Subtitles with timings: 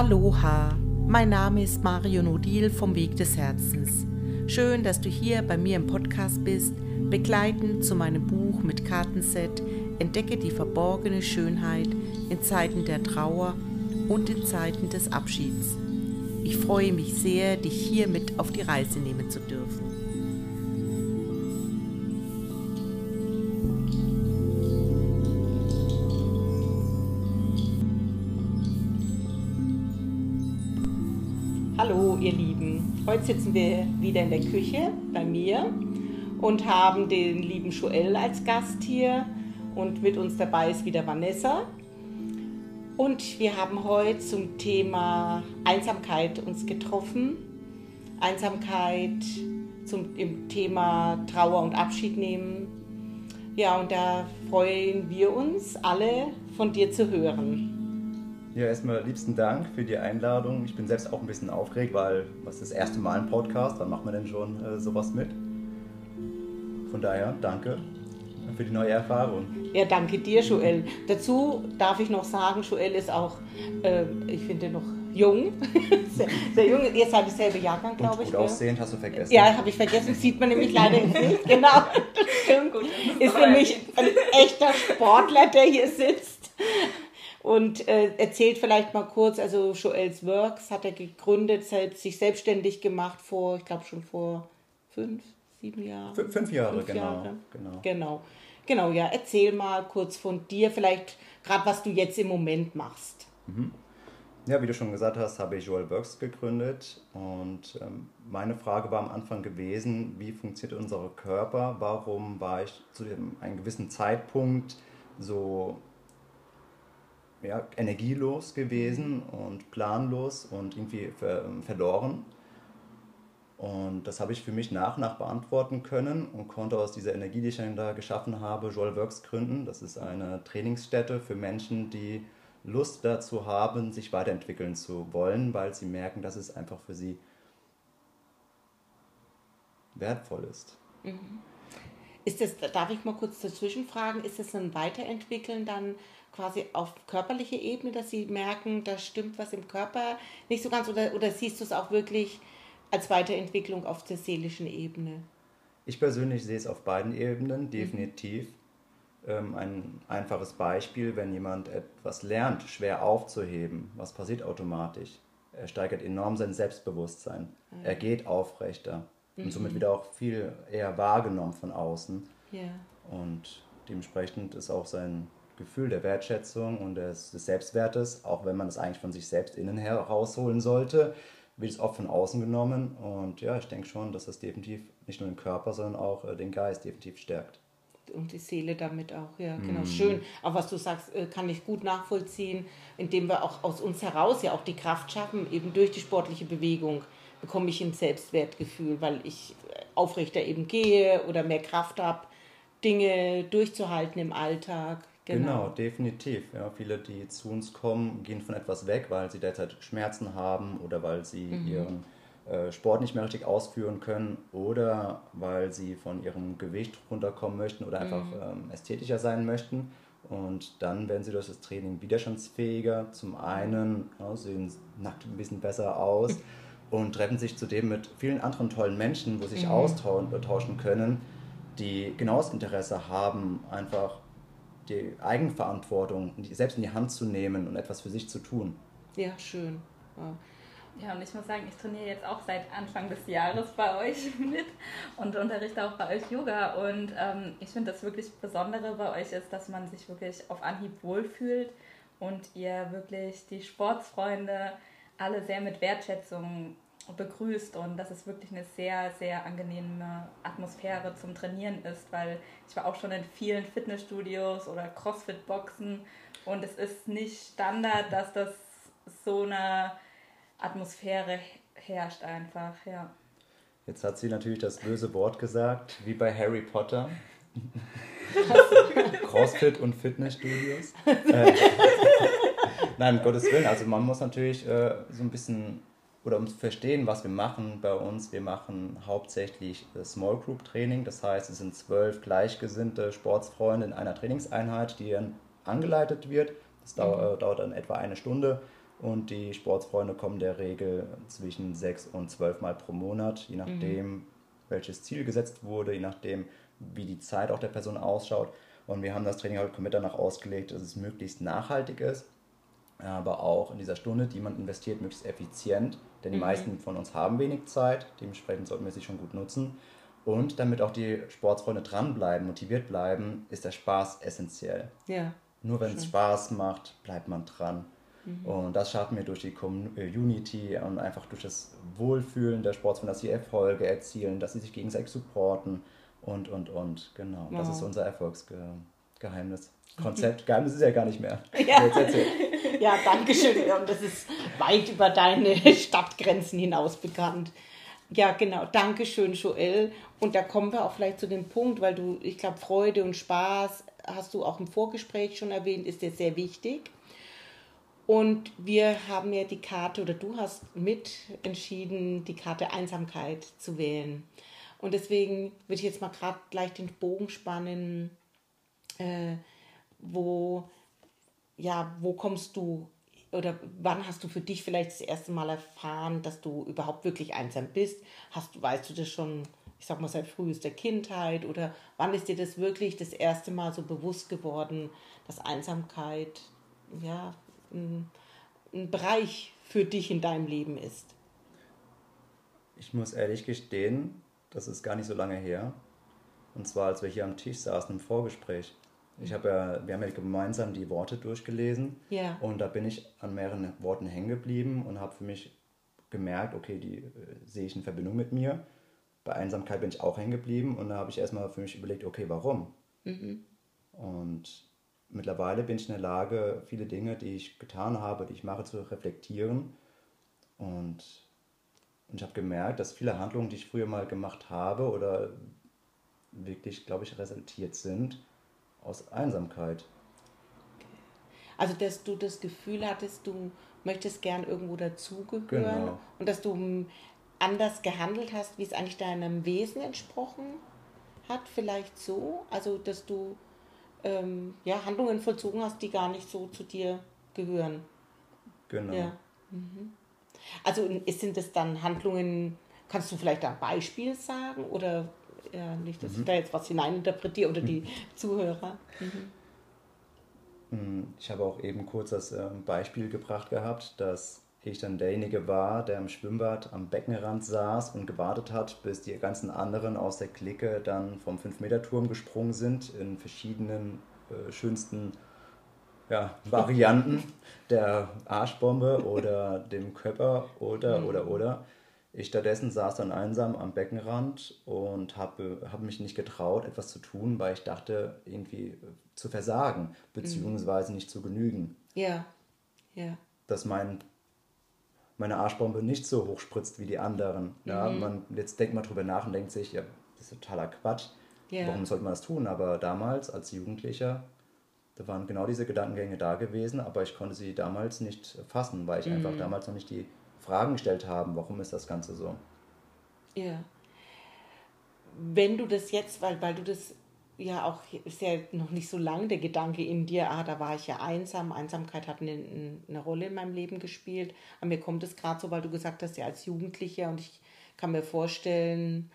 [0.00, 4.06] Aloha, mein Name ist Mario Nodil vom Weg des Herzens.
[4.46, 6.72] Schön, dass du hier bei mir im Podcast bist,
[7.10, 9.62] begleitend zu meinem Buch mit Kartenset
[9.98, 11.90] Entdecke die verborgene Schönheit
[12.30, 13.56] in Zeiten der Trauer
[14.08, 15.76] und in Zeiten des Abschieds.
[16.44, 19.99] Ich freue mich sehr, dich hier mit auf die Reise nehmen zu dürfen.
[33.06, 35.72] Heute sitzen wir wieder in der Küche bei mir
[36.40, 39.26] und haben den lieben Joel als Gast hier
[39.74, 41.62] und mit uns dabei ist wieder Vanessa.
[42.96, 47.36] Und wir haben heute zum Thema Einsamkeit uns getroffen.
[48.20, 49.24] Einsamkeit
[49.86, 52.68] zum im Thema Trauer und Abschied nehmen.
[53.56, 57.69] Ja, und da freuen wir uns alle von dir zu hören.
[58.54, 60.64] Ja, erstmal liebsten Dank für die Einladung.
[60.64, 63.76] Ich bin selbst auch ein bisschen aufgeregt, weil was ist das erste Mal ein Podcast?
[63.78, 65.30] Wann macht man denn schon äh, sowas mit?
[66.90, 67.78] Von daher, danke
[68.56, 69.46] für die neue Erfahrung.
[69.72, 70.84] Ja, danke dir, Joel.
[71.06, 73.36] Dazu darf ich noch sagen, Joel ist auch,
[73.82, 74.82] äh, ich finde noch
[75.14, 75.52] jung,
[76.16, 76.80] sehr, sehr, jung.
[76.92, 78.30] Ihr seid dasselbe Jahrgang, glaube ich.
[78.30, 79.32] Gut aussehend, hast du vergessen.
[79.32, 80.14] Ja, habe ich vergessen.
[80.14, 81.44] Sieht man nämlich leider nicht.
[81.46, 81.68] Genau.
[82.72, 82.86] Gut.
[83.18, 86.50] Ist nämlich ein echter Sportler, der hier sitzt.
[87.42, 93.20] Und äh, erzählt vielleicht mal kurz, also Joels Works hat er gegründet, sich selbstständig gemacht
[93.20, 94.48] vor, ich glaube schon vor
[94.90, 95.22] fünf,
[95.60, 96.18] sieben Jahren.
[96.18, 97.36] F fünf Jahre, fünf genau, Jahre.
[97.50, 97.80] genau.
[97.82, 98.20] Genau.
[98.66, 99.08] Genau, ja.
[99.12, 103.26] Erzähl mal kurz von dir, vielleicht gerade was du jetzt im Moment machst.
[103.46, 103.72] Mhm.
[104.46, 108.90] Ja, wie du schon gesagt hast, habe ich Joel Works gegründet und ähm, meine Frage
[108.90, 111.76] war am Anfang gewesen, wie funktioniert unser Körper?
[111.78, 113.04] Warum war ich zu
[113.40, 114.76] einem gewissen Zeitpunkt
[115.18, 115.76] so
[117.42, 122.24] ja, energielos gewesen und planlos und irgendwie ver verloren?
[123.60, 127.14] Und das habe ich für mich nach und nach beantworten können und konnte aus dieser
[127.14, 129.66] Energie, die ich dann da geschaffen habe, Joel Works gründen.
[129.66, 132.24] Das ist eine Trainingsstätte für Menschen, die
[132.64, 137.18] Lust dazu haben, sich weiterentwickeln zu wollen, weil sie merken, dass es einfach für sie
[139.94, 140.78] wertvoll ist.
[141.02, 141.40] Mhm.
[142.24, 145.94] Ist das, darf ich mal kurz dazwischen fragen, ist das ein Weiterentwickeln dann
[146.32, 150.18] quasi auf körperlicher Ebene, dass sie merken, da stimmt was im Körper
[150.48, 152.40] nicht so ganz oder, oder siehst du es auch wirklich
[152.90, 155.22] als Weiterentwicklung auf der seelischen Ebene?
[155.86, 157.70] Ich persönlich sehe es auf beiden Ebenen, mhm.
[157.70, 158.48] definitiv.
[158.48, 158.54] Mhm.
[159.26, 165.18] Ähm, ein einfaches Beispiel, wenn jemand etwas lernt, schwer aufzuheben, was passiert automatisch?
[165.52, 167.48] Er steigert enorm sein Selbstbewusstsein.
[167.70, 167.84] Mhm.
[167.84, 169.44] Er geht aufrechter mhm.
[169.44, 172.22] und somit wieder auch viel eher wahrgenommen von außen.
[172.52, 172.70] Ja.
[173.10, 175.26] Und dementsprechend ist auch sein
[175.60, 179.56] Gefühl der Wertschätzung und des, des Selbstwertes, auch wenn man es eigentlich von sich selbst
[179.56, 181.14] innen herausholen sollte,
[181.56, 182.96] wird es oft von außen genommen.
[182.96, 186.34] Und ja, ich denke schon, dass das definitiv nicht nur den Körper, sondern auch äh,
[186.34, 187.60] den Geist definitiv stärkt.
[188.12, 189.82] Und die Seele damit auch, ja, genau.
[189.82, 189.86] Mm.
[189.86, 190.20] Schön.
[190.42, 192.66] Aber was du sagst, äh, kann ich gut nachvollziehen,
[192.96, 196.44] indem wir auch aus uns heraus ja auch die Kraft schaffen, eben durch die sportliche
[196.44, 197.02] Bewegung
[197.40, 202.26] bekomme ich ein Selbstwertgefühl, weil ich äh, aufrechter eben gehe oder mehr Kraft habe,
[202.82, 205.04] Dinge durchzuhalten im Alltag.
[205.30, 205.64] Genau.
[205.64, 206.44] genau, definitiv.
[206.52, 210.78] Ja, viele, die zu uns kommen, gehen von etwas weg, weil sie derzeit Schmerzen haben
[210.84, 211.68] oder weil sie mhm.
[211.68, 212.04] ihren
[212.50, 217.84] äh, Sport nicht mehr richtig ausführen können oder weil sie von ihrem Gewicht runterkommen möchten
[217.84, 218.64] oder einfach mhm.
[218.64, 219.92] ähm, ästhetischer sein möchten.
[220.28, 223.10] Und dann werden sie durch das Training widerstandsfähiger.
[223.12, 224.70] Zum einen ja, sehen
[225.00, 226.38] nackt ein bisschen besser aus
[226.90, 229.72] und treffen sich zudem mit vielen anderen tollen Menschen, wo sie sich mhm.
[229.72, 231.20] austauschen können,
[231.78, 234.18] die genaues Interesse haben, einfach
[234.90, 238.76] die Eigenverantwortung selbst in die Hand zu nehmen und etwas für sich zu tun.
[239.16, 239.80] Ja, schön.
[240.16, 240.32] Ja.
[241.00, 244.34] Ja, und ich muss sagen, ich trainiere jetzt auch seit Anfang des Jahres bei euch
[244.38, 244.66] mit
[245.16, 246.74] und unterrichte auch bei euch Yoga.
[246.74, 250.62] Und ähm, ich finde das wirklich Besondere bei euch ist, dass man sich wirklich auf
[250.62, 251.70] Anhieb wohlfühlt
[252.18, 254.72] und ihr wirklich die Sportsfreunde
[255.16, 256.76] alle sehr mit Wertschätzung
[257.16, 262.38] begrüßt und dass es wirklich eine sehr, sehr angenehme Atmosphäre zum Trainieren ist, weil
[262.68, 266.00] ich war auch schon in vielen Fitnessstudios oder Crossfit-Boxen
[266.44, 268.54] und es ist nicht Standard, dass das
[269.24, 269.92] so eine
[270.58, 271.40] Atmosphäre
[271.74, 273.10] herrscht einfach, ja.
[273.86, 277.10] Jetzt hat sie natürlich das böse Wort gesagt, wie bei Harry Potter.
[279.26, 280.92] Crossfit und Fitnessstudios.
[281.06, 281.52] Äh,
[282.98, 283.66] nein, um Gottes Willen.
[283.66, 285.82] Also man muss natürlich äh, so ein bisschen
[286.24, 290.64] oder um zu verstehen, was wir machen bei uns, wir machen hauptsächlich äh, Small Group
[290.64, 291.04] Training.
[291.04, 295.34] Das heißt, es sind zwölf gleichgesinnte Sportsfreunde in einer Trainingseinheit, die dann
[295.64, 296.52] angeleitet wird.
[296.82, 297.38] Das dauert, mhm.
[297.40, 298.60] dauert dann etwa eine Stunde
[299.00, 304.10] Und die Sportsfreunde kommen der Regel zwischen sechs und zwölf Mal pro Monat, je nachdem,
[304.10, 304.26] mhm.
[304.68, 306.44] welches Ziel gesetzt wurde, je nachdem,
[306.78, 308.52] wie die Zeit auch der Person ausschaut.
[308.86, 312.26] Und wir haben das Training halt komplett danach ausgelegt, dass es möglichst nachhaltig ist,
[312.98, 315.98] aber auch in dieser Stunde, die man investiert, möglichst effizient.
[316.24, 316.44] Denn die mhm.
[316.44, 319.78] meisten von uns haben wenig Zeit, dementsprechend sollten wir sie schon gut nutzen.
[320.24, 324.90] Und damit auch die Sportsfreunde dranbleiben, motiviert bleiben, ist der Spaß essentiell.
[325.06, 325.32] Ja.
[325.62, 327.86] Nur wenn es Spaß macht, bleibt man dran.
[328.24, 328.46] Mhm.
[328.46, 333.20] Und das schaffen wir durch die Community und einfach durch das Wohlfühlen der Sportsfreunde, dass
[333.20, 335.82] sie Erfolge erzielen, dass sie sich gegenseitig supporten
[336.22, 337.12] und, und, und.
[337.14, 337.58] Genau, wow.
[337.58, 338.04] das ist unser
[339.20, 339.70] Erfolgsgeheimnis.
[340.02, 340.46] Konzept.
[340.46, 341.42] Geheimnis ist ja gar nicht mehr.
[341.66, 341.86] Ja,
[342.80, 343.70] ja danke schön.
[343.70, 344.26] Und das ist
[344.58, 347.50] weit über deine Stadtgrenzen hinaus bekannt.
[348.08, 348.64] Ja, genau.
[348.66, 349.92] Dankeschön, Joel.
[350.20, 353.16] Und da kommen wir auch vielleicht zu dem Punkt, weil du, ich glaube, Freude und
[353.16, 356.90] Spaß, hast du auch im Vorgespräch schon erwähnt, ist dir sehr wichtig.
[358.06, 361.10] Und wir haben ja die Karte, oder du hast mit
[361.42, 364.24] entschieden, die Karte Einsamkeit zu wählen.
[364.78, 368.10] Und deswegen würde ich jetzt mal gerade gleich den Bogen spannen,
[369.00, 369.36] äh,
[369.98, 370.68] wo,
[371.56, 372.88] ja, wo kommst du
[373.32, 377.34] oder wann hast du für dich vielleicht das erste Mal erfahren, dass du überhaupt wirklich
[377.34, 378.02] einsam bist?
[378.32, 379.44] Hast weißt du das schon,
[379.78, 383.72] ich sag mal, seit frühester Kindheit oder wann ist dir das wirklich das erste Mal
[383.72, 384.90] so bewusst geworden,
[385.26, 386.40] dass Einsamkeit
[387.00, 387.34] ja
[387.72, 388.10] ein,
[388.72, 391.14] ein Bereich für dich in deinem Leben ist?
[392.76, 394.20] Ich muss ehrlich gestehen,
[394.50, 395.72] das ist gar nicht so lange her.
[396.56, 398.74] Und zwar, als wir hier am Tisch saßen im Vorgespräch.
[399.22, 401.96] Ich habe ja, wir haben ja gemeinsam die Worte durchgelesen.
[402.08, 402.38] Ja.
[402.40, 405.56] Und da bin ich an mehreren Worten hängen geblieben und habe für mich
[406.08, 407.12] gemerkt, okay, die äh,
[407.44, 408.64] sehe ich in Verbindung mit mir.
[409.24, 412.04] Bei Einsamkeit bin ich auch hängen geblieben und da habe ich erstmal für mich überlegt,
[412.04, 412.74] okay, warum?
[413.04, 413.44] Mhm.
[413.92, 414.68] Und
[415.10, 418.64] mittlerweile bin ich in der Lage, viele Dinge, die ich getan habe, die ich mache,
[418.64, 419.74] zu reflektieren.
[420.56, 421.04] Und,
[422.08, 425.30] und ich habe gemerkt, dass viele Handlungen, die ich früher mal gemacht habe oder
[426.32, 428.18] wirklich, glaube ich, resultiert sind,
[428.84, 429.84] aus Einsamkeit.
[431.56, 433.50] Also, dass du das Gefühl hattest, du
[433.84, 435.98] möchtest gern irgendwo dazugehören genau.
[436.18, 436.86] und dass du
[437.38, 440.44] anders gehandelt hast, wie es eigentlich deinem Wesen entsprochen
[441.28, 442.46] hat, vielleicht so.
[442.50, 443.36] Also, dass du
[444.04, 447.00] ähm, ja, Handlungen vollzogen hast, die gar nicht so zu dir
[447.34, 447.82] gehören.
[448.68, 448.94] Genau.
[448.94, 449.12] Ja.
[449.50, 449.92] Mhm.
[450.64, 455.08] Also, sind es dann Handlungen, kannst du vielleicht ein Beispiel sagen oder
[455.52, 456.20] ja, nicht, dass mhm.
[456.20, 457.86] ich da jetzt was hineininterpretiere oder die mhm.
[458.14, 458.76] Zuhörer.
[459.00, 459.30] Mhm.
[460.70, 461.14] mhm.
[461.18, 465.84] Ich habe auch eben kurz das ähm, Beispiel gebracht gehabt, dass ich dann derjenige war,
[465.84, 470.28] der im Schwimmbad am Beckenrand saß und gewartet hat, bis die ganzen anderen aus der
[470.28, 474.00] Clique dann vom 5-Meter-Turm gesprungen sind in verschiedenen
[474.30, 475.12] äh, schönsten
[476.10, 477.22] ja, Varianten
[477.70, 481.64] der Arschbombe oder dem Körper oder, oder, oder.
[482.12, 486.98] Ich stattdessen saß dann einsam am Beckenrand und habe, habe mich nicht getraut, etwas zu
[486.98, 488.76] tun, weil ich dachte, irgendwie
[489.14, 491.76] zu versagen, beziehungsweise nicht zu genügen.
[491.94, 492.24] Ja,
[492.94, 493.16] ja.
[493.46, 494.00] Dass mein,
[495.18, 497.54] meine Arschbombe nicht so hoch spritzt wie die anderen.
[497.64, 498.00] Ja, mhm.
[498.00, 499.82] man, jetzt denkt man drüber nach und denkt sich, ja,
[500.16, 501.06] das ist totaler Quatsch.
[501.50, 501.68] Ja.
[501.68, 502.48] Warum sollte man das tun?
[502.48, 504.24] Aber damals, als Jugendlicher,
[504.96, 509.00] da waren genau diese Gedankengänge da gewesen, aber ich konnte sie damals nicht fassen, weil
[509.00, 509.14] ich mhm.
[509.14, 510.06] einfach damals noch nicht die
[510.40, 512.34] Fragen gestellt haben, warum ist das Ganze so?
[513.34, 513.62] Ja.
[515.16, 516.94] Wenn du das jetzt, weil, weil du das
[517.36, 520.74] ja auch, ist ja noch nicht so lang der Gedanke in dir, ah, da war
[520.74, 524.34] ich ja einsam, Einsamkeit hat eine, eine Rolle in meinem Leben gespielt.
[524.60, 527.40] Aber mir kommt es gerade so, weil du gesagt hast, ja, als Jugendlicher und ich
[527.76, 529.10] kann mir vorstellen,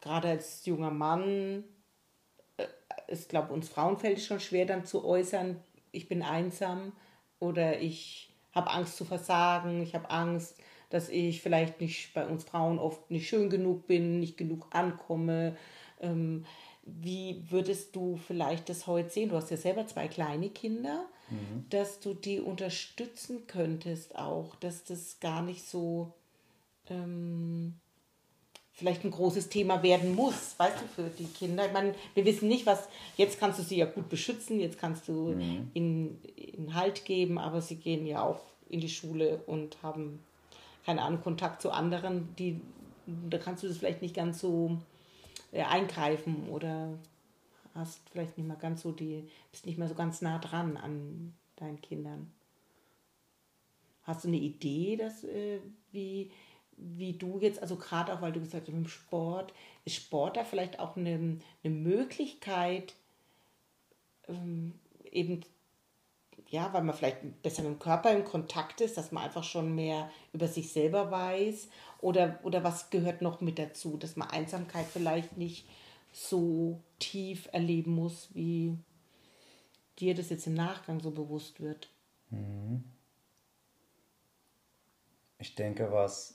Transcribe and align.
gerade 0.00 0.28
als 0.28 0.64
junger 0.66 0.90
Mann, 0.90 1.64
äh, 2.56 2.66
ich 3.08 3.28
glaube, 3.28 3.52
uns 3.52 3.68
Frauen 3.68 3.98
fällt 3.98 4.18
es 4.18 4.26
schon 4.26 4.40
schwer 4.40 4.66
dann 4.66 4.84
zu 4.84 5.04
äußern, 5.04 5.60
ich 5.92 6.08
bin 6.08 6.22
einsam 6.22 6.92
oder 7.38 7.80
ich 7.80 8.33
habe 8.54 8.70
Angst 8.70 8.96
zu 8.96 9.04
versagen, 9.04 9.82
ich 9.82 9.94
habe 9.94 10.10
Angst, 10.10 10.56
dass 10.90 11.08
ich 11.08 11.42
vielleicht 11.42 11.80
nicht 11.80 12.14
bei 12.14 12.26
uns 12.26 12.44
Frauen 12.44 12.78
oft 12.78 13.10
nicht 13.10 13.28
schön 13.28 13.50
genug 13.50 13.86
bin, 13.86 14.20
nicht 14.20 14.36
genug 14.36 14.66
ankomme. 14.70 15.56
Ähm, 16.00 16.44
wie 16.84 17.42
würdest 17.50 17.96
du 17.96 18.16
vielleicht 18.16 18.68
das 18.68 18.86
heute 18.86 19.08
sehen? 19.08 19.30
Du 19.30 19.36
hast 19.36 19.50
ja 19.50 19.56
selber 19.56 19.86
zwei 19.86 20.06
kleine 20.06 20.50
Kinder, 20.50 21.06
mhm. 21.30 21.64
dass 21.70 22.00
du 22.00 22.14
die 22.14 22.40
unterstützen 22.40 23.46
könntest 23.46 24.16
auch, 24.16 24.54
dass 24.56 24.84
das 24.84 25.18
gar 25.20 25.42
nicht 25.42 25.66
so 25.66 26.12
ähm, 26.88 27.74
vielleicht 28.74 29.04
ein 29.04 29.12
großes 29.12 29.48
Thema 29.48 29.82
werden 29.82 30.14
muss, 30.14 30.58
weißt 30.58 30.82
du, 30.82 30.86
für 30.88 31.08
die 31.08 31.26
Kinder. 31.26 31.66
Ich 31.66 31.72
meine, 31.72 31.94
wir 32.14 32.24
wissen 32.24 32.48
nicht, 32.48 32.66
was, 32.66 32.88
jetzt 33.16 33.38
kannst 33.38 33.60
du 33.60 33.62
sie 33.62 33.76
ja 33.76 33.86
gut 33.86 34.08
beschützen, 34.08 34.58
jetzt 34.58 34.78
kannst 34.78 35.06
du 35.08 35.28
mhm. 35.28 35.70
ihnen, 35.74 36.20
ihnen 36.36 36.74
Halt 36.74 37.04
geben, 37.04 37.38
aber 37.38 37.62
sie 37.62 37.76
gehen 37.76 38.04
ja 38.04 38.22
auch 38.22 38.40
in 38.68 38.80
die 38.80 38.88
Schule 38.88 39.40
und 39.46 39.80
haben, 39.82 40.18
keine 40.84 41.02
Ahnung, 41.02 41.22
Kontakt 41.22 41.62
zu 41.62 41.70
anderen, 41.70 42.34
die, 42.36 42.60
da 43.30 43.38
kannst 43.38 43.62
du 43.62 43.68
das 43.68 43.78
vielleicht 43.78 44.02
nicht 44.02 44.16
ganz 44.16 44.40
so 44.40 44.76
äh, 45.52 45.62
eingreifen 45.62 46.48
oder 46.50 46.88
hast 47.76 48.00
vielleicht 48.10 48.36
nicht 48.36 48.48
mal 48.48 48.56
ganz 48.56 48.82
so 48.82 48.90
die, 48.90 49.28
bist 49.52 49.66
nicht 49.66 49.78
mehr 49.78 49.88
so 49.88 49.94
ganz 49.94 50.20
nah 50.20 50.38
dran 50.38 50.76
an 50.76 51.32
deinen 51.56 51.80
Kindern. 51.80 52.32
Hast 54.02 54.24
du 54.24 54.28
eine 54.28 54.36
Idee, 54.36 54.96
dass, 54.96 55.22
äh, 55.22 55.60
wie, 55.92 56.30
wie 56.76 57.12
du 57.12 57.38
jetzt, 57.40 57.60
also 57.60 57.76
gerade 57.76 58.12
auch, 58.12 58.20
weil 58.20 58.32
du 58.32 58.40
gesagt 58.40 58.68
hast, 58.68 58.74
im 58.74 58.88
Sport, 58.88 59.52
ist 59.84 59.96
Sport 59.96 60.36
da 60.36 60.44
vielleicht 60.44 60.78
auch 60.78 60.96
eine, 60.96 61.38
eine 61.62 61.74
Möglichkeit, 61.74 62.94
ähm, 64.28 64.74
eben 65.10 65.42
ja, 66.48 66.72
weil 66.72 66.82
man 66.82 66.94
vielleicht 66.94 67.42
besser 67.42 67.62
mit 67.62 67.72
dem 67.72 67.78
Körper 67.78 68.12
in 68.12 68.24
Kontakt 68.24 68.80
ist, 68.80 68.96
dass 68.96 69.12
man 69.12 69.24
einfach 69.24 69.44
schon 69.44 69.74
mehr 69.74 70.10
über 70.32 70.46
sich 70.46 70.72
selber 70.72 71.10
weiß? 71.10 71.68
Oder, 72.00 72.38
oder 72.42 72.62
was 72.62 72.90
gehört 72.90 73.22
noch 73.22 73.40
mit 73.40 73.58
dazu, 73.58 73.96
dass 73.96 74.16
man 74.16 74.30
Einsamkeit 74.30 74.86
vielleicht 74.86 75.36
nicht 75.36 75.66
so 76.12 76.80
tief 77.00 77.48
erleben 77.52 77.94
muss, 77.94 78.28
wie 78.34 78.78
dir 79.98 80.14
das 80.14 80.30
jetzt 80.30 80.46
im 80.46 80.54
Nachgang 80.54 81.00
so 81.00 81.10
bewusst 81.10 81.60
wird? 81.60 81.88
Mhm. 82.30 82.84
Ich 85.38 85.54
denke, 85.56 85.90
was 85.90 86.33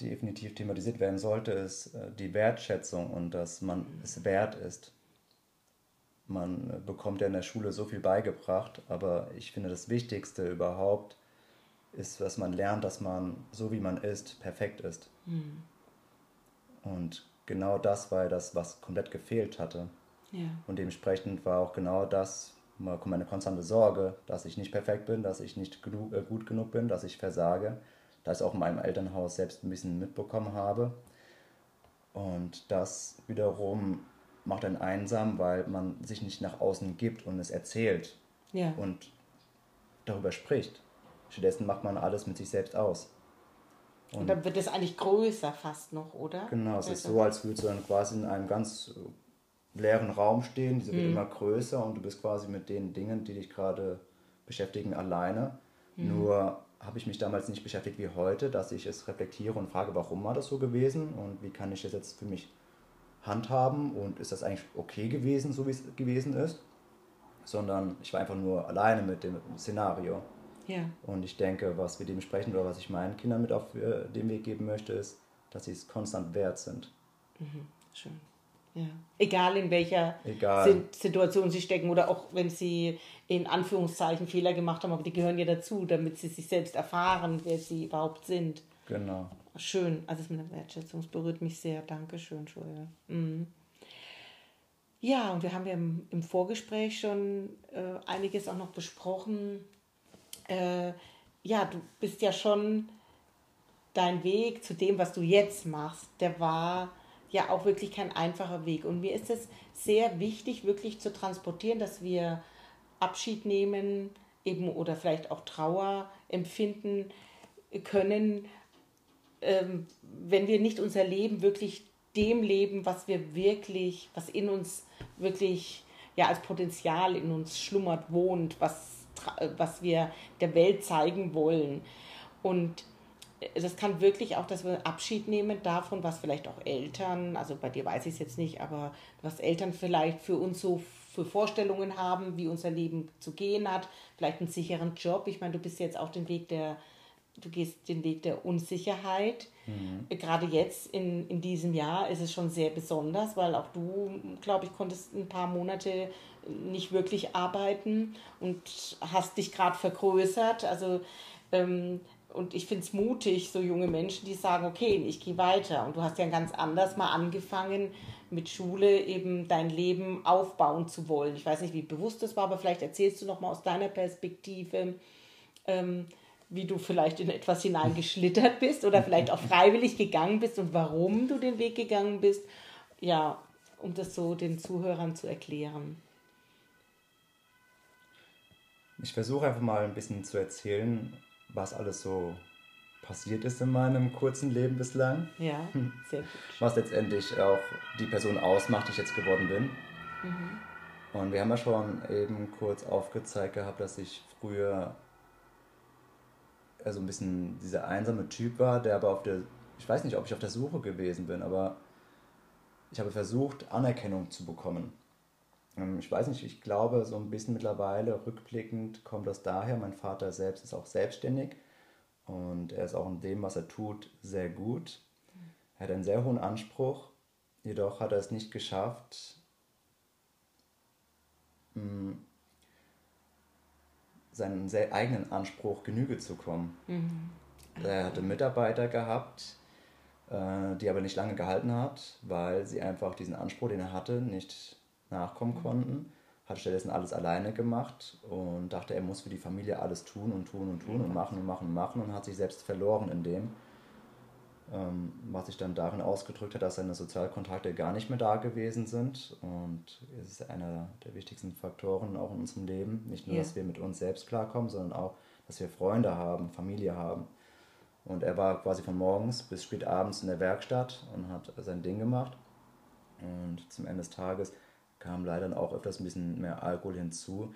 definitiv 0.00 0.54
thematisiert 0.54 1.00
werden 1.00 1.18
sollte, 1.18 1.52
ist 1.52 1.94
äh, 1.94 2.10
die 2.18 2.34
Wertschätzung 2.34 3.10
und 3.10 3.32
dass 3.32 3.62
man 3.62 3.86
es 4.02 4.24
wert 4.24 4.54
ist. 4.54 4.92
Man 6.26 6.70
äh, 6.70 6.78
bekommt 6.84 7.20
ja 7.20 7.26
in 7.26 7.32
der 7.32 7.42
Schule 7.42 7.72
so 7.72 7.84
viel 7.84 8.00
beigebracht, 8.00 8.82
aber 8.88 9.30
ich 9.36 9.52
finde 9.52 9.68
das 9.68 9.88
Wichtigste 9.88 10.48
überhaupt 10.48 11.16
ist, 11.92 12.20
dass 12.20 12.38
man 12.38 12.52
lernt, 12.52 12.82
dass 12.82 13.00
man 13.00 13.36
so 13.52 13.70
wie 13.70 13.80
man 13.80 13.98
ist, 13.98 14.40
perfekt 14.40 14.80
ist. 14.80 15.10
Mhm. 15.26 15.62
Und 16.82 17.26
genau 17.46 17.78
das 17.78 18.10
war 18.10 18.28
das, 18.28 18.54
was 18.54 18.80
komplett 18.80 19.10
gefehlt 19.10 19.58
hatte. 19.58 19.88
Ja. 20.32 20.48
Und 20.66 20.78
dementsprechend 20.78 21.44
war 21.44 21.60
auch 21.60 21.72
genau 21.72 22.04
das 22.04 22.54
meine 22.78 23.24
konstante 23.24 23.62
Sorge, 23.62 24.16
dass 24.26 24.44
ich 24.44 24.58
nicht 24.58 24.72
perfekt 24.72 25.06
bin, 25.06 25.22
dass 25.22 25.38
ich 25.38 25.56
nicht 25.56 25.86
äh, 25.86 26.22
gut 26.22 26.46
genug 26.46 26.72
bin, 26.72 26.88
dass 26.88 27.04
ich 27.04 27.18
versage 27.18 27.78
da 28.24 28.32
ich 28.32 28.36
es 28.36 28.42
auch 28.42 28.54
in 28.54 28.60
meinem 28.60 28.78
Elternhaus 28.78 29.36
selbst 29.36 29.62
ein 29.62 29.70
bisschen 29.70 29.98
mitbekommen 29.98 30.54
habe. 30.54 30.92
Und 32.12 32.70
das 32.70 33.16
wiederum 33.26 34.00
macht 34.44 34.64
einen 34.64 34.76
einsam, 34.76 35.38
weil 35.38 35.66
man 35.66 36.02
sich 36.02 36.22
nicht 36.22 36.40
nach 36.40 36.60
außen 36.60 36.96
gibt 36.96 37.26
und 37.26 37.38
es 37.38 37.50
erzählt 37.50 38.16
ja. 38.52 38.72
und 38.76 39.10
darüber 40.04 40.32
spricht. 40.32 40.80
Stattdessen 41.28 41.66
macht 41.66 41.84
man 41.84 41.96
alles 41.96 42.26
mit 42.26 42.36
sich 42.36 42.48
selbst 42.48 42.76
aus. 42.76 43.10
Und, 44.12 44.20
und 44.20 44.26
dann 44.28 44.44
wird 44.44 44.56
es 44.56 44.68
eigentlich 44.68 44.96
größer 44.96 45.52
fast 45.52 45.92
noch, 45.92 46.14
oder? 46.14 46.46
Genau, 46.50 46.78
es 46.78 46.88
ist 46.88 47.06
also 47.06 47.18
so, 47.18 47.22
als 47.22 47.44
würdest 47.44 47.64
du 47.64 47.68
dann 47.68 47.84
quasi 47.84 48.16
in 48.16 48.26
einem 48.26 48.46
ganz 48.46 48.94
leeren 49.74 50.10
Raum 50.10 50.42
stehen, 50.42 50.78
dieser 50.78 50.92
hm. 50.92 50.98
wird 50.98 51.10
immer 51.10 51.26
größer 51.26 51.84
und 51.84 51.96
du 51.96 52.00
bist 52.00 52.20
quasi 52.20 52.48
mit 52.48 52.68
den 52.68 52.92
Dingen, 52.92 53.24
die 53.24 53.34
dich 53.34 53.50
gerade 53.50 53.98
beschäftigen, 54.46 54.94
alleine. 54.94 55.58
Hm. 55.96 56.16
Nur 56.16 56.63
habe 56.84 56.98
ich 56.98 57.06
mich 57.06 57.18
damals 57.18 57.48
nicht 57.48 57.62
beschäftigt 57.62 57.98
wie 57.98 58.08
heute, 58.08 58.50
dass 58.50 58.72
ich 58.72 58.86
es 58.86 59.08
reflektiere 59.08 59.58
und 59.58 59.70
frage, 59.70 59.94
warum 59.94 60.22
war 60.24 60.34
das 60.34 60.46
so 60.46 60.58
gewesen 60.58 61.14
und 61.14 61.42
wie 61.42 61.50
kann 61.50 61.72
ich 61.72 61.82
das 61.82 61.92
jetzt 61.92 62.18
für 62.18 62.24
mich 62.24 62.52
handhaben 63.22 63.92
und 63.92 64.20
ist 64.20 64.32
das 64.32 64.42
eigentlich 64.42 64.64
okay 64.74 65.08
gewesen, 65.08 65.52
so 65.52 65.66
wie 65.66 65.70
es 65.70 65.82
gewesen 65.96 66.34
ist, 66.34 66.60
sondern 67.44 67.96
ich 68.02 68.12
war 68.12 68.20
einfach 68.20 68.34
nur 68.34 68.68
alleine 68.68 69.02
mit 69.02 69.24
dem 69.24 69.36
Szenario. 69.56 70.22
Ja. 70.66 70.84
Und 71.02 71.24
ich 71.24 71.36
denke, 71.36 71.76
was 71.76 71.98
wir 71.98 72.06
dementsprechend 72.06 72.54
oder 72.54 72.64
was 72.64 72.78
ich 72.78 72.90
meinen 72.90 73.16
Kindern 73.16 73.42
mit 73.42 73.52
auf 73.52 73.74
äh, 73.74 74.08
den 74.08 74.28
Weg 74.28 74.44
geben 74.44 74.66
möchte, 74.66 74.94
ist, 74.94 75.18
dass 75.50 75.66
sie 75.66 75.72
es 75.72 75.86
konstant 75.86 76.34
wert 76.34 76.58
sind. 76.58 76.90
Mhm. 77.38 77.66
Schön. 77.92 78.20
Ja. 78.74 78.86
Egal 79.18 79.56
in 79.56 79.70
welcher 79.70 80.16
Egal. 80.24 80.84
Situation 80.90 81.50
sie 81.50 81.60
stecken 81.60 81.90
oder 81.90 82.08
auch 82.08 82.24
wenn 82.32 82.50
sie 82.50 82.98
in 83.28 83.46
Anführungszeichen 83.46 84.26
Fehler 84.26 84.52
gemacht 84.52 84.82
haben, 84.82 84.92
aber 84.92 85.04
die 85.04 85.12
gehören 85.12 85.38
ja 85.38 85.44
dazu, 85.44 85.86
damit 85.86 86.18
sie 86.18 86.28
sich 86.28 86.48
selbst 86.48 86.74
erfahren, 86.74 87.40
wer 87.44 87.58
sie 87.58 87.84
überhaupt 87.84 88.26
sind. 88.26 88.62
Genau. 88.86 89.30
Schön, 89.56 90.02
also 90.08 90.22
das 90.22 90.30
mit 90.30 90.40
der 90.40 90.58
Wertschätzung, 90.58 91.00
das 91.00 91.08
berührt 91.08 91.40
mich 91.40 91.60
sehr. 91.60 91.82
Dankeschön, 91.82 92.46
Joel. 92.46 92.88
Mhm. 93.06 93.46
Ja, 95.00 95.32
und 95.32 95.42
wir 95.42 95.52
haben 95.52 95.66
ja 95.66 95.74
im, 95.74 96.06
im 96.10 96.22
Vorgespräch 96.22 96.98
schon 96.98 97.50
äh, 97.72 98.00
einiges 98.06 98.48
auch 98.48 98.56
noch 98.56 98.70
besprochen. 98.70 99.64
Äh, 100.48 100.92
ja, 101.42 101.66
du 101.66 101.80
bist 102.00 102.22
ja 102.22 102.32
schon 102.32 102.88
dein 103.92 104.24
Weg 104.24 104.64
zu 104.64 104.74
dem, 104.74 104.98
was 104.98 105.12
du 105.12 105.20
jetzt 105.20 105.66
machst, 105.66 106.08
der 106.18 106.40
war 106.40 106.90
ja 107.30 107.50
auch 107.50 107.64
wirklich 107.64 107.92
kein 107.92 108.12
einfacher 108.12 108.66
Weg. 108.66 108.84
Und 108.84 109.00
mir 109.00 109.12
ist 109.12 109.30
es 109.30 109.48
sehr 109.72 110.20
wichtig, 110.20 110.64
wirklich 110.64 111.00
zu 111.00 111.12
transportieren, 111.12 111.78
dass 111.78 112.02
wir 112.02 112.42
Abschied 113.00 113.44
nehmen 113.44 114.10
eben 114.44 114.68
oder 114.68 114.96
vielleicht 114.96 115.30
auch 115.30 115.44
Trauer 115.44 116.10
empfinden 116.28 117.10
können, 117.82 118.46
ähm, 119.40 119.86
wenn 120.02 120.46
wir 120.46 120.60
nicht 120.60 120.80
unser 120.80 121.04
Leben 121.04 121.42
wirklich 121.42 121.84
dem 122.16 122.42
leben, 122.42 122.86
was 122.86 123.08
wir 123.08 123.34
wirklich, 123.34 124.08
was 124.14 124.28
in 124.28 124.48
uns 124.48 124.86
wirklich 125.16 125.84
ja 126.16 126.28
als 126.28 126.40
Potenzial 126.40 127.16
in 127.16 127.30
uns 127.32 127.58
schlummert, 127.58 128.12
wohnt, 128.12 128.56
was, 128.60 129.06
was 129.56 129.82
wir 129.82 130.12
der 130.40 130.54
Welt 130.54 130.84
zeigen 130.84 131.34
wollen. 131.34 131.82
Und 132.42 132.84
das 133.54 133.76
kann 133.76 134.00
wirklich 134.00 134.36
auch, 134.36 134.46
dass 134.46 134.64
wir 134.64 134.86
Abschied 134.86 135.28
nehmen 135.28 135.62
davon, 135.62 136.02
was 136.02 136.18
vielleicht 136.18 136.48
auch 136.48 136.64
Eltern, 136.64 137.36
also 137.36 137.56
bei 137.56 137.68
dir 137.68 137.84
weiß 137.84 138.06
ich 138.06 138.14
es 138.14 138.18
jetzt 138.18 138.38
nicht, 138.38 138.60
aber 138.60 138.92
was 139.22 139.40
Eltern 139.40 139.72
vielleicht 139.72 140.20
für 140.20 140.36
uns 140.36 140.60
so 140.60 140.82
für 141.14 141.24
Vorstellungen 141.24 141.96
haben, 141.96 142.36
wie 142.36 142.48
unser 142.48 142.70
Leben 142.70 143.08
zu 143.20 143.32
gehen 143.32 143.70
hat, 143.70 143.88
vielleicht 144.16 144.40
einen 144.40 144.50
sicheren 144.50 144.94
Job. 144.96 145.28
Ich 145.28 145.40
meine, 145.40 145.52
du 145.52 145.58
bist 145.60 145.78
jetzt 145.78 145.96
auf 145.96 146.10
dem 146.10 146.28
Weg 146.28 146.48
der, 146.48 146.76
du 147.40 147.48
gehst 147.50 147.88
den 147.88 148.02
Weg 148.02 148.22
der 148.22 148.44
Unsicherheit. 148.44 149.46
Mhm. 149.66 150.08
Gerade 150.18 150.46
jetzt 150.46 150.88
in, 150.88 151.28
in 151.28 151.40
diesem 151.40 151.72
Jahr 151.72 152.10
ist 152.10 152.20
es 152.20 152.32
schon 152.32 152.50
sehr 152.50 152.70
besonders, 152.70 153.36
weil 153.36 153.54
auch 153.54 153.68
du, 153.68 154.10
glaube 154.40 154.64
ich, 154.64 154.72
konntest 154.72 155.14
ein 155.14 155.28
paar 155.28 155.46
Monate 155.46 156.10
nicht 156.48 156.92
wirklich 156.92 157.34
arbeiten 157.34 158.16
und 158.40 158.60
hast 159.00 159.38
dich 159.38 159.52
gerade 159.52 159.76
vergrößert. 159.76 160.64
Also 160.64 161.00
ähm, 161.52 162.00
und 162.34 162.52
ich 162.52 162.66
finde 162.66 162.82
es 162.82 162.92
mutig, 162.92 163.50
so 163.52 163.60
junge 163.60 163.86
Menschen, 163.86 164.26
die 164.26 164.34
sagen, 164.34 164.66
okay, 164.66 164.96
ich 165.06 165.20
gehe 165.20 165.38
weiter. 165.38 165.86
Und 165.86 165.96
du 165.96 166.02
hast 166.02 166.18
ja 166.18 166.26
ganz 166.26 166.52
anders 166.52 166.96
mal 166.96 167.12
angefangen, 167.12 167.92
mit 168.30 168.48
Schule 168.48 169.02
eben 169.02 169.46
dein 169.46 169.70
Leben 169.70 170.26
aufbauen 170.26 170.88
zu 170.88 171.08
wollen. 171.08 171.36
Ich 171.36 171.46
weiß 171.46 171.60
nicht, 171.60 171.72
wie 171.72 171.82
bewusst 171.82 172.24
das 172.24 172.36
war, 172.36 172.44
aber 172.44 172.58
vielleicht 172.58 172.82
erzählst 172.82 173.22
du 173.22 173.26
noch 173.26 173.40
mal 173.40 173.50
aus 173.50 173.62
deiner 173.62 173.86
Perspektive, 173.86 174.94
ähm, 175.68 176.06
wie 176.48 176.64
du 176.64 176.76
vielleicht 176.76 177.20
in 177.20 177.30
etwas 177.30 177.62
hineingeschlittert 177.62 178.58
bist 178.58 178.84
oder 178.84 179.00
vielleicht 179.04 179.30
auch 179.30 179.38
freiwillig 179.38 179.96
gegangen 179.96 180.40
bist 180.40 180.58
und 180.58 180.74
warum 180.74 181.28
du 181.28 181.38
den 181.38 181.58
Weg 181.58 181.76
gegangen 181.76 182.20
bist. 182.20 182.42
Ja, 182.98 183.38
um 183.80 183.94
das 183.94 184.12
so 184.16 184.34
den 184.34 184.58
Zuhörern 184.58 185.14
zu 185.14 185.28
erklären. 185.28 186.02
Ich 189.00 189.12
versuche 189.12 189.46
einfach 189.46 189.60
mal 189.60 189.84
ein 189.84 189.94
bisschen 189.94 190.24
zu 190.24 190.38
erzählen, 190.38 191.16
was 191.52 191.74
alles 191.74 192.02
so 192.02 192.34
passiert 193.02 193.44
ist 193.44 193.60
in 193.60 193.70
meinem 193.70 194.12
kurzen 194.12 194.52
Leben 194.52 194.76
bislang. 194.76 195.28
Ja, 195.38 195.68
hm. 195.72 195.92
sehr 196.08 196.20
gut. 196.20 196.28
Was 196.58 196.76
letztendlich 196.76 197.38
auch 197.38 197.58
die 197.98 198.06
Person 198.06 198.38
ausmacht, 198.38 198.88
die 198.88 198.92
ich 198.92 198.98
jetzt 198.98 199.14
geworden 199.14 199.48
bin. 199.48 199.64
Mhm. 200.22 200.60
Und 201.12 201.32
wir 201.32 201.40
haben 201.40 201.50
ja 201.50 201.56
schon 201.56 202.02
eben 202.10 202.50
kurz 202.58 202.84
aufgezeigt 202.84 203.54
gehabt, 203.54 203.80
dass 203.80 203.98
ich 203.98 204.24
früher 204.40 204.94
so 206.78 206.84
also 206.84 207.00
ein 207.00 207.06
bisschen 207.06 207.58
dieser 207.60 207.88
einsame 207.88 208.28
Typ 208.28 208.58
war, 208.58 208.80
der 208.80 208.96
aber 208.96 209.10
auf 209.10 209.22
der, 209.22 209.40
ich 209.78 209.88
weiß 209.88 210.04
nicht, 210.04 210.16
ob 210.16 210.26
ich 210.26 210.34
auf 210.34 210.40
der 210.40 210.50
Suche 210.50 210.80
gewesen 210.80 211.26
bin, 211.26 211.42
aber 211.42 211.76
ich 212.90 213.00
habe 213.00 213.10
versucht, 213.10 213.70
Anerkennung 213.72 214.30
zu 214.30 214.44
bekommen. 214.44 214.92
Ähm, 215.76 215.98
ich 215.98 216.10
weiß 216.10 216.28
nicht, 216.28 216.44
ich 216.44 216.60
glaube, 216.60 217.04
so 217.04 217.16
ein 217.16 217.30
bisschen 217.30 217.54
mittlerweile 217.54 218.26
rückblickend 218.26 219.04
kommt 219.04 219.26
das 219.26 219.42
daher. 219.42 219.76
Mein 219.76 219.92
Vater 219.92 220.32
selbst 220.32 220.64
ist 220.64 220.74
auch 220.74 220.86
selbstständig 220.86 221.56
und 222.26 222.72
er 222.72 222.84
ist 222.84 222.94
auch 222.94 223.06
in 223.06 223.20
dem, 223.20 223.42
was 223.42 223.56
er 223.56 223.68
tut, 223.68 224.10
sehr 224.22 224.48
gut. 224.48 225.00
Er 225.78 225.84
hat 225.84 225.90
einen 225.90 226.04
sehr 226.04 226.24
hohen 226.24 226.38
Anspruch, 226.38 227.08
jedoch 227.64 228.00
hat 228.00 228.12
er 228.12 228.18
es 228.18 228.30
nicht 228.30 228.50
geschafft, 228.50 229.36
mm, 231.74 232.12
seinen 234.32 234.68
sehr 234.68 234.92
eigenen 234.92 235.30
Anspruch 235.32 235.82
Genüge 235.82 236.18
zu 236.18 236.34
kommen. 236.36 236.76
Mhm. 236.86 237.30
Er 237.82 238.06
hatte 238.06 238.22
Mitarbeiter 238.22 238.88
gehabt, 238.88 239.56
äh, 240.30 240.76
die 240.76 240.88
aber 240.88 241.00
nicht 241.00 241.16
lange 241.16 241.34
gehalten 241.34 241.72
hat, 241.72 242.18
weil 242.22 242.66
sie 242.66 242.80
einfach 242.80 243.14
diesen 243.14 243.34
Anspruch, 243.34 243.68
den 243.68 243.80
er 243.80 243.92
hatte, 243.92 244.20
nicht 244.20 244.76
nachkommen 245.10 245.54
konnten. 245.62 246.12
Hat 246.46 246.58
stattdessen 246.58 246.90
alles 246.90 247.12
alleine 247.12 247.52
gemacht 247.52 248.18
und 248.28 248.68
dachte, 248.70 248.94
er 248.94 249.00
muss 249.00 249.22
für 249.22 249.30
die 249.30 249.38
Familie 249.38 249.78
alles 249.80 250.04
tun 250.04 250.30
und 250.32 250.46
tun 250.46 250.68
und 250.68 250.80
tun 250.80 251.00
und 251.00 251.14
machen 251.14 251.38
und 251.38 251.46
machen 251.46 251.68
und 251.68 251.74
machen 251.74 252.02
und 252.02 252.12
hat 252.12 252.26
sich 252.26 252.36
selbst 252.36 252.62
verloren 252.62 253.08
in 253.10 253.22
dem. 253.22 253.50
Ähm, 254.72 255.12
was 255.30 255.46
sich 255.46 255.58
dann 255.58 255.74
darin 255.74 256.00
ausgedrückt 256.00 256.54
hat, 256.54 256.62
dass 256.62 256.76
seine 256.76 256.94
Sozialkontakte 256.94 257.74
gar 257.74 257.92
nicht 257.92 258.08
mehr 258.08 258.18
da 258.18 258.36
gewesen 258.36 258.86
sind. 258.86 259.36
Und 259.42 260.02
es 260.22 260.32
ist 260.32 260.50
einer 260.50 260.88
der 261.04 261.14
wichtigsten 261.14 261.52
Faktoren 261.52 262.16
auch 262.16 262.32
in 262.32 262.40
unserem 262.40 262.66
Leben. 262.66 263.04
Nicht 263.08 263.26
nur, 263.26 263.36
ja. 263.36 263.42
dass 263.42 263.56
wir 263.56 263.64
mit 263.64 263.78
uns 263.78 263.98
selbst 263.98 264.26
klarkommen, 264.26 264.70
sondern 264.70 264.92
auch, 264.92 265.14
dass 265.46 265.60
wir 265.60 265.68
Freunde 265.68 266.16
haben, 266.16 266.50
Familie 266.50 266.96
haben. 266.96 267.26
Und 268.04 268.22
er 268.22 268.36
war 268.36 268.62
quasi 268.62 268.82
von 268.82 268.96
morgens 268.96 269.42
bis 269.42 269.64
spät 269.64 269.84
abends 269.84 270.22
in 270.22 270.28
der 270.28 270.40
Werkstatt 270.40 271.06
und 271.14 271.28
hat 271.28 271.52
sein 271.58 271.82
Ding 271.82 271.98
gemacht. 271.98 272.36
Und 273.20 273.70
zum 273.70 273.86
Ende 273.86 273.98
des 273.98 274.10
Tages 274.10 274.52
kam 275.04 275.24
leider 275.24 275.56
auch 275.56 275.72
öfters 275.72 276.00
ein 276.00 276.04
bisschen 276.04 276.40
mehr 276.40 276.62
Alkohol 276.62 276.94
hinzu. 276.94 277.54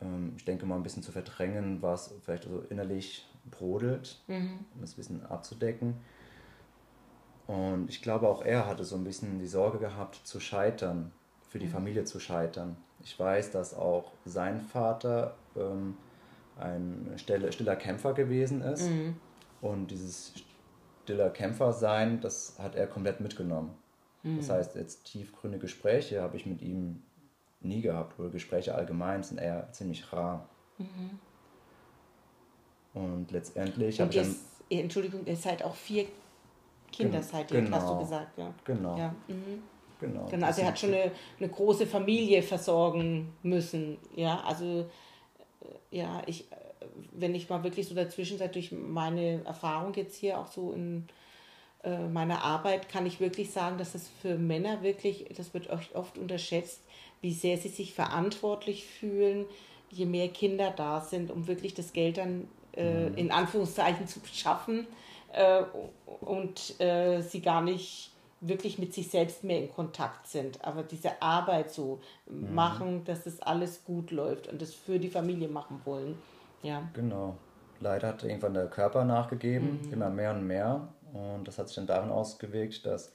ähm, 0.00 0.34
ich 0.36 0.44
denke 0.44 0.66
mal, 0.66 0.76
ein 0.76 0.82
bisschen 0.82 1.02
zu 1.02 1.12
verdrängen, 1.12 1.82
was 1.82 2.14
vielleicht 2.24 2.44
so 2.44 2.60
innerlich 2.68 3.26
brodelt, 3.50 4.20
mhm. 4.26 4.66
um 4.74 4.82
es 4.82 4.92
ein 4.92 4.96
bisschen 4.96 5.26
abzudecken. 5.26 5.94
Und 7.46 7.88
ich 7.88 8.02
glaube, 8.02 8.28
auch 8.28 8.42
er 8.42 8.66
hatte 8.66 8.84
so 8.84 8.96
ein 8.96 9.04
bisschen 9.04 9.38
die 9.38 9.46
Sorge 9.46 9.78
gehabt, 9.78 10.16
zu 10.16 10.38
scheitern, 10.38 11.12
für 11.48 11.58
die 11.58 11.66
mhm. 11.66 11.70
Familie 11.70 12.04
zu 12.04 12.20
scheitern. 12.20 12.76
Ich 13.02 13.18
weiß, 13.18 13.52
dass 13.52 13.74
auch 13.74 14.12
sein 14.24 14.60
Vater 14.60 15.36
ähm, 15.56 15.96
ein 16.58 17.12
stille, 17.16 17.52
stiller 17.52 17.76
Kämpfer 17.76 18.12
gewesen 18.12 18.60
ist. 18.60 18.90
Mhm. 18.90 19.16
Und 19.60 19.90
dieses 19.90 20.34
stiller 21.04 21.30
Kämpfer 21.30 21.72
sein, 21.72 22.20
das 22.20 22.58
hat 22.58 22.74
er 22.74 22.86
komplett 22.86 23.20
mitgenommen. 23.20 23.70
Mhm. 24.22 24.36
Das 24.38 24.50
heißt, 24.50 24.76
jetzt 24.76 25.04
tiefgründige 25.04 25.62
Gespräche 25.62 26.22
habe 26.22 26.36
ich 26.36 26.46
mit 26.46 26.62
ihm 26.62 27.02
nie 27.60 27.80
gehabt 27.80 28.18
oder 28.18 28.30
Gespräche 28.30 28.74
allgemein 28.74 29.22
sind 29.22 29.38
eher 29.38 29.72
ziemlich 29.72 30.12
rar. 30.12 30.48
Mhm. 30.78 31.18
Und 32.94 33.30
letztendlich 33.30 34.00
habe 34.00 34.10
ich 34.10 34.16
dann. 34.16 34.36
Entschuldigung, 34.70 35.24
ihr 35.26 35.36
seid 35.36 35.62
auch 35.62 35.74
vier 35.74 36.06
Kinder 36.92 37.22
seid 37.22 37.50
ihr, 37.50 37.62
genau. 37.62 37.76
hast 37.76 37.88
du 37.88 37.98
gesagt, 37.98 38.38
ja. 38.38 38.52
Genau. 38.64 38.96
Ja. 38.96 39.14
Mhm. 39.28 39.62
Genau. 40.00 40.26
genau. 40.26 40.46
Also 40.46 40.62
er 40.62 40.68
hat 40.68 40.78
schon 40.78 40.94
eine, 40.94 41.10
eine 41.38 41.48
große 41.48 41.86
Familie 41.86 42.42
versorgen 42.42 43.34
müssen. 43.42 43.98
Ja, 44.14 44.40
also 44.40 44.86
äh, 45.60 45.98
ja, 45.98 46.22
ich, 46.26 46.50
äh, 46.52 46.56
wenn 47.12 47.34
ich 47.34 47.48
mal 47.48 47.62
wirklich 47.64 47.88
so 47.88 47.94
dazwischen 47.94 48.38
seid, 48.38 48.54
durch 48.54 48.72
meine 48.72 49.44
Erfahrung 49.44 49.92
jetzt 49.94 50.16
hier 50.16 50.38
auch 50.38 50.46
so 50.46 50.72
in 50.72 51.08
meiner 51.84 52.42
Arbeit, 52.42 52.88
kann 52.88 53.06
ich 53.06 53.20
wirklich 53.20 53.52
sagen, 53.52 53.78
dass 53.78 53.92
das 53.92 54.08
für 54.20 54.36
Männer 54.36 54.82
wirklich, 54.82 55.26
das 55.36 55.54
wird 55.54 55.70
oft 55.70 56.18
unterschätzt, 56.18 56.80
wie 57.20 57.32
sehr 57.32 57.56
sie 57.56 57.68
sich 57.68 57.94
verantwortlich 57.94 58.86
fühlen, 58.86 59.46
je 59.90 60.06
mehr 60.06 60.28
Kinder 60.28 60.72
da 60.74 61.00
sind, 61.00 61.30
um 61.30 61.46
wirklich 61.46 61.74
das 61.74 61.92
Geld 61.92 62.18
dann 62.18 62.48
äh, 62.74 63.08
mhm. 63.08 63.16
in 63.16 63.30
Anführungszeichen 63.30 64.06
zu 64.06 64.20
schaffen 64.32 64.86
äh, 65.32 65.62
und 66.20 66.80
äh, 66.80 67.20
sie 67.22 67.40
gar 67.40 67.62
nicht 67.62 68.12
wirklich 68.40 68.78
mit 68.78 68.94
sich 68.94 69.10
selbst 69.10 69.42
mehr 69.42 69.58
in 69.58 69.72
Kontakt 69.72 70.28
sind. 70.28 70.64
Aber 70.64 70.82
diese 70.82 71.20
Arbeit 71.20 71.72
so 71.72 72.00
mhm. 72.26 72.54
machen, 72.54 73.04
dass 73.04 73.24
das 73.24 73.40
alles 73.40 73.84
gut 73.84 74.10
läuft 74.10 74.48
und 74.48 74.62
das 74.62 74.74
für 74.74 74.98
die 74.98 75.08
Familie 75.08 75.48
machen 75.48 75.80
wollen. 75.84 76.16
Ja. 76.62 76.88
Genau. 76.94 77.36
Leider 77.80 78.08
hat 78.08 78.24
irgendwann 78.24 78.54
der 78.54 78.66
Körper 78.66 79.04
nachgegeben, 79.04 79.80
mhm. 79.82 79.92
immer 79.92 80.10
mehr 80.10 80.32
und 80.32 80.46
mehr. 80.46 80.88
Und 81.12 81.48
das 81.48 81.58
hat 81.58 81.68
sich 81.68 81.76
dann 81.76 81.86
darin 81.86 82.10
ausgewirkt, 82.10 82.86
dass 82.86 83.12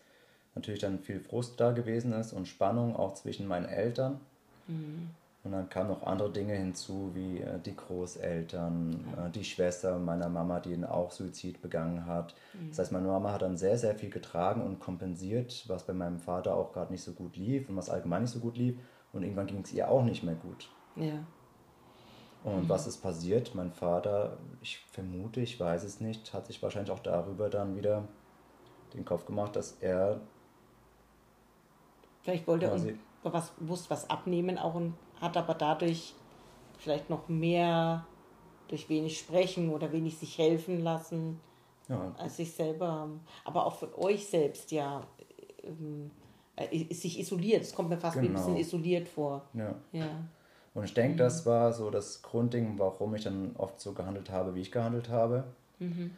natürlich 0.55 0.81
dann 0.81 0.99
viel 0.99 1.19
Frust 1.19 1.59
da 1.59 1.71
gewesen 1.71 2.13
ist 2.13 2.33
und 2.33 2.47
Spannung 2.47 2.95
auch 2.95 3.13
zwischen 3.13 3.47
meinen 3.47 3.65
Eltern. 3.65 4.19
Mhm. 4.67 5.09
Und 5.43 5.51
dann 5.51 5.67
kamen 5.67 5.89
noch 5.89 6.03
andere 6.03 6.31
Dinge 6.31 6.53
hinzu, 6.53 7.11
wie 7.13 7.39
äh, 7.39 7.59
die 7.59 7.75
Großeltern, 7.75 9.05
ja. 9.17 9.27
äh, 9.27 9.29
die 9.29 9.43
Schwester 9.43 9.99
meiner 9.99 10.29
Mama, 10.29 10.61
die 10.61 10.81
auch 10.85 11.11
Suizid 11.11 11.61
begangen 11.61 12.05
hat. 12.05 12.33
Mhm. 12.53 12.69
Das 12.69 12.79
heißt, 12.79 12.91
meine 12.93 13.07
Mama 13.07 13.33
hat 13.33 13.41
dann 13.41 13.57
sehr, 13.57 13.77
sehr 13.77 13.95
viel 13.95 14.09
getragen 14.09 14.61
und 14.61 14.79
kompensiert, 14.79 15.65
was 15.67 15.83
bei 15.83 15.93
meinem 15.93 16.19
Vater 16.19 16.55
auch 16.55 16.71
gerade 16.71 16.93
nicht 16.93 17.03
so 17.03 17.11
gut 17.11 17.35
lief 17.35 17.67
und 17.67 17.75
was 17.75 17.89
allgemein 17.89 18.21
nicht 18.21 18.31
so 18.31 18.39
gut 18.39 18.55
lief. 18.57 18.77
Und 19.11 19.23
irgendwann 19.23 19.47
ging 19.47 19.61
es 19.63 19.73
ihr 19.73 19.91
auch 19.91 20.03
nicht 20.03 20.23
mehr 20.23 20.35
gut. 20.35 20.69
Ja. 20.95 21.25
Und 22.43 22.63
mhm. 22.63 22.69
was 22.69 22.87
ist 22.87 22.97
passiert? 22.97 23.55
Mein 23.55 23.71
Vater, 23.71 24.37
ich 24.61 24.79
vermute, 24.91 25.39
ich 25.39 25.59
weiß 25.59 25.83
es 25.83 26.01
nicht, 26.01 26.33
hat 26.33 26.47
sich 26.47 26.61
wahrscheinlich 26.61 26.91
auch 26.91 26.99
darüber 26.99 27.49
dann 27.49 27.75
wieder 27.75 28.07
den 28.93 29.05
Kopf 29.05 29.25
gemacht, 29.25 29.55
dass 29.55 29.77
er 29.79 30.19
Vielleicht 32.21 32.47
wollte 32.47 32.65
er 32.65 32.79
was, 33.23 33.51
wusste 33.57 33.89
was 33.89 34.09
abnehmen 34.09 34.57
auch 34.57 34.75
und 34.75 34.93
hat 35.19 35.37
aber 35.37 35.53
dadurch 35.53 36.13
vielleicht 36.77 37.09
noch 37.09 37.29
mehr 37.29 38.05
durch 38.67 38.89
wenig 38.89 39.19
sprechen 39.19 39.69
oder 39.69 39.91
wenig 39.91 40.17
sich 40.17 40.37
helfen 40.37 40.83
lassen 40.83 41.39
ja. 41.87 42.13
als 42.17 42.37
sich 42.37 42.51
selber. 42.51 43.09
Aber 43.45 43.65
auch 43.65 43.75
von 43.75 43.93
euch 43.95 44.25
selbst 44.25 44.71
ja 44.71 45.01
ähm, 45.63 46.11
äh, 46.55 46.93
sich 46.93 47.19
isoliert. 47.19 47.61
Es 47.61 47.73
kommt 47.73 47.89
mir 47.89 47.97
fast 47.97 48.15
genau. 48.15 48.23
wie 48.23 48.29
ein 48.29 48.33
bisschen 48.33 48.55
genau. 48.55 48.61
isoliert 48.61 49.07
vor. 49.07 49.43
Ja. 49.53 49.75
ja. 49.91 50.09
Und 50.73 50.85
ich 50.85 50.93
denke, 50.93 51.13
mhm. 51.13 51.17
das 51.17 51.45
war 51.45 51.73
so 51.73 51.89
das 51.89 52.21
Grundding, 52.21 52.77
warum 52.77 53.13
ich 53.15 53.23
dann 53.23 53.55
oft 53.57 53.79
so 53.79 53.93
gehandelt 53.93 54.31
habe, 54.31 54.55
wie 54.55 54.61
ich 54.61 54.71
gehandelt 54.71 55.09
habe. 55.09 55.43
Mhm. 55.79 56.11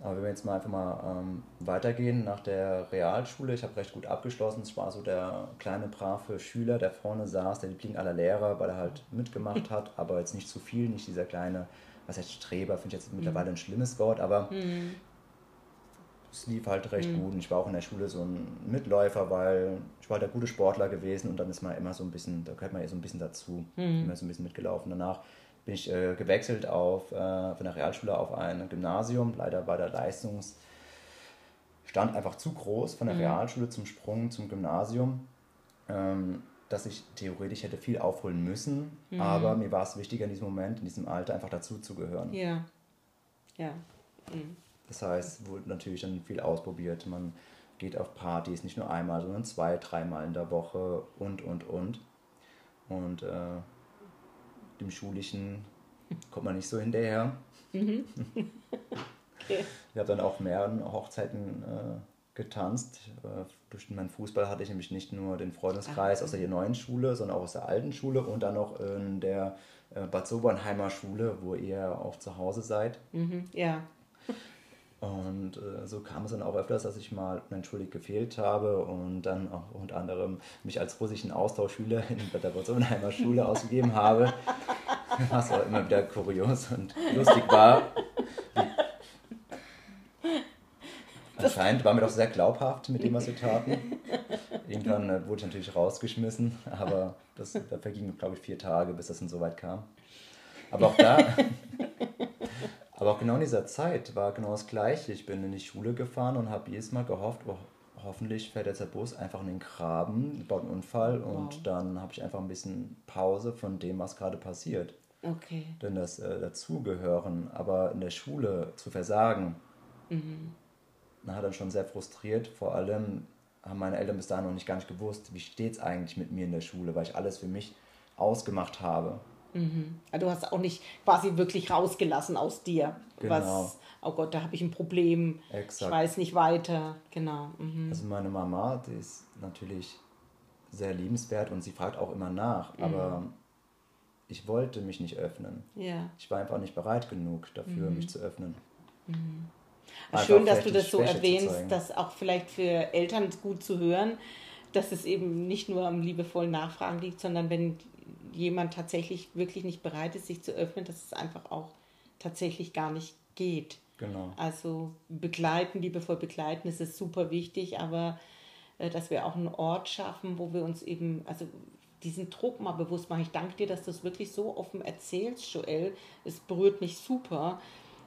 Aber 0.00 0.16
wenn 0.16 0.22
wir 0.24 0.30
jetzt 0.30 0.44
mal 0.44 0.56
einfach 0.56 0.68
mal 0.68 1.20
ähm, 1.20 1.44
weitergehen 1.60 2.24
nach 2.24 2.40
der 2.40 2.90
Realschule, 2.90 3.54
ich 3.54 3.62
habe 3.62 3.76
recht 3.76 3.92
gut 3.92 4.06
abgeschlossen. 4.06 4.62
Es 4.62 4.76
war 4.76 4.90
so 4.90 5.00
der 5.00 5.48
kleine, 5.60 5.86
brave 5.86 6.40
Schüler, 6.40 6.78
der 6.78 6.90
vorne 6.90 7.28
saß, 7.28 7.60
der 7.60 7.70
Liebling 7.70 7.96
aller 7.96 8.12
Lehrer, 8.12 8.58
weil 8.58 8.70
er 8.70 8.76
halt 8.76 9.04
mitgemacht 9.12 9.70
hat, 9.70 9.92
aber 9.96 10.18
jetzt 10.18 10.34
nicht 10.34 10.48
zu 10.48 10.58
viel, 10.58 10.88
nicht 10.88 11.06
dieser 11.06 11.24
kleine, 11.24 11.68
was 12.08 12.18
heißt 12.18 12.32
Streber, 12.32 12.78
finde 12.78 12.96
ich 12.96 13.04
jetzt 13.04 13.12
mittlerweile 13.12 13.50
ein 13.50 13.56
schlimmes 13.56 13.98
Wort, 14.00 14.18
aber 14.18 14.48
mhm. 14.50 14.96
Es 16.32 16.46
lief 16.46 16.66
halt 16.66 16.90
recht 16.92 17.10
mhm. 17.10 17.20
gut. 17.20 17.32
Und 17.34 17.38
ich 17.38 17.50
war 17.50 17.58
auch 17.58 17.66
in 17.66 17.74
der 17.74 17.82
Schule 17.82 18.08
so 18.08 18.22
ein 18.22 18.46
Mitläufer, 18.66 19.30
weil 19.30 19.78
ich 20.00 20.08
war 20.08 20.14
halt 20.14 20.22
der 20.22 20.30
gute 20.30 20.46
Sportler 20.46 20.88
gewesen 20.88 21.28
und 21.28 21.36
dann 21.36 21.50
ist 21.50 21.62
man 21.62 21.76
immer 21.76 21.92
so 21.92 22.02
ein 22.02 22.10
bisschen, 22.10 22.44
da 22.44 22.54
gehört 22.54 22.72
man 22.72 22.82
ja 22.82 22.88
so 22.88 22.96
ein 22.96 23.02
bisschen 23.02 23.20
dazu, 23.20 23.64
mhm. 23.76 24.04
immer 24.04 24.16
so 24.16 24.24
ein 24.24 24.28
bisschen 24.28 24.44
mitgelaufen. 24.44 24.90
Danach 24.90 25.20
bin 25.64 25.74
ich 25.74 25.92
äh, 25.92 26.14
gewechselt 26.14 26.66
auf, 26.66 27.12
äh, 27.12 27.54
von 27.54 27.64
der 27.64 27.76
Realschule 27.76 28.16
auf 28.16 28.32
ein 28.32 28.68
Gymnasium. 28.68 29.34
Leider 29.36 29.66
war 29.66 29.76
der 29.76 29.90
Leistungsstand 29.90 30.56
einfach 32.14 32.36
zu 32.36 32.52
groß 32.52 32.94
von 32.94 33.06
der 33.06 33.14
mhm. 33.14 33.22
Realschule 33.22 33.68
zum 33.68 33.84
Sprung 33.84 34.30
zum 34.30 34.48
Gymnasium, 34.48 35.28
ähm, 35.88 36.42
dass 36.70 36.86
ich 36.86 37.04
theoretisch 37.14 37.62
hätte 37.62 37.76
viel 37.76 37.98
aufholen 37.98 38.42
müssen. 38.42 38.96
Mhm. 39.10 39.20
Aber 39.20 39.54
mir 39.54 39.70
war 39.70 39.82
es 39.82 39.98
wichtiger 39.98 40.24
in 40.24 40.30
diesem 40.30 40.46
Moment, 40.46 40.78
in 40.78 40.86
diesem 40.86 41.06
Alter 41.06 41.34
einfach 41.34 41.50
dazu 41.50 41.78
zu 41.78 41.94
gehören. 41.94 42.32
Ja. 42.32 42.64
Ja. 43.58 43.72
Mhm. 44.32 44.56
Das 44.88 45.02
heißt, 45.02 45.46
wurde 45.46 45.68
natürlich 45.68 46.02
dann 46.02 46.22
viel 46.22 46.40
ausprobiert. 46.40 47.06
Man 47.06 47.32
geht 47.78 47.96
auf 47.96 48.14
Partys 48.14 48.64
nicht 48.64 48.76
nur 48.76 48.90
einmal, 48.90 49.20
sondern 49.20 49.44
zwei, 49.44 49.76
dreimal 49.76 50.24
in 50.24 50.34
der 50.34 50.50
Woche 50.50 51.02
und, 51.18 51.42
und, 51.42 51.68
und. 51.68 52.00
Und 52.88 53.22
äh, 53.22 53.60
dem 54.80 54.90
Schulischen 54.90 55.64
kommt 56.30 56.44
man 56.44 56.56
nicht 56.56 56.68
so 56.68 56.78
hinterher. 56.78 57.36
Mhm. 57.72 58.04
okay. 58.34 59.64
Ich 59.92 59.98
habe 59.98 60.06
dann 60.06 60.20
auch 60.20 60.40
mehreren 60.40 60.82
Hochzeiten 60.90 61.62
äh, 61.64 62.00
getanzt. 62.34 63.00
Äh, 63.24 63.44
durch 63.70 63.90
meinen 63.90 64.08
Fußball 64.08 64.48
hatte 64.48 64.62
ich 64.62 64.68
nämlich 64.68 64.90
nicht 64.90 65.12
nur 65.12 65.36
den 65.36 65.52
Freundeskreis 65.52 66.20
Ach. 66.20 66.24
aus 66.24 66.30
der 66.30 66.48
neuen 66.48 66.74
Schule, 66.74 67.16
sondern 67.16 67.36
auch 67.36 67.42
aus 67.42 67.52
der 67.52 67.68
alten 67.68 67.92
Schule 67.92 68.22
und 68.22 68.42
dann 68.42 68.54
noch 68.54 68.78
in 68.80 69.20
der 69.20 69.56
äh, 69.94 70.06
Bad 70.06 70.26
Sobernheimer 70.26 70.90
Schule, 70.90 71.38
wo 71.42 71.54
ihr 71.54 71.98
auch 71.98 72.18
zu 72.18 72.36
Hause 72.36 72.62
seid. 72.62 72.98
Mhm, 73.12 73.44
ja. 73.52 73.82
Und 75.02 75.56
äh, 75.56 75.84
so 75.84 75.98
kam 75.98 76.26
es 76.26 76.30
dann 76.30 76.42
auch 76.42 76.54
öfters, 76.54 76.84
dass 76.84 76.96
ich 76.96 77.10
mal 77.10 77.42
entschuldigt 77.50 77.90
gefehlt 77.90 78.38
habe 78.38 78.78
und 78.78 79.22
dann 79.22 79.50
auch 79.50 79.72
unter 79.72 79.96
anderem 79.96 80.40
mich 80.62 80.78
als 80.78 81.00
russischen 81.00 81.32
Austauschschüler 81.32 82.04
in 82.08 82.18
der 82.40 82.50
Bottenheimer 82.50 83.10
Schule 83.10 83.44
ausgegeben 83.48 83.94
habe. 83.94 84.32
Was 85.28 85.50
auch 85.50 85.66
immer 85.66 85.84
wieder 85.84 86.04
kurios 86.04 86.68
und 86.70 86.94
lustig 87.16 87.42
war. 87.48 87.82
Anscheinend 91.36 91.84
waren 91.84 91.96
wir 91.96 92.02
doch 92.02 92.08
sehr 92.08 92.28
glaubhaft 92.28 92.88
mit 92.90 93.02
dem, 93.02 93.14
was 93.14 93.26
wir 93.26 93.34
taten. 93.34 94.00
Irgendwann 94.68 95.10
äh, 95.10 95.26
wurde 95.26 95.40
ich 95.40 95.46
natürlich 95.46 95.74
rausgeschmissen, 95.74 96.56
aber 96.70 97.16
das, 97.34 97.54
da 97.54 97.76
vergingen, 97.76 98.16
glaube 98.16 98.36
ich, 98.36 98.40
vier 98.40 98.56
Tage, 98.56 98.92
bis 98.92 99.08
das 99.08 99.18
dann 99.18 99.28
so 99.28 99.40
weit 99.40 99.56
kam. 99.56 99.82
Aber 100.70 100.86
auch 100.86 100.96
da 100.96 101.18
aber 103.02 103.14
auch 103.14 103.18
genau 103.18 103.34
in 103.34 103.40
dieser 103.40 103.66
Zeit 103.66 104.14
war 104.14 104.30
genau 104.30 104.52
das 104.52 104.68
Gleiche. 104.68 105.12
Ich 105.12 105.26
bin 105.26 105.42
in 105.42 105.50
die 105.50 105.58
Schule 105.58 105.92
gefahren 105.92 106.36
und 106.36 106.48
habe 106.48 106.70
jedes 106.70 106.92
Mal 106.92 107.04
gehofft, 107.04 107.40
oh, 107.48 107.56
hoffentlich 108.04 108.52
fährt 108.52 108.66
jetzt 108.66 108.80
der 108.80 108.86
Bus 108.86 109.16
einfach 109.16 109.40
in 109.40 109.48
den 109.48 109.58
Graben, 109.58 110.44
baut 110.46 110.62
einen 110.62 110.70
Unfall 110.70 111.20
und 111.20 111.52
wow. 111.52 111.62
dann 111.64 112.00
habe 112.00 112.12
ich 112.12 112.22
einfach 112.22 112.38
ein 112.38 112.46
bisschen 112.46 113.02
Pause 113.08 113.52
von 113.52 113.80
dem, 113.80 113.98
was 113.98 114.14
gerade 114.14 114.36
passiert. 114.36 114.94
Okay. 115.20 115.66
Denn 115.82 115.96
das 115.96 116.20
äh, 116.20 116.38
Dazugehören, 116.38 117.50
aber 117.52 117.90
in 117.90 118.00
der 118.00 118.10
Schule 118.10 118.72
zu 118.76 118.92
versagen, 118.92 119.56
mhm. 120.08 120.52
hat 121.26 121.42
dann 121.42 121.52
schon 121.52 121.72
sehr 121.72 121.84
frustriert. 121.84 122.46
Vor 122.46 122.72
allem 122.72 123.26
haben 123.64 123.80
meine 123.80 123.98
Eltern 123.98 124.16
bis 124.16 124.28
dahin 124.28 124.44
noch 124.44 124.54
nicht 124.54 124.66
gar 124.66 124.76
nicht 124.76 124.86
gewusst, 124.86 125.34
wie 125.34 125.40
steht 125.40 125.72
es 125.72 125.80
eigentlich 125.80 126.16
mit 126.16 126.30
mir 126.30 126.44
in 126.44 126.52
der 126.52 126.60
Schule, 126.60 126.94
weil 126.94 127.02
ich 127.02 127.16
alles 127.16 127.38
für 127.38 127.48
mich 127.48 127.74
ausgemacht 128.16 128.80
habe. 128.80 129.18
Mhm. 129.54 130.00
Du 130.18 130.30
hast 130.30 130.52
auch 130.52 130.58
nicht 130.58 130.82
quasi 131.04 131.36
wirklich 131.36 131.70
rausgelassen 131.70 132.36
aus 132.36 132.62
dir. 132.62 132.96
Genau. 133.18 133.34
Was, 133.34 133.78
oh 134.00 134.12
Gott, 134.12 134.34
da 134.34 134.42
habe 134.42 134.54
ich 134.54 134.62
ein 134.62 134.70
Problem. 134.70 135.40
Exakt. 135.52 135.90
Ich 135.90 135.96
weiß 135.96 136.16
nicht 136.16 136.34
weiter. 136.34 136.96
Genau. 137.10 137.50
Mhm. 137.58 137.88
Also 137.90 138.04
meine 138.06 138.28
Mama, 138.28 138.82
die 138.86 138.98
ist 138.98 139.24
natürlich 139.40 139.98
sehr 140.70 140.94
liebenswert 140.94 141.50
und 141.50 141.62
sie 141.62 141.70
fragt 141.70 141.98
auch 141.98 142.12
immer 142.12 142.30
nach, 142.30 142.76
mhm. 142.78 142.84
aber 142.84 143.22
ich 144.28 144.48
wollte 144.48 144.80
mich 144.80 145.00
nicht 145.00 145.18
öffnen. 145.18 145.62
Ja. 145.74 146.08
Ich 146.18 146.30
war 146.30 146.38
einfach 146.38 146.58
nicht 146.58 146.74
bereit 146.74 147.10
genug 147.10 147.48
dafür, 147.54 147.90
mhm. 147.90 147.96
mich 147.96 148.08
zu 148.08 148.18
öffnen. 148.18 148.54
Mhm. 149.06 149.46
Schön, 150.26 150.46
dass 150.46 150.62
du 150.64 150.70
das 150.70 150.90
so 150.90 150.98
Schwäche 150.98 151.16
erwähnst, 151.16 151.64
dass 151.70 151.90
auch 151.90 152.12
vielleicht 152.12 152.50
für 152.50 152.94
Eltern 152.94 153.28
gut 153.42 153.62
zu 153.62 153.78
hören, 153.78 154.16
dass 154.72 154.92
es 154.92 155.04
eben 155.04 155.46
nicht 155.46 155.68
nur 155.68 155.86
am 155.86 156.00
liebevollen 156.00 156.50
Nachfragen 156.50 156.98
liegt, 157.00 157.20
sondern 157.20 157.50
wenn 157.50 157.76
jemand 158.32 158.74
tatsächlich 158.74 159.28
wirklich 159.34 159.64
nicht 159.64 159.82
bereit 159.82 160.14
ist, 160.16 160.26
sich 160.26 160.42
zu 160.42 160.52
öffnen, 160.52 160.84
dass 160.84 161.04
es 161.04 161.12
einfach 161.12 161.50
auch 161.50 161.68
tatsächlich 162.18 162.72
gar 162.72 162.90
nicht 162.90 163.14
geht. 163.34 163.78
Genau. 163.98 164.32
Also 164.36 164.92
begleiten, 165.08 165.80
liebevoll 165.80 166.16
begleiten, 166.16 166.68
das 166.68 166.80
ist 166.80 166.96
super 166.96 167.30
wichtig, 167.30 167.78
aber 167.78 168.18
äh, 168.78 168.90
dass 168.90 169.10
wir 169.10 169.26
auch 169.26 169.36
einen 169.36 169.48
Ort 169.48 169.88
schaffen, 169.88 170.38
wo 170.38 170.52
wir 170.52 170.64
uns 170.64 170.82
eben, 170.82 171.22
also 171.26 171.46
diesen 172.02 172.30
Druck 172.30 172.60
mal 172.60 172.72
bewusst 172.72 173.08
machen. 173.10 173.22
Ich 173.22 173.30
danke 173.30 173.56
dir, 173.56 173.66
dass 173.66 173.84
du 173.84 173.90
es 173.90 174.02
wirklich 174.02 174.32
so 174.32 174.56
offen 174.56 174.82
erzählst, 174.82 175.52
Joel. 175.54 175.94
Es 176.24 176.40
berührt 176.40 176.80
mich 176.80 176.98
super, 176.98 177.60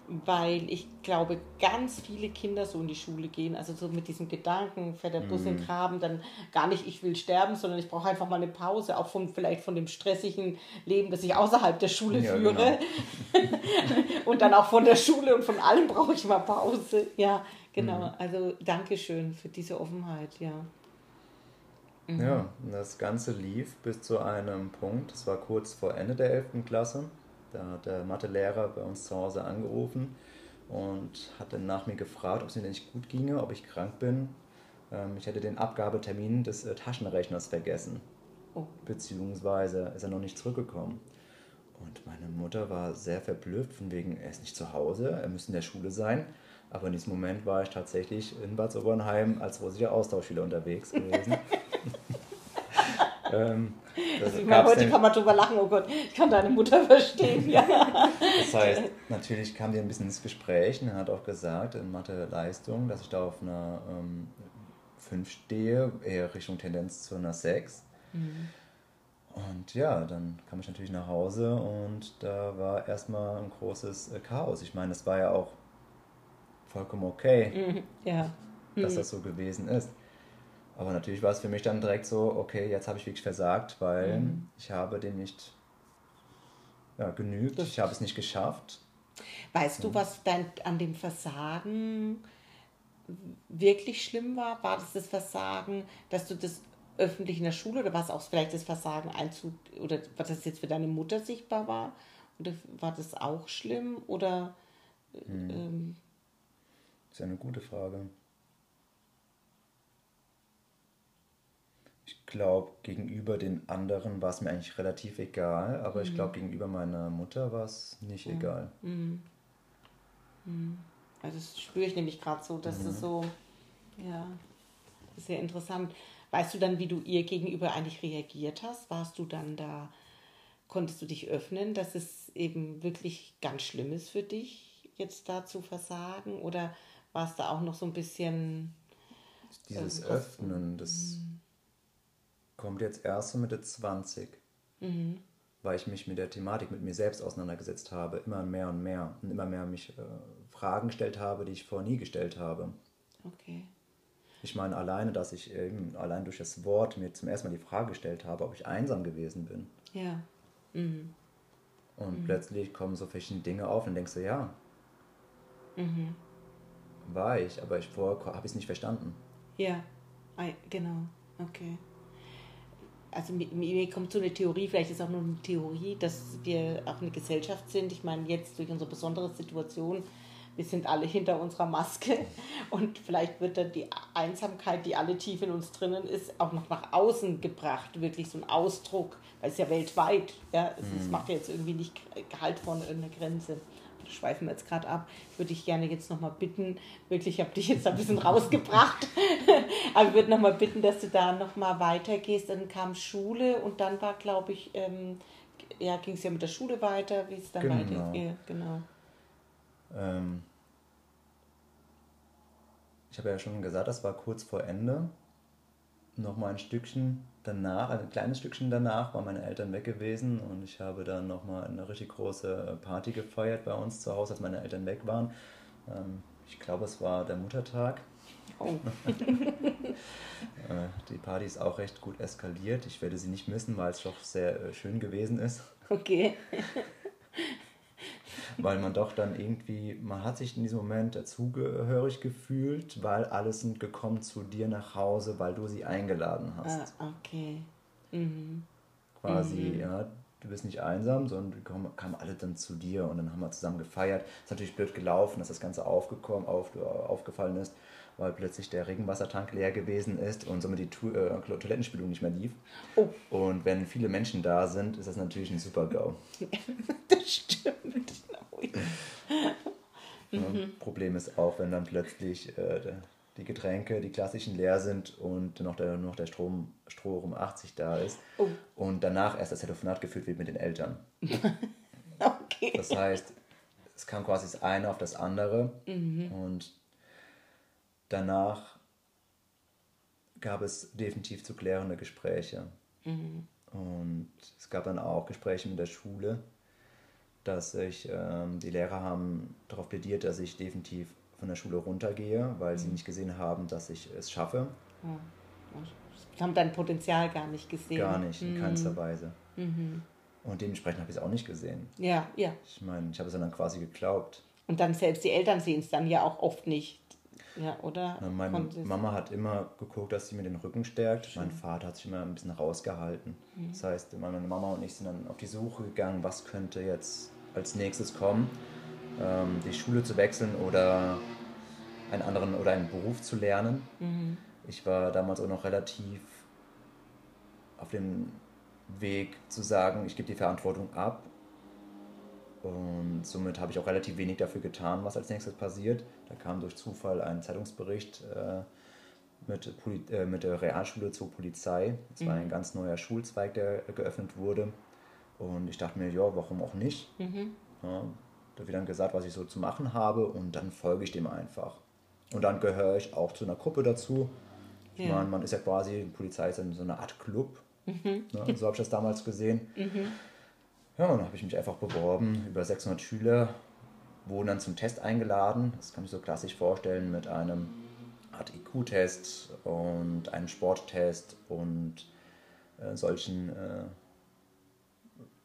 weil 0.07 0.69
ich 0.69 0.87
glaube, 1.03 1.37
ganz 1.59 2.01
viele 2.01 2.29
Kinder 2.29 2.65
so 2.65 2.79
in 2.79 2.87
die 2.87 2.95
Schule 2.95 3.27
gehen, 3.27 3.55
also 3.55 3.73
so 3.73 3.87
mit 3.87 4.07
diesem 4.07 4.27
Gedanken, 4.27 4.95
fährt 4.95 5.13
der 5.13 5.21
Bus 5.21 5.41
in 5.41 5.45
den 5.45 5.55
mhm. 5.57 5.65
Graben, 5.65 5.99
dann 5.99 6.21
gar 6.51 6.67
nicht, 6.67 6.85
ich 6.87 7.03
will 7.03 7.15
sterben, 7.15 7.55
sondern 7.55 7.79
ich 7.79 7.87
brauche 7.87 8.09
einfach 8.09 8.29
mal 8.29 8.37
eine 8.37 8.47
Pause, 8.47 8.97
auch 8.97 9.07
von 9.07 9.29
vielleicht 9.29 9.61
von 9.61 9.75
dem 9.75 9.87
stressigen 9.87 10.57
Leben, 10.85 11.11
das 11.11 11.23
ich 11.23 11.35
außerhalb 11.35 11.79
der 11.79 11.87
Schule 11.87 12.19
ja, 12.19 12.35
führe. 12.35 12.79
Genau. 13.33 13.57
und 14.25 14.41
dann 14.41 14.53
auch 14.53 14.65
von 14.65 14.85
der 14.85 14.95
Schule 14.95 15.35
und 15.35 15.43
von 15.43 15.59
allem 15.59 15.87
brauche 15.87 16.13
ich 16.13 16.25
mal 16.25 16.39
Pause. 16.39 17.07
Ja, 17.17 17.45
genau. 17.73 17.97
Mhm. 17.97 18.13
Also 18.19 18.53
Dankeschön 18.63 19.33
für 19.33 19.49
diese 19.49 19.79
Offenheit, 19.79 20.39
ja. 20.39 20.53
Mhm. 22.07 22.21
Ja, 22.21 22.45
das 22.71 22.97
Ganze 22.97 23.31
lief 23.31 23.75
bis 23.77 24.01
zu 24.01 24.19
einem 24.19 24.69
Punkt, 24.69 25.11
es 25.13 25.25
war 25.25 25.37
kurz 25.37 25.73
vor 25.73 25.95
Ende 25.95 26.15
der 26.15 26.31
11. 26.31 26.65
Klasse 26.65 27.05
da 27.55 27.71
hat 27.71 27.85
der 27.85 28.03
Mathelehrer 28.03 28.67
bei 28.69 28.81
uns 28.81 29.05
zu 29.05 29.15
Hause 29.15 29.43
angerufen 29.43 30.15
und 30.69 31.31
hat 31.39 31.53
dann 31.53 31.65
nach 31.65 31.87
mir 31.87 31.95
gefragt, 31.95 32.43
ob 32.43 32.49
es 32.49 32.55
mir 32.55 32.63
denn 32.63 32.71
nicht 32.71 32.91
gut 32.91 33.09
ginge, 33.09 33.41
ob 33.41 33.51
ich 33.51 33.65
krank 33.65 33.99
bin. 33.99 34.29
Ähm, 34.91 35.17
ich 35.17 35.25
hätte 35.25 35.39
den 35.39 35.57
Abgabetermin 35.57 36.43
des 36.43 36.65
äh, 36.65 36.75
Taschenrechners 36.75 37.47
vergessen. 37.47 38.01
Oh. 38.53 38.65
Beziehungsweise 38.85 39.91
ist 39.95 40.03
er 40.03 40.09
noch 40.09 40.19
nicht 40.19 40.37
zurückgekommen. 40.37 40.99
Und 41.81 42.05
meine 42.05 42.27
Mutter 42.27 42.69
war 42.69 42.93
sehr 42.93 43.21
verblüfft, 43.21 43.73
von 43.73 43.91
wegen, 43.91 44.17
er 44.17 44.29
ist 44.29 44.41
nicht 44.41 44.55
zu 44.55 44.73
Hause, 44.73 45.11
er 45.11 45.27
müsste 45.27 45.51
in 45.51 45.55
der 45.55 45.61
Schule 45.61 45.91
sein. 45.91 46.25
Aber 46.69 46.87
in 46.87 46.93
diesem 46.93 47.13
Moment 47.13 47.45
war 47.45 47.63
ich 47.63 47.69
tatsächlich 47.69 48.35
in 48.43 48.55
Bad 48.55 48.71
Sobernheim 48.71 49.41
als 49.41 49.61
russischer 49.61 49.91
Austauschschüler 49.91 50.43
unterwegs 50.43 50.91
gewesen. 50.91 51.37
ähm, 53.35 53.73
also 54.23 54.39
ich 54.39 54.45
meine, 54.45 54.65
heute 54.65 54.89
kann 54.89 55.01
man 55.01 55.13
drüber 55.13 55.33
lachen, 55.33 55.57
oh 55.59 55.67
Gott, 55.67 55.87
ich 55.89 56.13
kann 56.13 56.29
deine 56.29 56.49
Mutter 56.49 56.83
verstehen, 56.85 57.49
ja. 57.49 57.65
Das 58.19 58.53
heißt, 58.53 58.83
natürlich 59.09 59.55
kam 59.55 59.71
die 59.71 59.79
ein 59.79 59.87
bisschen 59.87 60.07
ins 60.07 60.21
Gespräch 60.21 60.81
und 60.81 60.93
hat 60.93 61.09
auch 61.09 61.23
gesagt, 61.23 61.75
in 61.75 61.91
Mathe-Leistung, 61.91 62.87
dass 62.87 63.01
ich 63.01 63.09
da 63.09 63.25
auf 63.25 63.41
einer 63.41 63.81
ähm, 63.89 64.27
5 64.97 65.29
stehe, 65.29 65.91
eher 66.03 66.33
Richtung 66.33 66.57
Tendenz 66.57 67.03
zu 67.03 67.15
einer 67.15 67.33
6. 67.33 67.83
Mhm. 68.13 68.49
Und 69.35 69.73
ja, 69.73 70.05
dann 70.05 70.39
kam 70.49 70.61
ich 70.61 70.67
natürlich 70.67 70.91
nach 70.91 71.07
Hause 71.07 71.55
und 71.55 72.13
da 72.23 72.57
war 72.57 72.87
erstmal 72.87 73.37
ein 73.37 73.51
großes 73.59 74.13
äh, 74.13 74.19
Chaos. 74.19 74.61
Ich 74.61 74.73
meine, 74.73 74.93
es 74.93 75.05
war 75.05 75.17
ja 75.17 75.31
auch 75.31 75.51
vollkommen 76.69 77.03
okay, 77.03 77.51
mhm. 77.53 77.83
ja. 78.09 78.31
dass 78.75 78.93
mhm. 78.93 78.97
das 78.97 79.09
so 79.09 79.19
gewesen 79.19 79.67
ist. 79.67 79.89
Aber 80.77 80.91
natürlich 80.91 81.21
war 81.21 81.31
es 81.31 81.39
für 81.39 81.47
mich 81.47 81.61
dann 81.61 81.79
direkt 81.79 82.05
so, 82.05 82.35
okay, 82.35 82.69
jetzt 82.69 82.87
habe 82.87 82.99
ich 82.99 83.05
wirklich 83.05 83.23
versagt, 83.23 83.77
weil 83.79 84.19
mhm. 84.19 84.49
ich 84.57 84.71
habe 84.71 84.99
dem 84.99 85.17
nicht 85.17 85.53
ja, 86.97 87.11
genügt, 87.11 87.59
ich 87.59 87.79
habe 87.79 87.91
es 87.91 88.01
nicht 88.01 88.15
geschafft. 88.15 88.79
Weißt 89.53 89.83
du, 89.83 89.93
was 89.93 90.21
dein, 90.23 90.45
an 90.65 90.77
dem 90.77 90.93
Versagen 90.93 92.23
wirklich 93.47 94.03
schlimm 94.03 94.35
war? 94.35 94.61
War 94.63 94.77
das 94.77 94.93
das 94.93 95.07
Versagen, 95.07 95.83
dass 96.09 96.27
du 96.27 96.35
das 96.35 96.61
öffentlich 96.97 97.37
in 97.37 97.43
der 97.43 97.51
Schule 97.51 97.81
oder 97.81 97.93
war 97.93 98.03
es 98.03 98.09
auch 98.09 98.21
vielleicht 98.21 98.53
das 98.53 98.63
Versagen 98.63 99.09
Einzug 99.09 99.53
oder 99.79 99.99
was 100.17 100.29
das 100.29 100.45
jetzt 100.45 100.59
für 100.59 100.67
deine 100.67 100.87
Mutter 100.87 101.19
sichtbar 101.19 101.67
war? 101.67 101.93
Oder 102.39 102.53
war 102.79 102.93
das 102.93 103.13
auch 103.13 103.47
schlimm 103.47 104.01
oder? 104.07 104.55
Hm. 105.13 105.49
Ähm, 105.49 105.95
das 107.09 107.19
ist 107.19 107.25
eine 107.25 107.37
gute 107.37 107.61
Frage. 107.61 108.09
Glaube, 112.25 112.71
gegenüber 112.83 113.37
den 113.37 113.67
anderen 113.67 114.21
war 114.21 114.29
es 114.29 114.41
mir 114.41 114.49
eigentlich 114.49 114.77
relativ 114.77 115.19
egal, 115.19 115.81
aber 115.81 116.01
mhm. 116.01 116.07
ich 116.07 116.15
glaube, 116.15 116.33
gegenüber 116.33 116.67
meiner 116.67 117.09
Mutter 117.09 117.51
war 117.51 117.65
es 117.65 117.97
nicht 118.01 118.27
mhm. 118.27 118.33
egal. 118.33 118.71
Mhm. 118.81 119.21
Also 121.21 121.37
das 121.37 121.59
spüre 121.59 121.85
ich 121.85 121.95
nämlich 121.95 122.21
gerade 122.21 122.43
so, 122.43 122.57
dass 122.57 122.79
es 122.79 122.97
mhm. 122.97 122.99
so, 122.99 123.25
ja, 123.97 124.27
sehr 125.17 125.39
interessant. 125.39 125.93
Weißt 126.31 126.53
du 126.53 126.59
dann, 126.59 126.77
wie 126.77 126.87
du 126.87 127.01
ihr 127.01 127.23
gegenüber 127.23 127.73
eigentlich 127.73 128.03
reagiert 128.03 128.61
hast? 128.63 128.89
Warst 128.89 129.17
du 129.17 129.25
dann 129.25 129.55
da, 129.55 129.89
konntest 130.67 131.01
du 131.01 131.05
dich 131.05 131.29
öffnen, 131.29 131.73
dass 131.73 131.95
es 131.95 132.29
eben 132.35 132.83
wirklich 132.83 133.35
ganz 133.41 133.63
schlimm 133.63 133.93
ist 133.93 134.09
für 134.09 134.23
dich, 134.23 134.89
jetzt 134.97 135.29
da 135.29 135.45
zu 135.45 135.61
versagen? 135.61 136.41
Oder 136.41 136.75
war 137.13 137.27
es 137.27 137.35
da 137.35 137.49
auch 137.49 137.61
noch 137.61 137.75
so 137.75 137.85
ein 137.85 137.93
bisschen... 137.93 138.73
Dieses 139.69 140.01
äh, 140.01 140.07
Öffnen, 140.07 140.77
das 140.77 141.19
mhm 141.19 141.35
kommt 142.57 142.81
jetzt 142.81 143.05
erst 143.05 143.31
so 143.31 143.37
Mitte 143.37 143.61
20, 143.61 144.29
mhm. 144.79 145.19
weil 145.61 145.75
ich 145.75 145.87
mich 145.87 146.07
mit 146.07 146.17
der 146.17 146.29
Thematik 146.29 146.71
mit 146.71 146.81
mir 146.81 146.93
selbst 146.93 147.21
auseinandergesetzt 147.21 147.91
habe, 147.91 148.17
immer 148.25 148.43
mehr 148.43 148.69
und 148.69 148.81
mehr 148.81 149.15
und 149.21 149.31
immer 149.31 149.45
mehr 149.45 149.65
mich 149.65 149.97
äh, 149.97 150.01
Fragen 150.49 150.87
gestellt 150.87 151.19
habe, 151.19 151.45
die 151.45 151.51
ich 151.51 151.65
vorher 151.65 151.87
nie 151.87 151.97
gestellt 151.97 152.39
habe. 152.39 152.71
Okay. 153.23 153.63
Ich 154.43 154.55
meine, 154.55 154.77
alleine, 154.77 155.11
dass 155.11 155.33
ich 155.33 155.53
eben 155.55 155.95
allein 155.95 156.23
durch 156.23 156.37
das 156.37 156.63
Wort 156.63 156.97
mir 156.97 157.11
zum 157.13 157.29
ersten 157.29 157.47
Mal 157.47 157.57
die 157.57 157.63
Frage 157.63 157.89
gestellt 157.89 158.25
habe, 158.25 158.43
ob 158.43 158.53
ich 158.53 158.67
einsam 158.67 159.03
gewesen 159.03 159.45
bin. 159.45 159.67
Ja. 159.91 160.19
Mhm. 160.73 161.13
Und 161.97 162.21
mhm. 162.21 162.23
plötzlich 162.25 162.73
kommen 162.73 162.95
so 162.95 163.07
verschiedene 163.07 163.43
Dinge 163.43 163.67
auf 163.67 163.87
und 163.87 163.95
denkst 163.95 164.13
du, 164.13 164.21
ja, 164.21 164.53
mhm. 165.75 166.13
war 167.07 167.39
ich, 167.39 167.61
aber 167.61 167.79
ich 167.79 167.87
vorher 167.87 168.23
habe 168.25 168.39
ich 168.39 168.51
es 168.51 168.55
nicht 168.55 168.65
verstanden. 168.65 169.15
Ja, 169.57 169.83
genau, 170.69 171.05
okay 171.39 171.77
also 173.15 173.33
mir, 173.33 173.89
kommt 173.89 174.11
so 174.11 174.19
eine 174.19 174.33
Theorie, 174.33 174.67
vielleicht 174.67 174.91
ist 174.91 175.01
auch 175.01 175.09
nur 175.09 175.21
eine 175.21 175.37
Theorie, 175.41 175.95
dass 175.97 176.37
wir 176.43 176.81
auch 176.85 177.01
eine 177.01 177.11
Gesellschaft 177.11 177.69
sind. 177.69 177.91
Ich 177.91 178.03
meine, 178.03 178.27
jetzt 178.27 178.59
durch 178.59 178.69
unsere 178.69 178.89
besondere 178.89 179.33
Situation, 179.33 180.03
wir 180.55 180.65
sind 180.65 180.85
alle 180.85 181.05
hinter 181.05 181.39
unserer 181.41 181.65
Maske 181.65 182.25
und 182.69 182.97
vielleicht 182.99 183.39
wird 183.41 183.57
dann 183.57 183.71
die 183.71 183.87
Einsamkeit, 184.13 184.85
die 184.85 184.95
alle 184.95 185.17
tief 185.17 185.41
in 185.41 185.51
uns 185.51 185.71
drinnen 185.71 186.05
ist, 186.05 186.33
auch 186.39 186.51
noch 186.51 186.69
nach 186.69 186.93
außen 186.93 187.41
gebracht, 187.41 187.99
wirklich 187.99 188.29
so 188.29 188.37
ein 188.37 188.49
Ausdruck, 188.49 189.17
weil 189.41 189.49
es 189.49 189.57
ja 189.57 189.69
weltweit, 189.69 190.33
ja, 190.53 190.73
es, 190.77 191.05
mhm. 191.05 191.11
macht 191.11 191.29
ja 191.29 191.35
jetzt 191.35 191.49
irgendwie 191.49 191.73
nicht 191.73 191.93
Gehalt 192.29 192.59
von 192.59 192.81
irgendeiner 192.81 193.13
Grenze 193.13 193.57
schweifen 194.09 194.47
wir 194.47 194.51
jetzt 194.51 194.67
gerade 194.67 194.87
ab. 194.87 195.07
Ich 195.31 195.39
würde 195.39 195.49
dich 195.49 195.65
gerne 195.65 195.85
jetzt 195.85 196.09
nochmal 196.09 196.33
bitten, 196.37 196.77
wirklich, 197.09 197.35
ich 197.35 197.41
habe 197.41 197.53
dich 197.53 197.67
jetzt 197.67 197.85
ein 197.87 197.95
bisschen 197.95 198.17
rausgebracht, 198.17 199.07
aber 199.93 200.09
ich 200.09 200.13
würde 200.13 200.29
nochmal 200.29 200.53
bitten, 200.53 200.81
dass 200.81 200.99
du 200.99 201.07
da 201.07 201.33
nochmal 201.33 201.79
weitergehst. 201.79 202.49
Dann 202.49 202.67
kam 202.67 202.95
Schule 202.95 203.57
und 203.57 203.79
dann 203.79 204.01
war, 204.01 204.13
glaube 204.15 204.53
ich, 204.53 204.71
ähm, 204.73 205.19
ja, 205.79 205.97
ging 205.97 206.15
es 206.15 206.23
ja 206.23 206.31
mit 206.31 206.41
der 206.41 206.47
Schule 206.47 206.81
weiter, 206.81 207.29
wie 207.29 207.35
es 207.35 207.51
dann 207.51 207.63
genau. 207.63 207.75
weitergeht. 207.75 208.37
Genau. 208.45 208.81
Ähm, 209.95 210.43
ich 213.11 213.17
habe 213.17 213.29
ja 213.29 213.39
schon 213.39 213.61
gesagt, 213.61 213.87
das 213.87 214.03
war 214.03 214.13
kurz 214.13 214.43
vor 214.43 214.63
Ende. 214.63 215.09
Nochmal 216.17 216.51
ein 216.51 216.59
Stückchen 216.59 217.23
danach, 217.45 217.89
ein 217.89 218.09
kleines 218.09 218.39
Stückchen 218.39 218.69
danach, 218.69 219.13
waren 219.13 219.25
meine 219.25 219.43
Eltern 219.43 219.71
weg 219.71 219.83
gewesen 219.83 220.39
und 220.39 220.63
ich 220.63 220.79
habe 220.79 221.03
dann 221.03 221.27
nochmal 221.27 221.65
eine 221.65 221.87
richtig 221.87 222.09
große 222.09 222.79
Party 222.81 223.11
gefeiert 223.11 223.65
bei 223.65 223.73
uns 223.73 224.01
zu 224.01 224.13
Hause, 224.13 224.33
als 224.33 224.41
meine 224.41 224.61
Eltern 224.61 224.85
weg 224.85 225.01
waren. 225.05 225.31
Ähm, 225.87 226.21
ich 226.47 226.59
glaube, 226.59 226.85
es 226.85 227.01
war 227.01 227.25
der 227.25 227.35
Muttertag. 227.35 228.01
Oh. 228.59 228.73
Äh, 230.69 230.87
die 231.09 231.17
Party 231.17 231.45
ist 231.45 231.59
auch 231.59 231.77
recht 231.77 232.01
gut 232.01 232.19
eskaliert. 232.19 232.85
Ich 232.85 233.01
werde 233.01 233.17
sie 233.17 233.29
nicht 233.29 233.47
missen, 233.47 233.77
weil 233.77 233.91
es 233.91 234.03
doch 234.03 234.19
sehr 234.21 234.59
äh, 234.59 234.73
schön 234.73 234.99
gewesen 234.99 235.39
ist. 235.39 235.61
Okay. 235.89 236.35
weil 238.57 238.79
man 238.79 238.93
doch 238.93 239.13
dann 239.13 239.35
irgendwie, 239.39 239.99
man 240.01 240.23
hat 240.23 240.37
sich 240.37 240.57
in 240.57 240.63
diesem 240.63 240.79
Moment 240.79 241.15
dazugehörig 241.15 242.21
gefühlt, 242.21 243.03
weil 243.03 243.25
alles 243.25 243.61
sind 243.61 243.79
gekommen 243.79 244.21
zu 244.21 244.43
dir 244.43 244.67
nach 244.67 244.95
Hause, 244.95 245.39
weil 245.39 245.53
du 245.53 245.67
sie 245.67 245.85
eingeladen 245.85 246.53
hast. 246.57 246.93
Ah, 246.99 247.13
okay. 247.19 247.61
Mhm. 248.11 248.63
Quasi, 249.21 249.55
mhm. 249.55 249.79
ja, 249.79 250.05
du 250.41 250.47
bist 250.49 250.65
nicht 250.65 250.81
einsam, 250.81 251.27
sondern 251.27 251.63
kamen, 251.63 251.95
kamen 251.95 252.15
alle 252.15 252.33
dann 252.33 252.55
zu 252.55 252.75
dir 252.75 253.09
und 253.09 253.17
dann 253.17 253.31
haben 253.31 253.39
wir 253.39 253.51
zusammen 253.51 253.79
gefeiert. 253.79 254.25
Ist 254.43 254.51
natürlich 254.51 254.75
blöd 254.75 254.93
gelaufen, 254.93 255.39
dass 255.39 255.47
das 255.47 255.59
Ganze 255.59 255.85
aufgekommen, 255.85 256.47
auf, 256.47 256.75
aufgefallen 256.77 257.57
ist, 257.57 257.73
weil 258.17 258.31
plötzlich 258.31 258.69
der 258.69 258.87
Regenwassertank 258.87 259.51
leer 259.53 259.71
gewesen 259.71 260.19
ist 260.19 260.45
und 260.47 260.61
somit 260.61 260.79
die 260.79 260.87
tu 260.87 261.09
äh, 261.09 261.41
Toilettenspülung 261.41 262.09
nicht 262.09 262.21
mehr 262.21 262.31
lief. 262.31 262.51
Oh. 262.95 263.09
Und 263.29 263.65
wenn 263.65 263.85
viele 263.85 264.07
Menschen 264.07 264.41
da 264.41 264.67
sind, 264.67 264.97
ist 264.97 265.07
das 265.07 265.17
natürlich 265.17 265.51
ein 265.51 265.59
super 265.59 265.87
GO. 265.87 266.15
das 267.07 267.29
stimmt. 267.29 268.13
Problem 270.95 271.17
ist 271.17 271.37
auch, 271.37 271.59
wenn 271.59 271.71
dann 271.71 271.83
plötzlich 271.83 272.57
äh, 272.57 272.79
die 273.35 273.43
Getränke, 273.43 273.99
die 273.99 274.11
klassischen 274.11 274.55
leer 274.55 274.79
sind 274.79 275.19
und 275.19 275.59
noch 275.59 275.75
der, 275.75 275.97
noch 275.97 276.15
der 276.15 276.25
Strom, 276.25 276.73
Stroh 276.87 277.17
um 277.17 277.33
80 277.33 277.75
da 277.75 277.97
ist. 277.97 278.17
Oh. 278.37 278.47
Und 278.77 279.03
danach 279.03 279.37
erst 279.37 279.51
das 279.51 279.59
Telefonat 279.59 279.99
geführt 279.99 280.25
wird 280.25 280.37
mit 280.37 280.47
den 280.47 280.55
Eltern. 280.55 280.97
okay. 282.19 282.71
Das 282.77 282.95
heißt, 282.95 283.33
es 283.93 284.07
kam 284.07 284.23
quasi 284.23 284.45
das 284.45 284.63
eine 284.63 284.89
auf 284.89 284.97
das 284.97 285.17
andere 285.17 285.73
mhm. 285.85 286.31
und 286.31 286.73
danach 288.07 288.77
gab 290.39 290.61
es 290.61 290.93
definitiv 290.93 291.43
zu 291.43 291.55
klärende 291.55 291.97
Gespräche. 291.97 292.67
Mhm. 293.03 293.45
Und 293.73 294.31
es 294.57 294.69
gab 294.69 294.85
dann 294.85 294.97
auch 294.97 295.25
Gespräche 295.25 295.67
mit 295.67 295.77
der 295.77 295.87
Schule, 295.87 296.41
dass 297.45 297.73
ich, 297.75 298.09
ähm, 298.11 298.59
die 298.59 298.71
Lehrer 298.71 299.01
haben 299.01 299.55
darauf 299.67 299.87
plädiert, 299.87 300.23
dass 300.23 300.39
ich 300.39 300.57
definitiv 300.57 301.07
von 301.39 301.47
der 301.47 301.55
Schule 301.55 301.77
runtergehe, 301.77 302.55
weil 302.59 302.73
mhm. 302.73 302.79
sie 302.79 302.87
nicht 302.89 303.05
gesehen 303.05 303.37
haben, 303.37 303.67
dass 303.67 303.89
ich 303.89 304.09
es 304.17 304.31
schaffe. 304.31 304.67
Ja. 305.03 305.17
Sie 306.35 306.43
haben 306.43 306.53
dein 306.53 306.73
Potenzial 306.73 307.29
gar 307.29 307.47
nicht 307.47 307.69
gesehen. 307.69 307.99
Gar 307.99 308.19
nicht, 308.19 308.41
in 308.41 308.57
mhm. 308.57 308.61
keinster 308.61 308.95
Weise. 308.95 309.31
Mhm. 309.55 310.01
Und 310.43 310.61
dementsprechend 310.61 311.01
habe 311.01 311.09
ich 311.09 311.17
es 311.17 311.21
auch 311.21 311.29
nicht 311.29 311.45
gesehen. 311.45 311.87
Ja, 311.97 312.27
ja. 312.35 312.53
Ich 312.65 312.81
meine, 312.81 313.09
ich 313.11 313.19
habe 313.19 313.29
es 313.29 313.33
dann 313.33 313.51
quasi 313.51 313.79
geglaubt. 313.79 314.43
Und 314.67 314.79
dann 314.79 314.93
selbst 314.93 315.23
die 315.23 315.31
Eltern 315.31 315.59
sehen 315.59 315.79
es 315.79 315.89
dann 315.89 316.07
ja 316.07 316.23
auch 316.23 316.39
oft 316.39 316.67
nicht. 316.67 316.99
Ja, 317.55 317.77
oder? 317.81 318.17
Na, 318.19 318.29
meine 318.29 318.67
Mama 318.83 319.13
hat 319.13 319.31
immer 319.31 319.69
geguckt, 319.79 320.11
dass 320.11 320.27
sie 320.27 320.35
mir 320.35 320.43
den 320.43 320.57
Rücken 320.57 320.83
stärkt. 320.83 321.27
Schön. 321.27 321.43
Mein 321.43 321.51
Vater 321.51 321.87
hat 321.87 321.95
sich 321.95 322.07
immer 322.07 322.21
ein 322.21 322.33
bisschen 322.33 322.51
rausgehalten. 322.51 323.35
Mhm. 323.55 323.69
Das 323.69 323.83
heißt, 323.83 324.19
meine 324.19 324.39
Mama 324.39 324.73
und 324.73 324.83
ich 324.83 324.93
sind 324.93 325.05
dann 325.05 325.27
auf 325.27 325.37
die 325.37 325.45
Suche 325.45 325.83
gegangen, 325.83 326.23
was 326.23 326.43
könnte 326.45 326.81
jetzt 326.81 327.31
als 327.55 327.75
nächstes 327.75 328.13
kommen. 328.13 328.49
Ähm, 329.21 329.59
die 329.65 329.73
Schule 329.73 330.03
zu 330.03 330.17
wechseln 330.17 330.55
oder 330.55 331.17
einen 332.11 332.21
anderen 332.21 332.55
oder 332.55 332.71
einen 332.71 332.89
Beruf 332.89 333.21
zu 333.21 333.35
lernen. 333.35 333.81
Mhm. 333.99 334.37
Ich 334.67 334.85
war 334.85 335.11
damals 335.11 335.39
auch 335.39 335.47
noch 335.47 335.63
relativ 335.63 336.21
auf 337.77 337.89
dem 337.89 338.31
Weg 338.99 339.37
zu 339.49 339.61
sagen, 339.61 340.05
ich 340.05 340.15
gebe 340.15 340.27
die 340.27 340.35
Verantwortung 340.35 340.93
ab. 340.93 341.23
Und 342.63 343.21
somit 343.23 343.59
habe 343.59 343.71
ich 343.71 343.79
auch 343.79 343.85
relativ 343.85 344.17
wenig 344.17 344.37
dafür 344.37 344.59
getan, 344.59 345.03
was 345.03 345.17
als 345.17 345.29
nächstes 345.29 345.53
passiert. 345.53 346.03
Da 346.29 346.35
kam 346.35 346.59
durch 346.59 346.75
Zufall 346.75 347.21
ein 347.21 347.43
Zeitungsbericht 347.43 348.23
äh, 348.35 348.61
mit, 349.47 349.77
Poli 349.83 350.01
äh, 350.11 350.25
mit 350.25 350.43
der 350.43 350.61
Realschule 350.61 351.11
zur 351.11 351.31
Polizei. 351.31 351.97
Das 352.11 352.21
mhm. 352.21 352.25
war 352.27 352.35
ein 352.35 352.49
ganz 352.49 352.73
neuer 352.73 352.97
Schulzweig, 352.97 353.53
der 353.53 353.83
geöffnet 353.95 354.35
wurde. 354.37 354.73
Und 355.39 355.69
ich 355.69 355.77
dachte 355.77 355.99
mir, 355.99 356.09
ja, 356.09 356.35
warum 356.35 356.61
auch 356.61 356.73
nicht? 356.73 357.07
Mhm. 357.19 357.51
Ja, 357.83 358.03
da 358.55 358.65
wird 358.65 358.75
dann 358.75 358.85
gesagt, 358.85 359.13
was 359.13 359.25
ich 359.25 359.33
so 359.33 359.43
zu 359.43 359.59
machen 359.59 359.93
habe 359.93 360.25
und 360.27 360.55
dann 360.55 360.71
folge 360.71 361.03
ich 361.03 361.11
dem 361.11 361.27
einfach. 361.27 361.75
Und 362.33 362.43
dann 362.43 362.59
gehöre 362.59 362.97
ich 362.97 363.13
auch 363.13 363.33
zu 363.33 363.45
einer 363.45 363.55
Gruppe 363.55 363.83
dazu. 363.83 364.29
Ich 364.95 365.07
ja. 365.07 365.15
meine, 365.15 365.29
man 365.29 365.41
ist 365.41 365.51
ja 365.51 365.59
quasi, 365.59 366.03
die 366.03 366.09
Polizei 366.09 366.49
ist 366.49 366.55
so 366.55 366.81
eine 366.81 366.97
Art 366.97 367.19
Club. 367.19 367.59
Mhm. 367.85 368.25
Ne? 368.31 368.55
So 368.55 368.65
habe 368.65 368.75
ich 368.75 368.79
das 368.79 368.89
damals 368.89 369.23
gesehen. 369.23 369.61
Mhm. 369.75 370.11
Ja, 370.97 371.07
und 371.07 371.17
dann 371.17 371.25
habe 371.25 371.35
ich 371.35 371.43
mich 371.43 371.57
einfach 371.57 371.75
beworben. 371.75 372.45
Über 372.47 372.63
600 372.63 373.01
Schüler 373.01 373.49
wurden 374.25 374.47
dann 374.47 374.59
zum 374.59 374.75
Test 374.75 374.99
eingeladen. 375.01 375.73
Das 375.75 375.93
kann 375.93 376.05
ich 376.05 376.11
so 376.11 376.19
klassisch 376.19 376.55
vorstellen 376.55 377.11
mit 377.11 377.27
einem 377.27 377.67
Art 378.31 378.53
IQ-Test 378.55 379.53
und 379.65 380.33
einem 380.33 380.47
Sporttest 380.47 381.35
und 381.49 381.95
äh, 382.77 382.95
solchen 382.95 383.49
äh, 383.49 383.83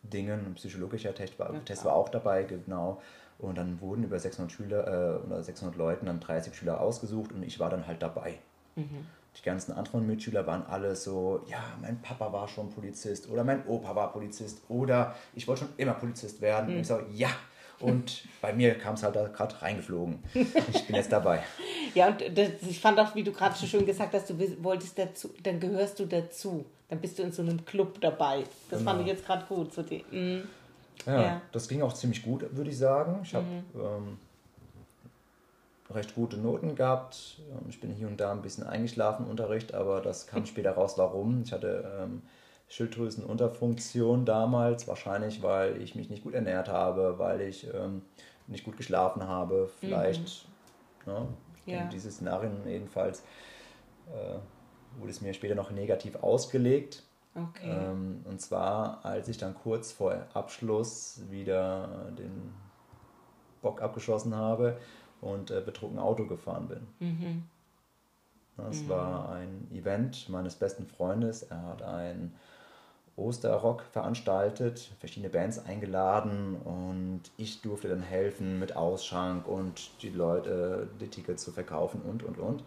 Dingen. 0.03 0.47
Ein 0.47 0.55
psychologischer 0.55 1.15
Test 1.15 1.39
war, 1.39 1.53
ja, 1.53 1.61
Test 1.61 1.85
war 1.85 1.95
auch 1.95 2.09
dabei, 2.09 2.45
genau. 2.45 3.01
Und 3.39 3.57
dann 3.57 3.81
wurden 3.81 4.05
über 4.05 4.19
600 4.19 4.53
Schüler 4.53 4.87
äh, 4.87 5.27
oder 5.27 5.43
600 5.43 5.77
Leuten 5.77 6.07
dann 6.07 6.21
30 6.21 6.55
Schüler 6.55 6.81
ausgesucht 6.81 7.33
und 7.33 7.43
ich 7.43 7.59
war 7.59 7.71
dann 7.71 7.87
halt 7.87 8.03
dabei. 8.03 8.39
Mhm. 8.77 9.07
Die 9.37 9.43
ganzen 9.43 9.73
anderen 9.73 10.07
Mitschüler 10.07 10.47
waren 10.47 10.65
alle 10.67 10.97
so, 10.97 11.45
ja, 11.47 11.63
mein 11.81 12.03
Papa 12.03 12.33
war 12.33 12.49
schon 12.49 12.69
Polizist 12.71 13.31
oder 13.31 13.45
mein 13.45 13.65
Opa 13.67 13.95
war 13.95 14.13
Polizist 14.13 14.63
oder 14.69 15.15
ich 15.35 15.47
wollte 15.47 15.65
schon 15.65 15.75
immer 15.77 15.95
Polizist 15.95 16.41
werden. 16.41 16.71
Mhm. 16.71 16.75
Und 16.75 16.81
ich 16.81 16.87
so, 16.87 17.01
ja. 17.13 17.31
Und 17.81 18.25
bei 18.43 18.53
mir 18.53 18.75
kam 18.75 18.95
es 18.95 19.03
halt 19.03 19.17
da 19.17 19.29
gerade 19.29 19.61
reingeflogen. 19.61 20.19
Ich 20.35 20.87
bin 20.87 20.97
jetzt 20.97 21.11
dabei. 21.11 21.43
ja, 21.95 22.09
und 22.09 22.23
das, 22.37 22.49
ich 22.69 22.81
fand 22.81 22.99
auch, 22.99 23.15
wie 23.15 23.23
du 23.23 23.33
gerade 23.33 23.57
so 23.57 23.67
schön 23.67 23.87
gesagt 23.87 24.15
hast, 24.15 24.29
du 24.29 24.39
wolltest 24.63 24.99
dazu, 24.99 25.31
dann 25.43 25.59
gehörst 25.61 25.99
du 25.99 26.07
dazu. 26.07 26.67
Dann 26.89 27.01
bist 27.01 27.19
du 27.19 27.23
in 27.23 27.33
so 27.33 27.43
einem 27.43 27.65
Club 27.65 28.01
dabei. 28.01 28.45
Das 28.69 28.81
genau. 28.81 28.91
fand 28.91 29.03
ich 29.03 29.07
jetzt 29.07 29.25
gerade 29.25 29.47
gut. 29.47 29.73
So 29.73 29.83
die, 29.83 30.05
mm. 30.11 30.43
ja, 31.07 31.23
ja, 31.23 31.43
das 31.53 31.69
ging 31.69 31.83
auch 31.83 31.93
ziemlich 31.93 32.23
gut, 32.23 32.45
würde 32.55 32.71
ich 32.71 32.79
sagen. 32.79 33.21
Ich 33.23 33.35
habe 33.35 33.47
mhm. 33.47 33.81
ähm, 33.81 34.19
recht 35.95 36.15
gute 36.15 36.37
Noten 36.37 36.75
gehabt. 36.75 37.41
Ähm, 37.51 37.67
ich 37.69 37.81
bin 37.81 37.93
hier 37.93 38.09
und 38.09 38.19
da 38.19 38.33
ein 38.33 38.43
bisschen 38.43 38.65
eingeschlafen 38.65 39.25
im 39.25 39.31
Unterricht, 39.31 39.73
aber 39.73 40.01
das 40.01 40.27
kam 40.27 40.47
später 40.47 40.73
raus, 40.73 40.95
warum. 40.97 41.43
Ich 41.45 41.53
hatte 41.53 42.01
ähm, 42.03 42.23
Schilddrüsenunterfunktion 42.71 44.25
damals, 44.25 44.89
wahrscheinlich 44.89 45.43
weil 45.43 45.81
ich 45.83 45.95
mich 45.95 46.09
nicht 46.09 46.23
gut 46.23 46.35
ernährt 46.35 46.69
habe, 46.69 47.19
weil 47.19 47.43
ich 47.43 47.67
ähm, 47.73 48.03
nicht 48.47 48.65
gut 48.65 48.77
geschlafen 48.77 49.29
habe, 49.29 49.69
vielleicht. 49.81 50.47
Mhm. 51.07 51.13
Ne, 51.13 51.29
ja. 51.67 51.83
In 51.83 51.91
diese 51.91 52.11
Szenarien 52.11 52.57
jedenfalls 52.67 53.21
äh, 54.09 54.39
wurde 54.99 55.11
es 55.11 55.21
mir 55.21 55.35
später 55.35 55.55
noch 55.55 55.71
negativ 55.71 56.17
ausgelegt. 56.17 57.03
Okay. 57.35 57.71
Ähm, 57.71 58.25
und 58.25 58.41
zwar, 58.41 59.05
als 59.05 59.29
ich 59.29 59.39
dann 59.39 59.55
kurz 59.55 59.93
vor 59.93 60.27
Abschluss 60.35 61.21
wieder 61.31 62.11
den 62.19 62.53
Bock 63.63 63.83
abgeschossen 63.83 64.35
habe, 64.35 64.79
und 65.21 65.51
äh, 65.51 65.61
betrunken 65.61 65.99
Auto 65.99 66.27
gefahren 66.27 66.69
bin. 66.69 66.87
Mhm. 66.99 67.43
Das 68.57 68.83
mhm. 68.83 68.89
war 68.89 69.31
ein 69.31 69.69
Event 69.73 70.29
meines 70.29 70.57
besten 70.57 70.87
Freundes. 70.87 71.43
Er 71.43 71.63
hat 71.63 71.83
einen 71.83 72.35
Osterrock 73.17 73.83
veranstaltet, 73.83 74.93
verschiedene 74.99 75.31
Bands 75.31 75.59
eingeladen 75.65 76.57
und 76.57 77.23
ich 77.37 77.61
durfte 77.61 77.89
dann 77.89 78.03
helfen 78.03 78.59
mit 78.59 78.77
Ausschank 78.77 79.47
und 79.47 80.03
die 80.03 80.11
Leute 80.11 80.89
die 81.01 81.09
Tickets 81.09 81.43
zu 81.43 81.53
verkaufen 81.53 82.01
und 82.03 82.23
und 82.23 82.39
und. 82.39 82.65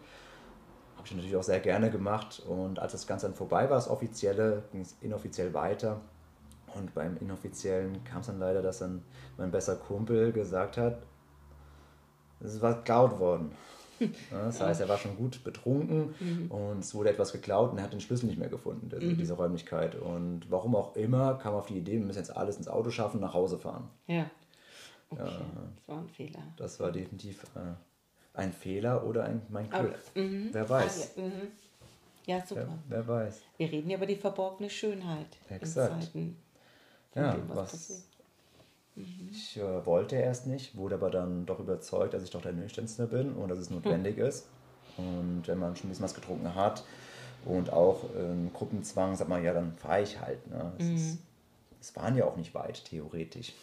Habe 0.96 1.06
ich 1.06 1.14
natürlich 1.14 1.36
auch 1.36 1.42
sehr 1.42 1.60
gerne 1.60 1.90
gemacht 1.90 2.42
und 2.46 2.78
als 2.78 2.92
das 2.92 3.06
Ganze 3.06 3.26
dann 3.26 3.34
vorbei 3.34 3.68
war, 3.68 3.76
das 3.76 3.88
Offizielle, 3.88 4.62
ging 4.70 4.80
es 4.80 4.96
inoffiziell 5.00 5.52
weiter. 5.52 6.00
Und 6.74 6.94
beim 6.94 7.16
Inoffiziellen 7.18 8.02
kam 8.04 8.20
es 8.20 8.26
dann 8.26 8.40
leider, 8.40 8.60
dass 8.60 8.78
dann 8.80 9.02
mein 9.36 9.50
bester 9.50 9.76
Kumpel 9.76 10.32
gesagt 10.32 10.76
hat, 10.76 10.98
es 12.40 12.60
war 12.60 12.74
geklaut 12.74 13.18
worden. 13.18 13.52
Das 14.30 14.60
heißt, 14.60 14.80
er 14.80 14.88
war 14.88 14.98
schon 14.98 15.16
gut 15.16 15.42
betrunken 15.44 16.14
mhm. 16.20 16.50
und 16.50 16.78
es 16.80 16.94
wurde 16.94 17.10
etwas 17.10 17.32
geklaut 17.32 17.72
und 17.72 17.78
er 17.78 17.84
hat 17.84 17.92
den 17.92 18.00
Schlüssel 18.00 18.26
nicht 18.26 18.38
mehr 18.38 18.48
gefunden, 18.48 18.88
diese, 18.88 19.04
mhm. 19.04 19.18
diese 19.18 19.34
Räumlichkeit. 19.34 19.94
Und 19.94 20.50
warum 20.50 20.74
auch 20.76 20.96
immer 20.96 21.34
kam 21.34 21.54
auf 21.54 21.66
die 21.66 21.78
Idee, 21.78 21.92
wir 21.92 22.06
müssen 22.06 22.18
jetzt 22.18 22.36
alles 22.36 22.56
ins 22.56 22.68
Auto 22.68 22.90
schaffen, 22.90 23.20
nach 23.20 23.34
Hause 23.34 23.58
fahren. 23.58 23.88
Ja. 24.06 24.30
Okay. 25.10 25.22
Ja, 25.22 25.42
das 25.76 25.88
war 25.88 25.98
ein 25.98 26.08
Fehler. 26.08 26.42
Das 26.56 26.80
war 26.80 26.92
definitiv 26.92 27.44
äh, 27.54 27.74
ein 28.34 28.52
Fehler 28.52 29.06
oder 29.06 29.24
ein, 29.24 29.42
mein 29.48 29.70
Glück. 29.70 29.94
Aber, 30.14 30.20
mhm. 30.20 30.48
Wer 30.52 30.68
weiß. 30.68 31.14
Ah, 31.16 31.20
ja. 31.20 31.30
Ja, 32.26 32.46
super. 32.46 32.66
Wer, 32.88 33.06
wer, 33.06 33.08
weiß. 33.08 33.42
Wir 33.58 33.70
reden 33.70 33.90
ja 33.90 33.96
über 33.98 34.06
die 34.06 34.16
verborgene 34.16 34.70
Schönheit. 34.70 35.26
Exakt. 35.50 35.92
In 35.92 36.00
Zeiten, 36.00 36.36
ja, 37.14 37.36
was, 37.48 37.72
was 37.72 38.08
Mhm. 38.96 39.28
Ich 39.30 39.56
äh, 39.56 39.86
wollte 39.86 40.16
erst 40.16 40.46
nicht, 40.46 40.76
wurde 40.76 40.96
aber 40.96 41.10
dann 41.10 41.46
doch 41.46 41.58
überzeugt, 41.58 42.14
dass 42.14 42.22
ich 42.22 42.30
doch 42.30 42.42
der 42.42 42.52
Nüchternste 42.52 43.06
bin 43.06 43.32
und 43.32 43.48
dass 43.48 43.58
es 43.58 43.70
notwendig 43.70 44.16
mhm. 44.16 44.24
ist. 44.24 44.46
Und 44.96 45.42
wenn 45.46 45.58
man 45.58 45.74
schon 45.74 45.86
ein 45.86 45.90
bisschen 45.90 46.04
was 46.04 46.14
getrunken 46.14 46.54
hat 46.54 46.84
und 47.44 47.72
auch 47.72 48.04
ähm, 48.16 48.52
Gruppenzwang, 48.52 49.16
sagt 49.16 49.28
man 49.28 49.42
ja, 49.42 49.52
dann 49.52 49.72
fahre 49.76 50.02
ich 50.02 50.20
halt. 50.20 50.46
Ne? 50.48 50.72
Es, 50.78 50.84
mhm. 50.84 50.94
ist, 50.94 51.18
es 51.80 51.96
waren 51.96 52.16
ja 52.16 52.24
auch 52.24 52.36
nicht 52.36 52.54
weit, 52.54 52.84
theoretisch. 52.84 53.54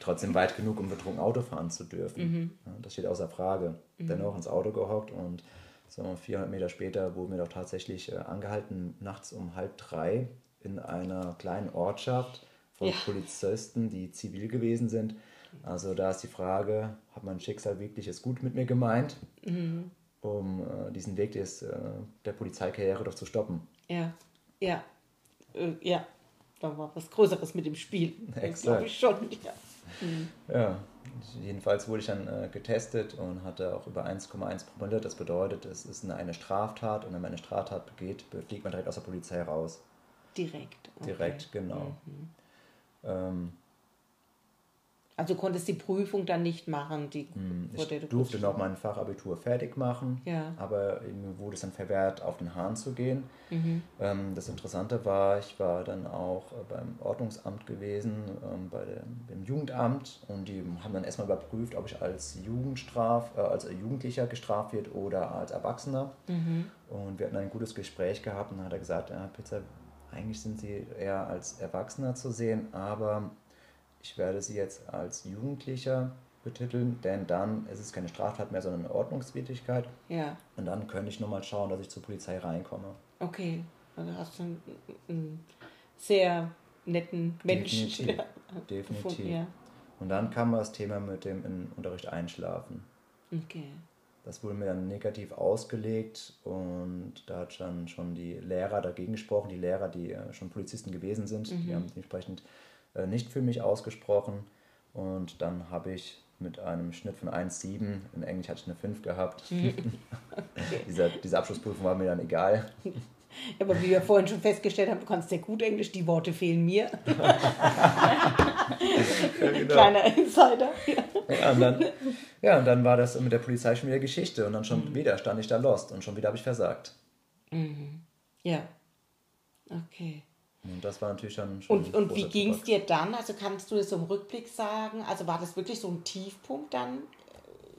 Trotzdem 0.00 0.34
weit 0.34 0.56
genug, 0.56 0.78
um 0.78 0.90
betrunken 0.90 1.20
Auto 1.20 1.40
fahren 1.40 1.70
zu 1.70 1.84
dürfen. 1.84 2.22
Mhm. 2.22 2.50
Ja, 2.66 2.72
das 2.82 2.92
steht 2.92 3.06
außer 3.06 3.28
Frage. 3.28 3.76
Mhm. 3.96 4.06
Dennoch 4.06 4.36
ins 4.36 4.46
Auto 4.46 4.70
gehockt 4.70 5.10
und 5.10 5.42
so 5.88 6.02
400 6.02 6.50
Meter 6.50 6.68
später 6.68 7.14
wurden 7.14 7.30
wir 7.30 7.38
doch 7.38 7.48
tatsächlich 7.48 8.12
äh, 8.12 8.16
angehalten, 8.16 8.94
nachts 9.00 9.32
um 9.32 9.54
halb 9.54 9.78
drei 9.78 10.28
in 10.60 10.78
einer 10.78 11.34
kleinen 11.38 11.70
Ortschaft 11.70 12.44
von 12.76 12.88
ja. 12.88 12.94
Polizisten, 13.04 13.90
die 13.90 14.10
zivil 14.10 14.48
gewesen 14.48 14.88
sind. 14.88 15.14
Also 15.62 15.94
da 15.94 16.10
ist 16.10 16.20
die 16.20 16.28
Frage, 16.28 16.96
hat 17.14 17.22
mein 17.22 17.40
Schicksal 17.40 17.78
wirklich 17.78 18.08
es 18.08 18.22
gut 18.22 18.42
mit 18.42 18.54
mir 18.54 18.64
gemeint, 18.64 19.16
mhm. 19.44 19.90
um 20.20 20.60
äh, 20.60 20.90
diesen 20.92 21.16
Weg 21.16 21.32
des, 21.32 21.62
äh, 21.62 21.76
der 22.24 22.32
Polizeikarriere 22.32 23.04
doch 23.04 23.14
zu 23.14 23.26
stoppen. 23.26 23.60
Ja, 23.88 24.12
ja, 24.60 24.84
äh, 25.54 25.72
ja, 25.80 26.06
da 26.60 26.76
war 26.76 26.90
was 26.94 27.10
Größeres 27.10 27.54
mit 27.54 27.66
dem 27.66 27.74
Spiel. 27.74 28.14
Glaube 28.62 28.86
ich 28.86 28.98
schon, 28.98 29.16
ja. 29.44 29.52
Mhm. 30.00 30.28
Ja, 30.48 30.78
jedenfalls 31.42 31.88
wurde 31.88 32.00
ich 32.00 32.06
dann 32.06 32.26
äh, 32.26 32.48
getestet 32.50 33.14
und 33.14 33.44
hatte 33.44 33.76
auch 33.76 33.86
über 33.86 34.06
1,1 34.06 34.64
Promille. 34.66 35.00
Das 35.00 35.14
bedeutet, 35.14 35.66
es 35.66 35.84
ist 35.84 36.10
eine 36.10 36.34
Straftat 36.34 37.04
und 37.04 37.12
wenn 37.12 37.20
man 37.20 37.30
eine 37.30 37.38
Straftat 37.38 37.86
begeht, 37.86 38.24
fliegt 38.48 38.64
man 38.64 38.72
direkt 38.72 38.88
aus 38.88 38.96
der 38.96 39.02
Polizei 39.02 39.42
raus. 39.42 39.82
Direkt. 40.36 40.90
Okay. 40.96 41.06
Direkt, 41.06 41.52
genau. 41.52 41.94
Mhm. 42.06 42.30
Ähm, 43.06 43.52
Also 45.16 45.36
konntest 45.36 45.68
die 45.68 45.74
Prüfung 45.74 46.26
dann 46.26 46.42
nicht 46.42 46.66
machen, 46.66 47.08
die 47.08 47.28
Hm, 47.34 47.70
Ich 47.72 47.86
du 47.86 48.00
durfte 48.08 48.40
noch 48.40 48.56
mein 48.56 48.76
Fachabitur 48.76 49.36
fertig 49.36 49.76
machen, 49.76 50.20
Ja. 50.24 50.52
aber 50.56 51.02
mir 51.02 51.38
wurde 51.38 51.54
es 51.54 51.60
dann 51.60 51.70
verwehrt, 51.70 52.20
auf 52.20 52.38
den 52.38 52.52
Hahn 52.56 52.74
zu 52.74 52.94
gehen. 52.94 53.22
Mhm. 53.48 53.82
Ähm, 54.00 54.34
das 54.34 54.48
Interessante 54.48 55.04
war, 55.04 55.38
ich 55.38 55.60
war 55.60 55.84
dann 55.84 56.08
auch 56.08 56.50
äh, 56.50 56.64
beim 56.68 56.96
Ordnungsamt 57.00 57.64
gewesen, 57.64 58.24
ähm, 58.42 58.68
bei 58.70 58.84
dem, 58.84 59.26
dem 59.30 59.44
Jugendamt 59.44 60.18
und 60.26 60.48
die 60.48 60.64
haben 60.82 60.92
dann 60.92 61.04
erstmal 61.04 61.28
überprüft, 61.28 61.76
ob 61.76 61.86
ich 61.86 62.02
als 62.02 62.36
Jugendstraf, 62.44 63.30
äh, 63.36 63.40
als 63.40 63.70
Jugendlicher 63.70 64.26
gestraft 64.26 64.72
wird 64.72 64.92
oder 64.96 65.30
als 65.32 65.52
Erwachsener. 65.52 66.10
Mhm. 66.26 66.64
Und 66.90 67.20
wir 67.20 67.26
hatten 67.26 67.36
ein 67.36 67.50
gutes 67.50 67.76
Gespräch 67.76 68.20
gehabt 68.24 68.50
und 68.50 68.56
dann 68.58 68.66
hat 68.66 68.72
er 68.72 68.80
gesagt, 68.80 69.10
ja, 69.10 69.30
Pizza, 69.36 69.60
eigentlich 70.14 70.40
sind 70.40 70.58
Sie 70.60 70.86
eher 70.98 71.26
als 71.26 71.60
Erwachsener 71.60 72.14
zu 72.14 72.30
sehen, 72.30 72.68
aber 72.72 73.30
ich 74.02 74.16
werde 74.18 74.40
Sie 74.42 74.54
jetzt 74.56 74.88
als 74.88 75.24
Jugendlicher 75.24 76.12
betiteln, 76.44 77.00
denn 77.02 77.26
dann 77.26 77.66
ist 77.68 77.80
es 77.80 77.92
keine 77.92 78.08
Straftat 78.08 78.52
mehr, 78.52 78.60
sondern 78.60 78.84
eine 78.84 78.94
Ordnungswidrigkeit. 78.94 79.88
Ja, 80.08 80.36
Und 80.56 80.66
dann 80.66 80.86
könnte 80.86 81.08
ich 81.08 81.18
nochmal 81.20 81.42
schauen, 81.42 81.70
dass 81.70 81.80
ich 81.80 81.88
zur 81.88 82.02
Polizei 82.02 82.38
reinkomme. 82.38 82.94
okay. 83.20 83.64
Also 83.96 84.12
hast 84.14 84.38
du 84.40 84.42
einen, 84.42 84.62
einen 85.08 85.44
sehr 85.96 86.50
netten 86.84 87.38
Menschen 87.44 87.86
Definitiv. 87.88 88.16
ja, 88.16 88.60
Definitiv. 88.68 89.26
Ja. 89.26 89.46
Und 90.00 90.08
dann 90.08 90.30
kam 90.30 90.50
das 90.50 90.72
Thema 90.72 90.98
mit 90.98 91.24
dem 91.24 91.44
im 91.44 91.72
Unterricht 91.76 92.08
einschlafen. 92.08 92.82
Okay. 93.32 93.68
Das 94.24 94.42
wurde 94.42 94.54
mir 94.54 94.64
dann 94.64 94.88
negativ 94.88 95.32
ausgelegt 95.32 96.32
und 96.44 97.12
da 97.26 97.40
hat 97.40 97.60
dann 97.60 97.88
schon 97.88 98.14
die 98.14 98.34
Lehrer 98.34 98.80
dagegen 98.80 99.12
gesprochen, 99.12 99.50
die 99.50 99.56
Lehrer, 99.56 99.88
die 99.88 100.12
äh, 100.12 100.32
schon 100.32 100.48
Polizisten 100.48 100.90
gewesen 100.90 101.26
sind, 101.26 101.50
die 101.50 101.74
haben 101.74 101.86
dementsprechend 101.88 102.42
äh, 102.94 103.06
nicht 103.06 103.28
für 103.28 103.42
mich 103.42 103.60
ausgesprochen. 103.60 104.46
Und 104.94 105.42
dann 105.42 105.68
habe 105.70 105.92
ich 105.92 106.22
mit 106.38 106.58
einem 106.58 106.92
Schnitt 106.92 107.16
von 107.16 107.28
1,7, 107.28 107.96
in 108.14 108.22
Englisch 108.22 108.48
hatte 108.48 108.60
ich 108.62 108.66
eine 108.66 108.76
5 108.76 109.02
gehabt. 109.02 109.44
Dieser, 110.88 111.10
diese 111.10 111.38
Abschlussprüfung 111.38 111.84
war 111.84 111.94
mir 111.94 112.06
dann 112.06 112.20
egal. 112.20 112.70
Aber 113.58 113.80
wie 113.82 113.90
wir 113.90 114.00
vorhin 114.00 114.28
schon 114.28 114.40
festgestellt 114.40 114.90
haben, 114.90 115.00
du 115.00 115.06
kannst 115.06 115.28
sehr 115.28 115.38
gut 115.38 115.62
Englisch, 115.62 115.92
die 115.92 116.06
Worte 116.06 116.32
fehlen 116.32 116.64
mir. 116.64 116.90
Genau. 119.40 119.72
Kleiner 119.74 120.16
Insider. 120.16 120.72
Ja. 120.86 121.04
Ja, 121.40 121.52
und 121.52 121.60
dann, 121.60 121.84
ja, 122.42 122.58
und 122.58 122.64
dann 122.66 122.84
war 122.84 122.96
das 122.96 123.18
mit 123.18 123.32
der 123.32 123.38
Polizei 123.38 123.74
schon 123.74 123.88
wieder 123.88 123.98
Geschichte 123.98 124.46
und 124.46 124.52
dann 124.52 124.64
schon 124.64 124.94
wieder 124.94 125.16
stand 125.18 125.40
ich 125.40 125.46
da 125.46 125.56
lost 125.56 125.92
und 125.92 126.04
schon 126.04 126.16
wieder 126.16 126.28
habe 126.28 126.36
ich 126.36 126.42
versagt. 126.42 126.92
ja. 128.42 128.62
Okay. 129.70 130.22
Und 130.62 130.82
das 130.82 131.00
war 131.00 131.10
natürlich 131.10 131.36
dann 131.36 131.60
schon 131.62 131.84
Und, 131.84 131.94
und 131.94 132.14
wie 132.14 132.28
ging 132.28 132.52
es 132.54 132.62
dir 132.62 132.80
dann? 132.80 133.14
Also 133.14 133.34
kannst 133.34 133.70
du 133.70 133.76
das 133.76 133.90
so 133.90 133.96
im 133.96 134.04
Rückblick 134.04 134.48
sagen? 134.48 135.02
Also 135.02 135.26
war 135.26 135.38
das 135.38 135.56
wirklich 135.56 135.78
so 135.78 135.88
ein 135.88 136.04
Tiefpunkt 136.04 136.72
dann 136.72 136.98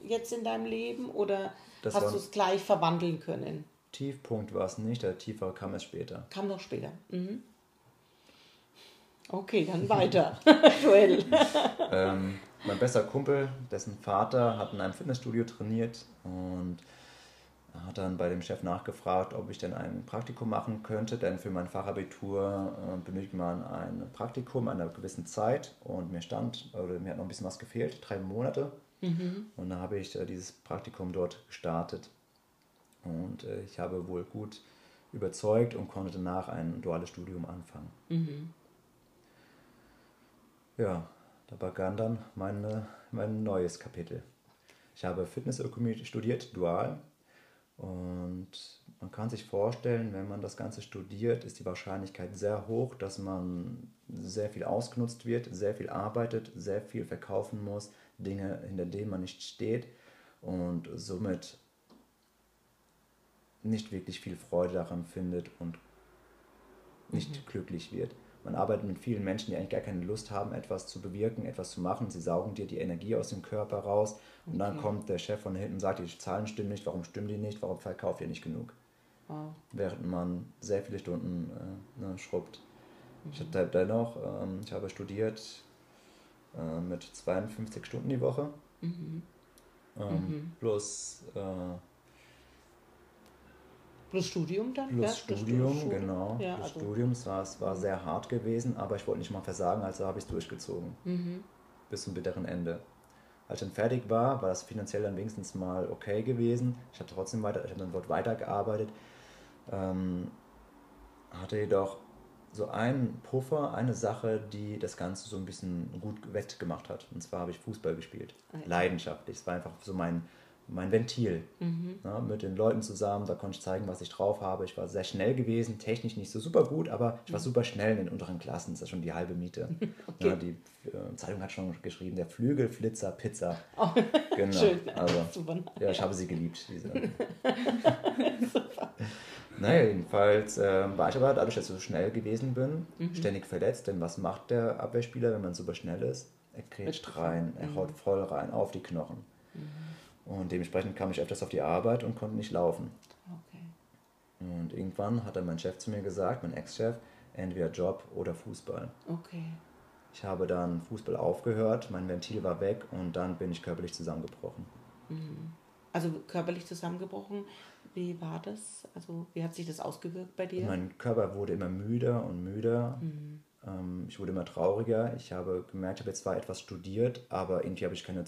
äh, 0.03 0.07
jetzt 0.07 0.31
in 0.33 0.43
deinem 0.43 0.65
Leben 0.65 1.09
oder 1.09 1.53
Das 1.81 1.95
hast 1.95 2.13
du 2.13 2.17
es 2.17 2.31
gleich 2.31 2.61
verwandeln 2.61 3.19
können? 3.19 3.65
Tiefpunkt 3.91 4.53
war 4.53 4.65
es 4.65 4.77
nicht, 4.77 5.03
der 5.03 5.17
tiefere 5.17 5.53
kam 5.53 5.73
erst 5.73 5.85
später. 5.85 6.25
Kam 6.29 6.47
noch 6.47 6.59
später. 6.59 6.91
Mhm. 7.09 7.43
Okay, 9.29 9.65
dann 9.65 9.89
weiter. 9.89 10.39
Joel. 10.83 11.23
Ähm, 11.91 12.39
mein 12.65 12.79
bester 12.79 13.03
Kumpel, 13.03 13.49
dessen 13.71 13.97
Vater 13.97 14.57
hat 14.57 14.73
in 14.73 14.81
einem 14.81 14.93
Fitnessstudio 14.93 15.43
trainiert 15.45 16.05
und 16.23 16.77
hat 17.85 17.97
dann 17.97 18.17
bei 18.17 18.29
dem 18.29 18.41
Chef 18.41 18.63
nachgefragt, 18.63 19.33
ob 19.33 19.49
ich 19.49 19.57
denn 19.57 19.73
ein 19.73 20.03
Praktikum 20.05 20.49
machen 20.49 20.81
könnte, 20.83 21.17
denn 21.17 21.39
für 21.39 21.49
mein 21.49 21.67
Fachabitur 21.67 22.73
äh, 22.77 22.97
benötigt 23.05 23.33
man 23.33 23.65
ein 23.65 24.03
Praktikum 24.13 24.67
einer 24.67 24.87
gewissen 24.87 25.25
Zeit 25.25 25.73
und 25.83 26.11
mir 26.11 26.21
stand, 26.21 26.69
oder 26.73 26.99
mir 26.99 27.09
hat 27.09 27.17
noch 27.17 27.25
ein 27.25 27.27
bisschen 27.27 27.45
was 27.47 27.59
gefehlt, 27.59 27.97
drei 28.01 28.17
Monate. 28.17 28.71
Und 29.57 29.69
dann 29.69 29.79
habe 29.79 29.97
ich 29.99 30.15
äh, 30.19 30.25
dieses 30.25 30.51
Praktikum 30.51 31.11
dort 31.11 31.45
gestartet. 31.47 32.09
Und 33.03 33.43
äh, 33.43 33.61
ich 33.63 33.79
habe 33.79 34.07
wohl 34.07 34.23
gut 34.23 34.61
überzeugt 35.13 35.75
und 35.75 35.87
konnte 35.89 36.11
danach 36.13 36.47
ein 36.47 36.81
duales 36.81 37.09
Studium 37.09 37.45
anfangen. 37.45 37.89
Ja, 40.77 41.07
da 41.47 41.55
begann 41.55 41.95
dann 41.95 42.17
meine, 42.35 42.87
mein 43.11 43.43
neues 43.43 43.79
Kapitel. 43.79 44.21
Ich 44.93 45.05
habe 45.05 45.25
Fitnessökonomie 45.25 46.03
studiert, 46.03 46.55
dual. 46.55 46.99
Und 47.77 48.49
man 48.99 49.11
kann 49.11 49.29
sich 49.29 49.45
vorstellen, 49.45 50.13
wenn 50.13 50.27
man 50.27 50.41
das 50.41 50.57
Ganze 50.57 50.81
studiert, 50.81 51.45
ist 51.45 51.59
die 51.59 51.65
Wahrscheinlichkeit 51.65 52.35
sehr 52.35 52.67
hoch, 52.67 52.95
dass 52.95 53.19
man 53.19 53.89
sehr 54.09 54.49
viel 54.49 54.63
ausgenutzt 54.65 55.25
wird, 55.25 55.47
sehr 55.51 55.75
viel 55.75 55.89
arbeitet, 55.89 56.51
sehr 56.55 56.81
viel 56.81 57.05
verkaufen 57.05 57.63
muss, 57.63 57.91
Dinge, 58.17 58.61
hinter 58.67 58.85
denen 58.85 59.09
man 59.09 59.21
nicht 59.21 59.43
steht 59.43 59.87
und 60.41 60.89
somit 60.93 61.57
nicht 63.63 63.91
wirklich 63.91 64.19
viel 64.19 64.35
Freude 64.35 64.73
daran 64.73 65.05
findet 65.05 65.49
und 65.59 65.77
nicht 67.09 67.47
glücklich 67.47 67.93
wird. 67.93 68.13
Man 68.45 68.55
arbeitet 68.55 68.85
mit 68.85 68.99
vielen 68.99 69.23
Menschen, 69.23 69.49
die 69.49 69.57
eigentlich 69.57 69.71
gar 69.71 69.81
keine 69.81 70.05
Lust 70.05 70.29
haben, 70.29 70.53
etwas 70.53 70.85
zu 70.85 71.01
bewirken, 71.01 71.45
etwas 71.45 71.71
zu 71.71 71.81
machen. 71.81 72.11
Sie 72.11 72.21
saugen 72.21 72.53
dir 72.53 72.67
die 72.67 72.77
Energie 72.77 73.15
aus 73.15 73.29
dem 73.29 73.41
Körper 73.41 73.79
raus 73.79 74.19
und 74.45 74.59
dann 74.59 74.77
kommt 74.77 75.09
der 75.09 75.17
Chef 75.17 75.41
von 75.41 75.55
hinten 75.55 75.73
und 75.73 75.79
sagt, 75.79 75.97
die 75.97 76.17
Zahlen 76.17 76.45
stimmen 76.45 76.69
nicht, 76.69 76.85
warum 76.85 77.03
stimmen 77.03 77.27
die 77.27 77.37
nicht, 77.37 77.61
warum 77.63 77.79
verkauft 77.79 78.21
ihr 78.21 78.27
nicht 78.27 78.43
genug? 78.43 78.71
Wow. 79.27 79.47
Während 79.71 80.05
man 80.05 80.45
sehr 80.61 80.83
viele 80.83 80.99
Stunden 80.99 81.49
äh, 81.99 82.01
ne, 82.05 82.17
schrubbt. 82.19 82.61
Ich 83.31 83.39
hatte 83.39 83.65
dennoch, 83.65 84.15
ähm, 84.17 84.59
ich 84.63 84.71
habe 84.71 84.91
studiert 84.91 85.63
äh, 86.55 86.79
mit 86.81 87.01
52 87.01 87.83
Stunden 87.83 88.09
die 88.09 88.21
Woche. 88.21 88.49
Ähm, 89.99 90.51
Plus 90.59 91.23
äh, 91.33 91.39
Plus 94.15 94.27
Studium 94.27 94.73
dann? 94.73 94.89
Plus 94.89 95.19
ja? 95.19 95.25
Plus 95.27 95.39
Studium, 95.39 95.77
Studium. 95.77 95.89
genau. 95.89 96.37
Ja, 96.39 96.55
Plus 96.55 96.67
also, 96.67 96.79
Studium, 96.79 97.11
es 97.11 97.25
war, 97.25 97.41
es 97.41 97.61
war 97.61 97.75
sehr 97.75 98.03
hart 98.05 98.29
gewesen, 98.29 98.77
aber 98.77 98.95
ich 98.95 99.07
wollte 99.07 99.19
nicht 99.19 99.31
mal 99.31 99.41
versagen, 99.41 99.83
also 99.83 100.05
habe 100.05 100.19
ich 100.19 100.25
es 100.25 100.29
durchgezogen. 100.29 100.95
Mhm. 101.03 101.43
Bis 101.89 102.03
zum 102.03 102.13
bitteren 102.13 102.45
Ende. 102.45 102.79
Als 103.47 103.61
ich 103.61 103.67
dann 103.67 103.75
fertig 103.75 104.09
war, 104.09 104.41
war 104.41 104.49
das 104.49 104.63
finanziell 104.63 105.03
dann 105.03 105.15
wenigstens 105.15 105.53
mal 105.53 105.87
okay 105.91 106.23
gewesen. 106.23 106.75
Ich 106.93 106.99
habe 106.99 107.09
trotzdem 107.13 107.43
weiter, 107.43 107.63
ich 107.63 107.71
habe 107.71 107.79
dann 107.79 107.91
dort 107.91 108.09
weitergearbeitet. 108.09 108.89
Ähm, 109.71 110.31
hatte 111.31 111.57
jedoch 111.57 111.97
so 112.51 112.69
einen 112.69 113.19
Puffer, 113.29 113.73
eine 113.73 113.93
Sache, 113.93 114.41
die 114.53 114.79
das 114.79 114.97
Ganze 114.97 115.27
so 115.27 115.37
ein 115.37 115.45
bisschen 115.45 115.89
gut 115.99 116.33
wettgemacht 116.33 116.89
hat. 116.89 117.05
Und 117.13 117.21
zwar 117.21 117.41
habe 117.41 117.51
ich 117.51 117.59
Fußball 117.59 117.95
gespielt. 117.95 118.33
Ja. 118.53 118.59
Leidenschaftlich. 118.65 119.37
Es 119.37 119.45
war 119.45 119.55
einfach 119.55 119.73
so 119.81 119.93
mein, 119.93 120.23
mein 120.67 120.91
Ventil. 120.91 121.43
Mhm. 121.59 121.99
Ja, 122.03 122.19
mit 122.19 122.41
den 122.41 122.55
Leuten 122.55 122.81
zusammen, 122.81 123.25
da 123.25 123.35
konnte 123.35 123.57
ich 123.57 123.61
zeigen, 123.63 123.87
was 123.87 124.01
ich 124.01 124.09
drauf 124.09 124.41
habe. 124.41 124.65
Ich 124.65 124.77
war 124.77 124.87
sehr 124.87 125.03
schnell 125.03 125.33
gewesen, 125.35 125.77
technisch 125.79 126.17
nicht 126.17 126.31
so 126.31 126.39
super 126.39 126.63
gut, 126.65 126.89
aber 126.89 127.19
ich 127.25 127.33
war 127.33 127.39
super 127.39 127.63
schnell 127.63 127.91
in 127.91 127.97
den 128.05 128.09
unteren 128.09 128.39
Klassen. 128.39 128.73
Das 128.73 128.81
ist 128.81 128.89
schon 128.89 129.01
die 129.01 129.13
halbe 129.13 129.33
Miete. 129.33 129.69
Okay. 130.17 130.29
Ja, 130.29 130.35
die 130.37 130.55
äh, 130.87 131.15
Zeitung 131.17 131.41
hat 131.41 131.51
schon 131.51 131.75
geschrieben, 131.81 132.15
der 132.15 132.25
Flügelflitzer 132.25 133.11
Pizza. 133.11 133.57
Oh, 133.77 133.89
Genau. 134.35 134.51
schön. 134.59 134.79
Also, 134.95 135.25
ja, 135.79 135.89
ich 135.91 136.01
habe 136.01 136.13
sie 136.13 136.25
geliebt. 136.27 136.65
Diese. 136.69 136.89
Naja, 139.57 139.83
jedenfalls 139.85 140.57
äh, 140.57 140.97
war 140.97 141.09
ich 141.09 141.15
aber 141.15 141.33
dadurch, 141.33 141.55
dass 141.55 141.69
ich 141.69 141.75
so 141.75 141.79
schnell 141.79 142.11
gewesen 142.11 142.53
bin, 142.53 142.85
Mhm. 142.97 143.15
ständig 143.15 143.45
verletzt. 143.45 143.87
Denn 143.87 143.99
was 144.01 144.17
macht 144.17 144.51
der 144.51 144.79
Abwehrspieler, 144.79 145.33
wenn 145.33 145.41
man 145.41 145.53
super 145.53 145.75
schnell 145.75 146.01
ist? 146.03 146.31
Er 146.53 146.63
grätscht 146.69 147.05
Wird 147.07 147.17
rein, 147.17 147.53
er 147.59 147.67
Mhm. 147.67 147.75
haut 147.75 147.91
voll 147.91 148.23
rein 148.23 148.51
auf 148.51 148.71
die 148.71 148.81
Knochen. 148.83 149.17
Und 150.25 150.51
dementsprechend 150.51 150.95
kam 150.95 151.11
ich 151.11 151.21
öfters 151.21 151.43
auf 151.43 151.49
die 151.49 151.61
Arbeit 151.61 152.03
und 152.03 152.15
konnte 152.15 152.35
nicht 152.35 152.51
laufen. 152.51 152.91
Okay. 153.25 153.63
Und 154.39 154.73
irgendwann 154.73 155.23
hat 155.23 155.35
dann 155.35 155.45
mein 155.45 155.59
Chef 155.59 155.77
zu 155.77 155.91
mir 155.91 156.01
gesagt, 156.01 156.43
mein 156.43 156.53
Ex-Chef, 156.53 156.95
entweder 157.33 157.69
Job 157.69 158.03
oder 158.15 158.33
Fußball. 158.33 158.89
Okay. 159.07 159.45
Ich 160.13 160.23
habe 160.23 160.47
dann 160.47 160.81
Fußball 160.81 161.15
aufgehört, 161.15 161.91
mein 161.91 162.07
Ventil 162.07 162.43
war 162.43 162.61
weg 162.61 162.85
und 162.91 163.15
dann 163.15 163.37
bin 163.37 163.51
ich 163.51 163.61
körperlich 163.61 163.93
zusammengebrochen. 163.93 164.65
Also 165.91 166.09
körperlich 166.27 166.65
zusammengebrochen. 166.65 167.45
Wie 167.93 168.19
war 168.19 168.41
das? 168.41 168.87
Also 168.95 169.27
wie 169.33 169.43
hat 169.43 169.53
sich 169.55 169.67
das 169.67 169.79
ausgewirkt 169.79 170.35
bei 170.35 170.45
dir? 170.45 170.65
Mein 170.65 170.97
Körper 170.97 171.35
wurde 171.35 171.53
immer 171.53 171.69
müder 171.69 172.25
und 172.25 172.43
müder. 172.43 172.99
Ähm, 173.65 174.05
ich 174.07 174.19
wurde 174.19 174.31
immer 174.31 174.45
trauriger. 174.45 175.13
Ich 175.15 175.31
habe 175.31 175.65
gemerkt, 175.71 175.99
ich 175.99 176.03
habe 176.03 176.11
jetzt 176.11 176.23
zwar 176.23 176.37
etwas 176.37 176.59
studiert, 176.59 177.25
aber 177.29 177.63
irgendwie 177.63 177.85
habe 177.85 177.93
ich 177.93 178.03
keine 178.03 178.25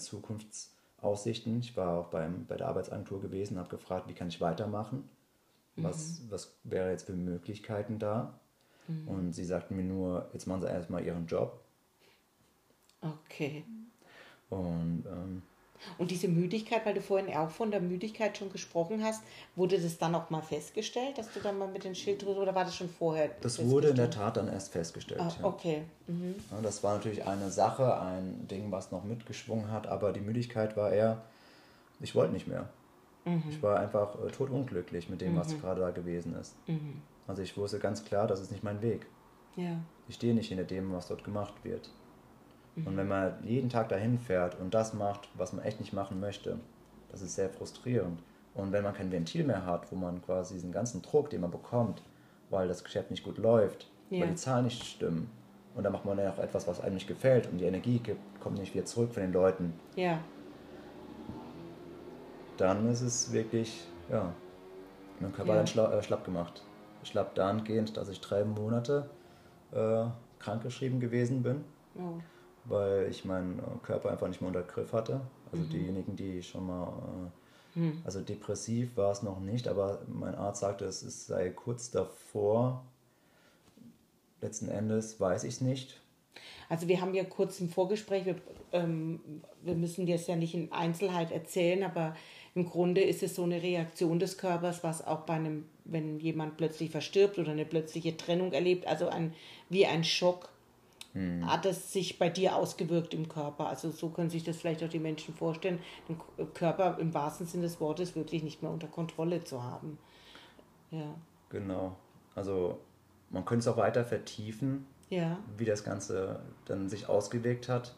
Zukunftsaussichten. 0.98 1.60
Ich 1.60 1.76
war 1.76 1.98
auch 1.98 2.06
beim, 2.08 2.46
bei 2.46 2.56
der 2.56 2.68
Arbeitsagentur 2.68 3.20
gewesen, 3.20 3.58
habe 3.58 3.68
gefragt, 3.68 4.08
wie 4.08 4.14
kann 4.14 4.28
ich 4.28 4.40
weitermachen? 4.40 5.08
Was, 5.76 6.22
was 6.28 6.56
wäre 6.64 6.90
jetzt 6.90 7.06
für 7.06 7.12
Möglichkeiten 7.12 8.00
da? 8.00 8.40
Und 9.06 9.32
sie 9.32 9.44
sagten 9.44 9.76
mir 9.76 9.84
nur, 9.84 10.28
jetzt 10.32 10.46
machen 10.46 10.62
Sie 10.62 10.66
erstmal 10.66 11.04
Ihren 11.04 11.26
Job. 11.26 11.60
Okay. 13.00 13.64
Und 14.48 15.04
ähm, 15.06 15.42
Und 15.98 16.10
diese 16.10 16.28
Müdigkeit, 16.28 16.84
weil 16.86 16.94
du 16.94 17.00
vorhin 17.00 17.34
auch 17.36 17.50
von 17.50 17.70
der 17.70 17.80
Müdigkeit 17.80 18.36
schon 18.36 18.50
gesprochen 18.52 19.02
hast, 19.04 19.22
wurde 19.56 19.78
das 19.80 19.98
dann 19.98 20.14
auch 20.14 20.30
mal 20.30 20.42
festgestellt, 20.42 21.18
dass 21.18 21.32
du 21.32 21.40
dann 21.40 21.58
mal 21.58 21.68
mit 21.68 21.84
den 21.84 21.94
Schilddrüsen 21.94 22.42
oder 22.42 22.54
war 22.54 22.64
das 22.64 22.74
schon 22.76 22.88
vorher? 22.88 23.30
Das 23.40 23.64
wurde 23.64 23.88
in 23.88 23.96
der 23.96 24.10
Tat 24.10 24.36
dann 24.36 24.48
erst 24.48 24.72
festgestellt. 24.72 25.20
Ah, 25.20 25.32
okay. 25.42 25.82
Mhm. 26.06 26.34
Ja, 26.50 26.60
das 26.62 26.82
war 26.82 26.94
natürlich 26.94 27.24
eine 27.26 27.50
Sache, 27.50 28.00
ein 28.00 28.46
Ding, 28.48 28.70
was 28.70 28.90
noch 28.92 29.04
mitgeschwungen 29.04 29.70
hat, 29.70 29.86
aber 29.86 30.12
die 30.12 30.20
Müdigkeit 30.20 30.76
war 30.76 30.90
eher, 30.92 31.22
ich 32.00 32.14
wollte 32.14 32.32
nicht 32.32 32.48
mehr. 32.48 32.68
Mhm. 33.24 33.42
Ich 33.50 33.62
war 33.62 33.78
einfach 33.80 34.14
äh, 34.24 34.30
totunglücklich 34.30 35.08
mit 35.08 35.20
dem, 35.20 35.36
was 35.36 35.54
Mhm. 35.54 35.60
gerade 35.60 35.80
da 35.80 35.90
gewesen 35.90 36.34
ist. 36.40 36.54
Mhm. 36.66 37.02
Also 37.26 37.42
ich 37.42 37.56
wusste 37.56 37.78
ganz 37.78 38.04
klar, 38.04 38.26
das 38.26 38.40
ist 38.40 38.50
nicht 38.50 38.64
mein 38.64 38.80
Weg. 38.82 39.06
Ja. 39.56 39.76
Ich 40.08 40.14
stehe 40.14 40.34
nicht 40.34 40.48
hinter 40.48 40.64
dem, 40.64 40.92
was 40.92 41.08
dort 41.08 41.24
gemacht 41.24 41.52
wird. 41.62 41.90
Und 42.86 42.96
wenn 42.96 43.08
man 43.08 43.34
jeden 43.44 43.68
Tag 43.68 43.88
dahin 43.88 44.18
fährt 44.18 44.58
und 44.60 44.74
das 44.74 44.94
macht, 44.94 45.28
was 45.34 45.52
man 45.52 45.64
echt 45.64 45.80
nicht 45.80 45.92
machen 45.92 46.20
möchte, 46.20 46.58
das 47.10 47.22
ist 47.22 47.34
sehr 47.34 47.48
frustrierend. 47.50 48.22
Und 48.54 48.72
wenn 48.72 48.82
man 48.84 48.94
kein 48.94 49.12
Ventil 49.12 49.44
mehr 49.44 49.64
hat, 49.64 49.90
wo 49.92 49.96
man 49.96 50.20
quasi 50.22 50.54
diesen 50.54 50.72
ganzen 50.72 51.02
Druck, 51.02 51.30
den 51.30 51.40
man 51.40 51.50
bekommt, 51.50 52.02
weil 52.50 52.66
das 52.68 52.82
Geschäft 52.84 53.10
nicht 53.10 53.24
gut 53.24 53.38
läuft, 53.38 53.90
Ja. 54.10 54.20
weil 54.22 54.28
die 54.28 54.34
Zahlen 54.36 54.64
nicht 54.64 54.82
stimmen, 54.84 55.30
und 55.74 55.84
dann 55.84 55.92
macht 55.92 56.04
man 56.04 56.18
ja 56.18 56.30
auch 56.32 56.38
etwas, 56.38 56.66
was 56.66 56.80
einem 56.80 56.94
nicht 56.94 57.06
gefällt 57.06 57.46
und 57.50 57.58
die 57.58 57.64
Energie 57.64 57.98
gibt, 58.00 58.20
kommt 58.40 58.58
nicht 58.58 58.74
wieder 58.74 58.84
zurück 58.84 59.12
von 59.12 59.22
den 59.22 59.32
Leuten, 59.32 59.74
Ja. 59.94 60.18
dann 62.56 62.88
ist 62.88 63.02
es 63.02 63.32
wirklich, 63.32 63.86
ja, 64.10 64.32
mein 65.20 65.32
Körper 65.32 65.50
Ja. 65.52 65.56
dann 65.58 65.66
schla 65.66 65.92
äh, 65.92 66.02
schlapp 66.02 66.24
gemacht. 66.24 66.62
Schlapp 67.04 67.34
dahingehend, 67.36 67.96
dass 67.96 68.08
ich 68.08 68.20
drei 68.20 68.44
Monate 68.44 69.08
äh, 69.72 70.04
krankgeschrieben 70.40 71.00
gewesen 71.00 71.42
bin, 71.42 71.64
Oh. 71.96 72.18
Weil 72.68 73.08
ich 73.10 73.24
meinen 73.24 73.58
äh, 73.58 73.62
Körper 73.86 74.10
einfach 74.10 74.28
nicht 74.28 74.40
mehr 74.40 74.48
unter 74.48 74.62
Griff 74.62 74.92
hatte. 74.92 75.20
Also 75.50 75.64
Mhm. 75.64 75.70
diejenigen, 75.70 76.16
die 76.16 76.42
schon 76.42 76.66
mal, 76.66 76.88
äh, 77.74 77.78
Hm. 77.80 78.02
also 78.04 78.20
depressiv 78.20 78.96
war 78.96 79.12
es 79.12 79.22
noch 79.22 79.40
nicht, 79.40 79.68
aber 79.68 80.00
mein 80.08 80.34
Arzt 80.34 80.60
sagte, 80.60 80.84
es 80.86 81.26
sei 81.26 81.50
kurz 81.50 81.90
davor. 81.90 82.84
Letzten 84.40 84.68
Endes 84.68 85.18
weiß 85.20 85.44
ich 85.44 85.54
es 85.54 85.60
nicht. 85.60 86.00
Also 86.68 86.86
wir 86.86 87.00
haben 87.00 87.14
ja 87.14 87.24
kurz 87.24 87.60
im 87.60 87.68
Vorgespräch, 87.70 88.24
wir, 88.26 88.36
ähm, 88.72 89.20
wir 89.62 89.74
müssen 89.74 90.06
dir 90.06 90.14
es 90.14 90.26
ja 90.26 90.36
nicht 90.36 90.54
in 90.54 90.70
Einzelheit 90.70 91.30
erzählen, 91.32 91.82
aber 91.82 92.14
im 92.54 92.66
Grunde 92.66 93.00
ist 93.02 93.22
es 93.22 93.34
so 93.34 93.42
eine 93.44 93.62
Reaktion 93.62 94.18
des 94.18 94.38
Körpers, 94.38 94.84
was 94.84 95.06
auch 95.06 95.20
bei 95.20 95.34
einem, 95.34 95.66
wenn 95.84 96.20
jemand 96.20 96.56
plötzlich 96.56 96.90
verstirbt 96.90 97.38
oder 97.38 97.52
eine 97.52 97.64
plötzliche 97.64 98.16
Trennung 98.16 98.52
erlebt, 98.52 98.86
also 98.86 99.08
ein, 99.08 99.34
wie 99.68 99.86
ein 99.86 100.04
Schock, 100.04 100.50
hat 101.44 101.66
es 101.66 101.92
sich 101.92 102.18
bei 102.18 102.28
dir 102.28 102.54
ausgewirkt 102.56 103.14
im 103.14 103.28
Körper. 103.28 103.68
Also 103.68 103.90
so 103.90 104.08
können 104.10 104.30
sich 104.30 104.44
das 104.44 104.56
vielleicht 104.58 104.82
auch 104.84 104.88
die 104.88 104.98
Menschen 104.98 105.34
vorstellen, 105.34 105.78
den 106.08 106.18
K- 106.18 106.44
Körper 106.54 106.98
im 106.98 107.14
wahrsten 107.14 107.46
Sinne 107.46 107.64
des 107.64 107.80
Wortes 107.80 108.14
wirklich 108.14 108.42
nicht 108.42 108.62
mehr 108.62 108.70
unter 108.70 108.86
Kontrolle 108.88 109.42
zu 109.44 109.62
haben. 109.62 109.98
Ja, 110.90 111.14
Genau. 111.50 111.96
Also 112.34 112.78
man 113.30 113.44
könnte 113.44 113.60
es 113.60 113.68
auch 113.68 113.76
weiter 113.76 114.04
vertiefen, 114.04 114.86
ja, 115.10 115.38
wie 115.56 115.64
das 115.64 115.82
Ganze 115.84 116.40
dann 116.66 116.88
sich 116.88 117.08
ausgewirkt 117.08 117.68
hat. 117.68 117.94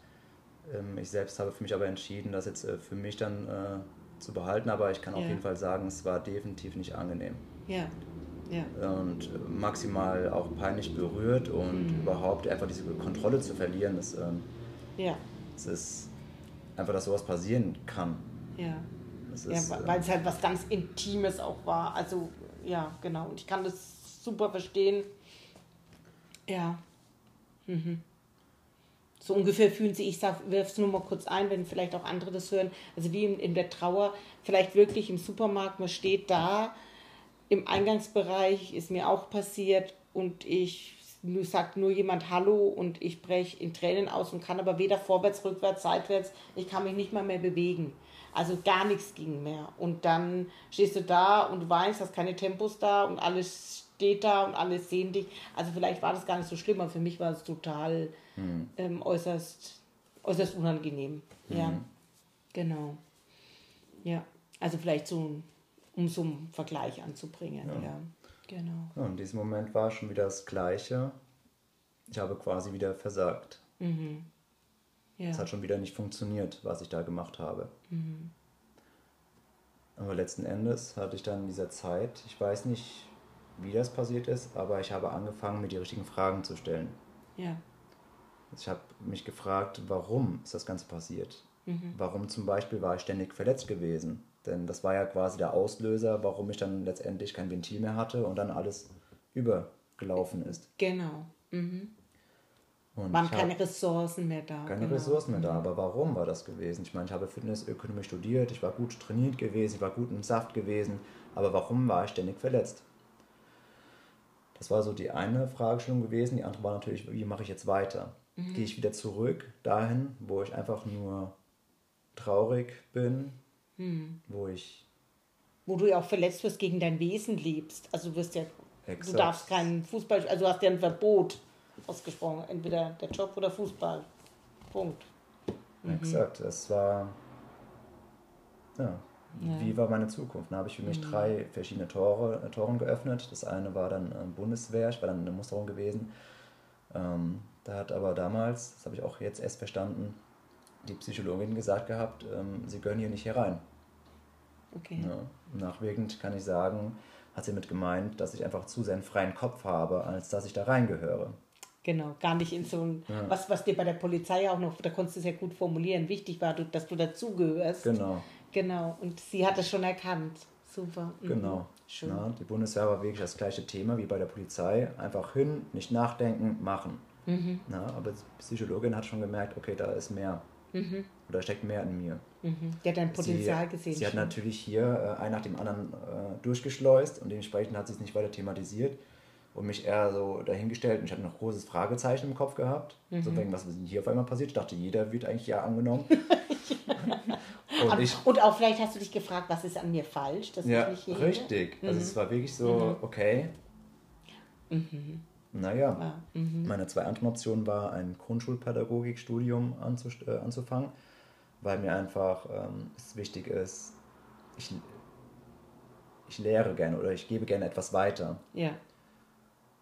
Ähm, 0.75 0.99
Ich 0.99 1.11
selbst 1.11 1.39
habe 1.39 1.53
für 1.53 1.63
mich 1.63 1.75
aber 1.75 1.87
entschieden, 1.87 2.33
das 2.33 2.47
jetzt 2.47 2.65
äh, 2.65 2.79
für 2.79 2.95
mich 2.95 3.17
dann 3.17 3.49
äh, 3.49 4.21
zu 4.21 4.33
behalten, 4.33 4.71
aber 4.71 4.91
ich 4.91 5.03
kann 5.03 5.15
auf 5.15 5.23
Ja. 5.23 5.29
jeden 5.29 5.41
Fall 5.43 5.57
sagen, 5.57 5.87
es 5.89 6.05
war 6.05 6.21
definitiv 6.21 6.77
nicht 6.77 6.95
angenehm 6.95 7.35
ja, 7.67 7.87
ja, 8.51 8.91
und 8.93 9.29
maximal 9.61 10.31
auch 10.31 10.49
peinlich 10.57 10.95
berührt 10.95 11.49
und 11.49 11.87
Mhm. 11.93 12.01
überhaupt 12.03 12.47
einfach 12.49 12.67
diese 12.67 12.83
Kontrolle 12.95 13.41
zu 13.41 13.55
verlieren, 13.55 13.97
das, 13.97 14.15
ähm, 14.15 14.43
ja, 14.97 15.17
das 15.55 15.67
ist 15.67 16.09
einfach, 16.77 16.93
dass 16.93 17.05
sowas 17.05 17.25
passieren 17.25 17.77
kann. 17.87 18.17
ja. 18.57 18.77
Ja, 19.47 19.53
ist, 19.57 19.71
wa- 19.71 19.79
äh, 19.79 19.87
weil 19.87 20.01
es 20.01 20.09
halt 20.09 20.25
was 20.25 20.41
ganz 20.41 20.65
Intimes 20.69 21.39
auch 21.41 21.57
war. 21.65 21.95
Also, 21.95 22.29
ja, 22.65 22.91
genau. 23.01 23.27
Und 23.29 23.39
ich 23.41 23.47
kann 23.47 23.63
das 23.65 24.23
super 24.25 24.51
verstehen. 24.51 25.05
Ja. 26.49 26.79
Mhm. 27.67 28.01
So 29.23 29.35
ungefähr 29.35 29.71
fühlen 29.71 29.95
sie, 29.95 30.09
ich 30.09 30.19
sag, 30.19 30.51
wirf 30.51 30.69
es 30.69 30.79
nur 30.79 30.89
mal 30.89 31.01
kurz 31.03 31.27
ein, 31.27 31.49
wenn 31.51 31.65
vielleicht 31.65 31.95
auch 31.95 32.05
andere 32.05 32.33
das 32.33 32.51
hören. 32.51 32.71
Also 32.97 33.13
wie 33.13 33.25
in, 33.25 33.39
in 33.39 33.55
der 33.55 33.71
Trauer, 33.71 34.15
vielleicht 34.43 34.75
wirklich 34.75 35.11
im 35.11 35.19
Supermarkt, 35.19 35.79
man 35.79 35.89
steht 35.89 36.29
da, 36.31 36.75
im 37.51 37.69
Eingangsbereich 37.69 38.73
ist 38.73 38.91
mir 38.91 39.09
auch 39.09 39.29
passiert 39.29 39.93
und 40.15 40.47
ich 40.47 40.97
sagt 41.43 41.77
nur 41.77 41.91
jemand 41.91 42.31
Hallo 42.31 42.69
und 42.69 43.03
ich 43.03 43.21
breche 43.21 43.59
in 43.59 43.75
Tränen 43.75 44.09
aus 44.09 44.33
und 44.33 44.43
kann 44.43 44.59
aber 44.59 44.79
weder 44.79 44.97
vorwärts, 44.97 45.45
rückwärts, 45.45 45.83
seitwärts, 45.83 46.33
ich 46.57 46.69
kann 46.69 46.85
mich 46.85 46.95
nicht 46.95 47.13
mal 47.13 47.25
mehr 47.25 47.39
bewegen. 47.39 47.93
Also 48.33 48.57
gar 48.65 48.87
nichts 48.87 49.15
ging 49.15 49.43
mehr. 49.43 49.69
Und 49.77 50.05
dann 50.05 50.47
stehst 50.71 50.97
du 50.97 51.03
da 51.03 51.43
und 51.43 51.69
weinst, 51.69 52.01
hast 52.01 52.15
keine 52.15 52.37
Tempos 52.37 52.79
da 52.79 53.05
und 53.05 53.19
alles 53.19 53.85
steht 53.97 54.25
da 54.25 54.45
und 54.45 54.55
alles 54.55 54.89
sehen 54.89 55.13
dich. 55.13 55.27
Also 55.57 55.73
vielleicht 55.75 56.01
war 56.01 56.15
das 56.15 56.25
gar 56.25 56.39
nicht 56.39 56.49
so 56.49 56.57
schlimm, 56.57 56.81
aber 56.81 56.89
für 56.89 57.01
mich 57.01 57.19
war 57.21 57.33
es 57.33 57.43
total 57.43 58.09
ähm, 58.79 59.03
äußerst, 59.03 59.83
äußerst 60.23 60.55
unangenehm. 60.55 61.21
Ja, 61.49 61.73
genau. 62.53 62.97
Ja, 64.05 64.25
also 64.61 64.79
vielleicht 64.79 65.09
so, 65.09 65.43
um 66.01 66.09
so 66.09 66.23
einen 66.23 66.49
Vergleich 66.53 67.03
anzubringen. 67.03 67.69
Ja, 67.69 67.81
Ja. 67.91 68.01
genau. 68.47 68.91
ja, 68.97 69.07
in 69.07 69.17
diesem 69.17 69.39
Moment 69.39 69.75
war 69.75 69.91
schon 69.91 70.09
wieder 70.11 70.25
das 70.25 70.47
Gleiche. 70.47 71.11
Ich 72.11 72.19
habe 72.19 72.35
quasi 72.37 72.73
wieder 72.73 72.95
versagt. 72.95 73.61
Ja. 73.79 75.29
Es 75.29 75.39
hat 75.39 75.49
schon 75.51 75.63
wieder 75.63 75.77
nicht 75.79 75.95
funktioniert, 75.95 76.59
was 76.63 76.81
ich 76.81 76.89
da 76.89 77.03
gemacht 77.03 77.39
habe. 77.39 77.69
Aber 79.97 80.15
letzten 80.15 80.47
Endes 80.47 80.97
hatte 80.97 81.17
ich 81.17 81.23
dann 81.23 81.43
in 81.43 81.47
dieser 81.49 81.69
Zeit, 81.71 82.23
ich 82.27 82.41
weiß 82.41 82.65
nicht, 82.65 83.07
wie 83.59 83.73
das 83.73 83.91
passiert 83.93 84.27
ist, 84.29 84.57
aber 84.57 84.81
ich 84.81 84.93
habe 84.93 85.11
angefangen, 85.11 85.61
mir 85.61 85.69
die 85.69 85.77
richtigen 85.77 86.05
Fragen 86.05 86.43
zu 86.45 86.57
stellen. 86.57 86.89
ja. 87.37 87.57
Ich 88.57 88.69
habe 88.69 88.81
mich 88.99 89.25
gefragt, 89.25 89.81
warum 89.87 90.41
ist 90.43 90.55
das 90.55 90.67
Ganze 90.67 90.85
passiert? 90.87 91.45
Warum 91.97 92.29
zum 92.29 92.47
Beispiel 92.47 92.83
war 92.83 92.97
ich 92.97 93.03
ständig 93.03 93.33
verletzt 93.33 93.69
gewesen? 93.69 94.25
Denn 94.47 94.67
das 94.67 94.83
war 94.85 94.95
ja 94.95 95.05
quasi 95.05 95.37
der 95.39 95.53
Auslöser, 95.53 96.23
warum 96.25 96.49
ich 96.51 96.57
dann 96.57 96.85
letztendlich 96.85 97.35
kein 97.35 97.51
Ventil 97.51 97.81
mehr 97.81 97.97
hatte 97.97 98.25
und 98.27 98.37
dann 98.37 98.51
alles 98.51 98.89
übergelaufen 99.35 100.45
ist. 100.47 100.69
Genau. 100.79 101.27
Mhm. 101.51 101.91
Und 102.97 103.13
Waren 103.13 103.31
keine 103.31 103.59
Ressourcen 103.59 104.29
mehr 104.29 104.43
da. 104.43 104.65
keine 104.67 104.81
genau. 104.81 104.95
Ressourcen 104.95 105.31
mehr 105.33 105.41
da. 105.41 105.53
Aber 105.53 105.77
warum 105.77 106.15
war 106.15 106.27
das 106.27 106.45
gewesen? 106.45 106.83
Ich 106.83 106.93
meine, 106.93 107.07
ich 107.07 107.13
habe 107.13 107.29
Fitnessökonomie 107.29 108.03
studiert, 108.03 108.51
ich 108.51 108.63
war 108.63 108.73
gut 108.73 108.99
trainiert 108.99 109.39
gewesen, 109.39 109.77
ich 109.77 109.81
war 109.81 109.91
gut 109.91 110.11
im 110.11 110.23
Saft 110.23 110.55
gewesen, 110.55 110.99
aber 111.35 111.53
warum 111.53 111.87
war 111.89 112.05
ich 112.05 112.11
ständig 112.11 112.39
verletzt? 112.39 112.83
Das 114.59 114.71
war 114.71 114.83
so 114.83 114.93
die 114.93 115.11
eine 115.11 115.49
Fragestellung 115.49 116.03
gewesen. 116.03 116.37
Die 116.37 116.45
andere 116.45 116.63
war 116.63 116.75
natürlich, 116.75 117.11
wie 117.11 117.25
mache 117.25 117.43
ich 117.43 117.49
jetzt 117.49 117.67
weiter? 117.67 118.15
Gehe 118.37 118.65
ich 118.65 118.77
wieder 118.77 118.93
zurück 118.93 119.53
dahin, 119.63 120.17
wo 120.19 120.43
ich 120.43 120.55
einfach 120.55 120.87
nur 120.87 121.35
traurig 122.17 122.73
bin, 122.93 123.33
wo 124.29 124.49
ich 124.49 124.87
Wo 125.67 125.77
du 125.77 125.87
ja 125.87 125.99
auch 125.99 126.05
verletzt 126.05 126.43
wirst, 126.45 126.59
gegen 126.59 126.81
dein 126.81 126.99
Wesen 126.99 127.37
lebst. 127.37 127.89
Also 127.93 128.11
du 128.11 128.17
wirst 128.17 128.35
ja, 128.35 128.43
du 128.87 128.93
Exakt. 128.93 129.19
darfst 129.19 129.49
keinen 129.49 129.85
Fußball, 129.85 130.27
also 130.29 130.45
du 130.45 130.51
hast 130.51 130.63
ja 130.63 130.71
ein 130.71 130.79
Verbot 130.79 131.39
ausgesprochen. 131.87 132.45
Entweder 132.49 132.91
der 133.01 133.09
Job 133.11 133.33
oder 133.37 133.51
Fußball. 133.51 134.05
Punkt. 134.73 135.05
Exakt, 135.89 136.41
es 136.41 136.69
war. 136.71 137.09
Ja, 138.79 138.99
Ja. 139.41 139.61
wie 139.61 139.77
war 139.77 139.89
meine 139.89 140.09
Zukunft? 140.09 140.51
Da 140.53 140.57
habe 140.57 140.69
ich 140.69 140.77
für 140.77 140.83
mich 140.83 141.01
drei 141.01 141.47
verschiedene 141.53 141.89
Tore, 141.89 142.43
äh, 142.45 142.51
Toren 142.51 142.79
geöffnet. 142.79 143.29
Das 143.31 143.45
eine 143.45 143.75
war 143.75 143.89
dann 143.89 144.11
äh, 144.13 144.17
Bundeswehr, 144.37 144.89
ich 144.91 145.01
war 145.01 145.09
dann 145.09 145.21
in 145.21 145.25
der 145.25 145.35
Musterung 145.35 145.67
gewesen. 145.67 146.13
Ähm, 146.95 147.41
da 147.65 147.75
hat 147.77 147.93
aber 147.93 148.15
damals, 148.15 148.75
das 148.75 148.87
habe 148.87 148.97
ich 148.97 149.03
auch 149.03 149.21
jetzt 149.21 149.41
erst 149.41 149.59
verstanden, 149.59 150.15
die 150.89 150.95
Psychologin 150.95 151.55
gesagt 151.55 151.87
gehabt, 151.87 152.25
ähm, 152.35 152.65
sie 152.67 152.81
gehören 152.81 152.99
hier 152.99 153.11
nicht 153.11 153.25
herein. 153.25 153.59
Okay. 154.77 155.01
Ja. 155.03 155.59
Nachwirkend 155.59 156.21
kann 156.21 156.37
ich 156.37 156.45
sagen, 156.45 156.97
hat 157.35 157.45
sie 157.45 157.53
mit 157.53 157.69
gemeint, 157.69 158.21
dass 158.21 158.35
ich 158.35 158.45
einfach 158.45 158.67
zu 158.67 158.83
sehr 158.83 158.95
einen 158.95 159.03
freien 159.03 159.35
Kopf 159.35 159.65
habe, 159.65 160.05
als 160.05 160.29
dass 160.29 160.45
ich 160.47 160.53
da 160.53 160.65
reingehöre. 160.65 161.33
Genau, 161.83 162.15
gar 162.21 162.35
nicht 162.35 162.53
in 162.53 162.65
so 162.65 162.83
ein, 162.83 163.03
Ja. 163.09 163.29
was, 163.29 163.49
was 163.49 163.65
dir 163.65 163.75
bei 163.77 163.85
der 163.85 163.95
Polizei 163.95 164.51
auch 164.51 164.59
noch, 164.59 164.81
da 164.83 164.91
konntest 164.91 165.17
du 165.17 165.21
es 165.21 165.27
ja 165.27 165.33
gut 165.33 165.55
formulieren, 165.55 166.09
wichtig 166.09 166.41
war, 166.41 166.53
dass 166.55 166.87
du 166.87 166.95
dazugehörst. 166.95 167.85
Genau. 167.85 168.23
Genau, 168.53 168.99
und 169.01 169.19
sie 169.19 169.47
hat 169.47 169.57
es 169.59 169.69
schon 169.69 169.83
erkannt. 169.83 170.39
Super. 170.65 171.13
Mhm. 171.21 171.27
Genau. 171.29 171.67
Schön. 171.87 172.11
Ja, 172.11 172.33
die 172.39 172.45
Bundeswehr 172.45 172.87
war 172.87 173.03
wirklich 173.03 173.21
das 173.21 173.37
gleiche 173.37 173.67
Thema 173.67 173.97
wie 173.97 174.07
bei 174.07 174.19
der 174.19 174.27
Polizei. 174.27 174.89
Einfach 174.99 175.33
hin, 175.33 175.67
nicht 175.73 175.91
nachdenken, 175.91 176.59
machen. 176.63 176.99
Mhm. 177.27 177.61
Ja, 177.71 177.85
aber 177.97 178.13
die 178.13 178.19
Psychologin 178.39 178.95
hat 178.95 179.05
schon 179.05 179.21
gemerkt, 179.21 179.57
okay, 179.57 179.75
da 179.77 179.87
ist 179.93 180.11
mehr. 180.11 180.41
Oder 181.31 181.43
steckt 181.43 181.65
mehr 181.65 181.83
in 181.85 181.97
mir. 182.03 182.19
Mhm. 182.43 182.73
Die 182.85 182.89
hat 182.89 182.97
dein 182.97 183.13
Potenzial 183.13 183.65
sie, 183.71 183.77
gesehen. 183.77 183.95
Sie 183.95 184.07
hat 184.07 184.15
natürlich 184.15 184.59
hier 184.59 185.17
äh, 185.19 185.23
ein 185.23 185.33
nach 185.33 185.41
dem 185.43 185.59
anderen 185.59 185.93
äh, 185.93 186.43
durchgeschleust 186.43 187.23
und 187.23 187.29
dementsprechend 187.31 187.77
hat 187.77 187.87
sie 187.87 187.95
es 187.95 188.01
nicht 188.01 188.15
weiter 188.15 188.31
thematisiert 188.31 188.99
und 189.55 189.67
mich 189.67 189.87
eher 189.87 190.13
so 190.13 190.43
dahingestellt 190.43 190.99
und 191.01 191.07
ich 191.07 191.13
hatte 191.13 191.23
noch 191.23 191.39
großes 191.39 191.65
Fragezeichen 191.65 192.27
im 192.29 192.35
Kopf 192.35 192.55
gehabt. 192.55 192.97
Mhm. 193.11 193.23
So 193.23 193.37
wegen, 193.37 193.53
was 193.53 193.65
ist 193.67 193.77
denn 193.79 193.87
hier 193.87 194.01
auf 194.01 194.09
einmal 194.09 194.25
passiert? 194.27 194.51
Ich 194.51 194.55
dachte, 194.55 194.75
jeder 194.75 195.13
wird 195.13 195.25
eigentlich 195.25 195.47
ja 195.47 195.63
angenommen. 195.63 196.05
Und, 197.83 197.93
Aber- 197.93 198.03
ich, 198.03 198.15
und 198.27 198.43
auch 198.43 198.57
vielleicht 198.59 198.79
hast 198.79 198.95
du 198.97 198.99
dich 198.99 199.11
gefragt, 199.11 199.49
was 199.49 199.65
ist 199.65 199.79
an 199.79 199.91
mir 199.91 200.05
falsch, 200.05 200.53
dass 200.53 200.67
ja, 200.67 200.91
ich 200.93 201.01
hier 201.05 201.19
richtig. 201.19 201.79
Also 201.83 201.99
es 201.99 202.15
war 202.15 202.29
wirklich 202.31 202.55
so, 202.55 202.97
okay. 203.01 203.49
Naja, 205.53 205.97
Ja. 205.99 206.15
Mhm. 206.35 206.67
meine 206.67 206.87
zwei 206.89 207.05
anderen 207.05 207.29
Optionen 207.29 207.67
war, 207.67 207.93
ein 207.93 208.17
Grundschulpädagogikstudium 208.19 209.75
äh, 210.27 210.31
anzufangen, 210.39 210.91
weil 211.63 211.79
mir 211.79 211.95
einfach 211.95 212.47
ähm, 212.47 212.91
es 212.97 213.17
wichtig 213.17 213.47
ist, 213.47 213.93
ich, 214.57 214.75
ich 216.29 216.39
lehre 216.39 216.75
gerne 216.75 216.99
oder 216.99 217.13
ich 217.13 217.29
gebe 217.29 217.47
gerne 217.47 217.67
etwas 217.67 217.93
weiter. 217.93 218.37
Ja. 218.53 218.71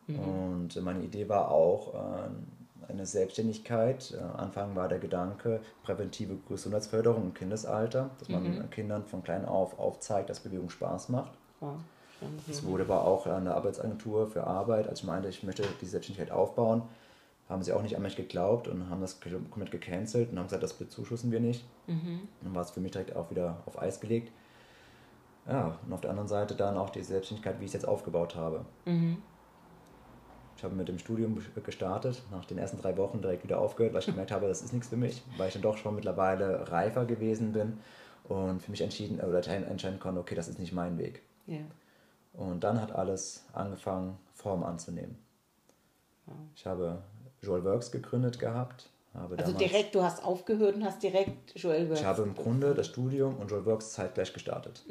Und 0.09 0.75
meine 0.83 1.03
Idee 1.03 1.29
war 1.29 1.51
auch 1.51 1.95
äh, 1.95 2.91
eine 2.91 3.05
Selbstständigkeit. 3.05 4.15
Äh, 4.17 4.39
Anfang 4.39 4.75
war 4.75 4.89
der 4.89 4.99
Gedanke, 4.99 5.61
präventive 5.83 6.37
Gesundheitsförderung 6.49 7.25
im 7.25 7.35
Kindesalter, 7.35 8.11
dass 8.19 8.29
man 8.31 8.71
Kindern 8.71 9.05
von 9.05 9.23
klein 9.23 9.45
auf 9.45 9.79
aufzeigt, 9.79 10.31
dass 10.31 10.41
Bewegung 10.41 10.71
Spaß 10.71 11.11
macht. 11.11 11.33
Schon 12.19 12.31
Es 12.49 12.59
so. 12.59 12.69
wurde 12.69 12.85
aber 12.85 13.05
auch 13.05 13.27
an 13.27 13.45
der 13.45 13.55
Arbeitsagentur 13.55 14.29
für 14.29 14.45
Arbeit, 14.45 14.89
als 14.89 15.01
ich 15.01 15.07
meinte, 15.07 15.29
ich 15.29 15.43
möchte 15.43 15.65
die 15.81 15.87
Selbstständigkeit 15.87 16.33
aufbauen, 16.35 16.83
haben 17.49 17.63
sie 17.63 17.73
auch 17.73 17.83
nicht 17.83 17.97
an 17.97 18.03
mich 18.03 18.17
geglaubt 18.17 18.69
und 18.69 18.91
haben 18.91 19.01
das 19.01 19.21
komplett 19.21 19.71
gecancelt 19.71 20.31
und 20.31 20.39
haben 20.39 20.47
gesagt, 20.47 20.63
das 20.63 20.75
bezuschussen 20.75 21.33
wir 21.33 21.41
nicht. 21.41 21.65
Dann 22.43 22.55
war 22.55 22.63
es 22.63 22.71
für 22.71 22.81
mich 22.81 22.93
direkt 22.93 23.17
auch 23.17 23.31
wieder 23.31 23.63
auf 23.67 23.81
Eis 23.81 24.01
gelegt. 24.01 24.33
Ja, 25.47 25.79
und 25.87 25.93
auf 25.93 26.03
der 26.03 26.11
anderen 26.11 26.29
Seite 26.29 26.55
dann 26.55 26.77
auch 26.77 26.91
die 26.91 27.03
Selbstständigkeit, 27.03 27.59
wie 27.59 27.65
ich 27.65 27.71
es 27.71 27.75
jetzt 27.75 27.89
aufgebaut 27.89 28.37
habe. 28.37 28.67
Ich 30.59 30.65
habe 30.65 30.75
mit 30.75 30.89
dem 30.89 30.99
Studium 30.99 31.41
gestartet, 31.65 32.23
nach 32.31 32.45
den 32.45 32.59
ersten 32.59 32.79
drei 32.79 32.97
Wochen 32.99 33.23
direkt 33.23 33.45
wieder 33.45 33.61
aufgehört, 33.61 33.95
weil 33.95 34.01
ich 34.01 34.07
gemerkt 34.15 34.33
habe, 34.33 34.47
das 34.47 34.61
ist 34.61 34.73
nichts 34.73 34.89
für 34.89 34.97
mich, 34.97 35.23
weil 35.39 35.49
ich 35.49 35.55
dann 35.55 35.63
doch 35.63 35.79
schon 35.79 35.95
mittlerweile 35.95 36.71
reifer 36.71 37.07
gewesen 37.07 37.53
bin 37.53 37.79
und 38.25 38.61
für 38.61 38.71
mich 38.71 38.83
entschieden 38.83 39.21
oder 39.21 39.39
entscheiden 39.47 40.01
konnte, 40.01 40.21
okay, 40.21 40.35
das 40.35 40.49
ist 40.49 40.59
nicht 40.59 40.75
mein 40.75 40.99
Weg. 40.99 41.23
Ja. 41.47 41.61
Und 42.35 42.63
dann 42.63 42.81
hat 42.81 42.93
alles 42.93 43.47
angefangen, 43.55 44.19
Form 44.35 44.63
anzunehmen. 44.63 45.17
Ich 46.55 46.67
habe 46.67 47.03
Joel 47.43 47.65
Works 47.65 47.91
gegründet 47.91 48.39
gehabt. 48.39 48.91
Habe 49.15 49.39
Also 49.39 49.53
direkt, 49.53 49.95
du 49.95 50.03
hast 50.03 50.23
aufgehört 50.25 50.77
und 50.77 50.85
hast 50.85 51.03
direkt 51.03 51.59
Joel 51.59 51.89
Works. 51.89 52.01
Ich 52.01 52.07
habe 52.07 52.23
im 52.23 52.35
Grunde 52.35 52.75
das 52.75 52.87
Studium 52.87 53.37
und 53.39 53.51
Joel 53.51 53.65
Works 53.65 53.93
zeitgleich 53.93 54.33
gestartet. 54.33 54.85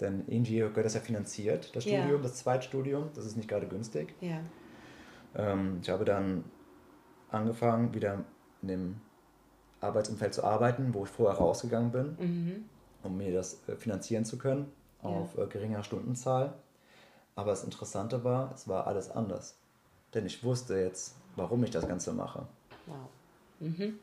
Denn 0.00 0.24
irgendwie 0.28 0.58
gehört 0.58 0.84
das 0.86 0.94
ja 0.94 1.00
finanziert, 1.00 1.74
das 1.74 1.84
Mhm. 1.84 1.92
Ja. 1.92 1.98
Studium, 2.00 2.22
das 2.22 2.34
Zweitstudium. 2.36 3.10
Das 3.14 3.26
ist 3.26 3.36
nicht 3.36 3.48
gerade 3.48 3.66
günstig. 3.66 4.14
Ja. 4.20 4.38
Ähm, 5.34 5.78
ich 5.82 5.90
habe 5.90 6.04
dann 6.04 6.44
angefangen, 7.30 7.92
wieder 7.92 8.24
in 8.62 8.68
dem 8.68 9.00
Arbeitsumfeld 9.80 10.32
zu 10.32 10.44
arbeiten, 10.44 10.94
wo 10.94 11.04
ich 11.04 11.10
vorher 11.10 11.36
rausgegangen 11.38 11.90
bin, 11.90 12.16
Mhm. 12.18 12.64
um 13.02 13.16
mir 13.16 13.32
das 13.32 13.60
äh, 13.68 13.76
finanzieren 13.76 14.24
zu 14.24 14.38
können, 14.38 14.72
auf 15.02 15.36
äh, 15.36 15.46
geringer 15.46 15.82
Stundenzahl. 15.82 16.54
Aber 17.34 17.50
das 17.50 17.64
Interessante 17.64 18.24
war, 18.24 18.52
es 18.54 18.66
war 18.68 18.86
alles 18.86 19.10
anders. 19.10 19.58
Denn 20.14 20.24
ich 20.24 20.42
wusste 20.42 20.78
jetzt, 20.78 21.16
warum 21.36 21.62
ich 21.64 21.70
das 21.70 21.86
Ganze 21.86 22.12
mache. 22.12 22.46
Wow. 22.86 22.96
Mhm. 23.60 23.98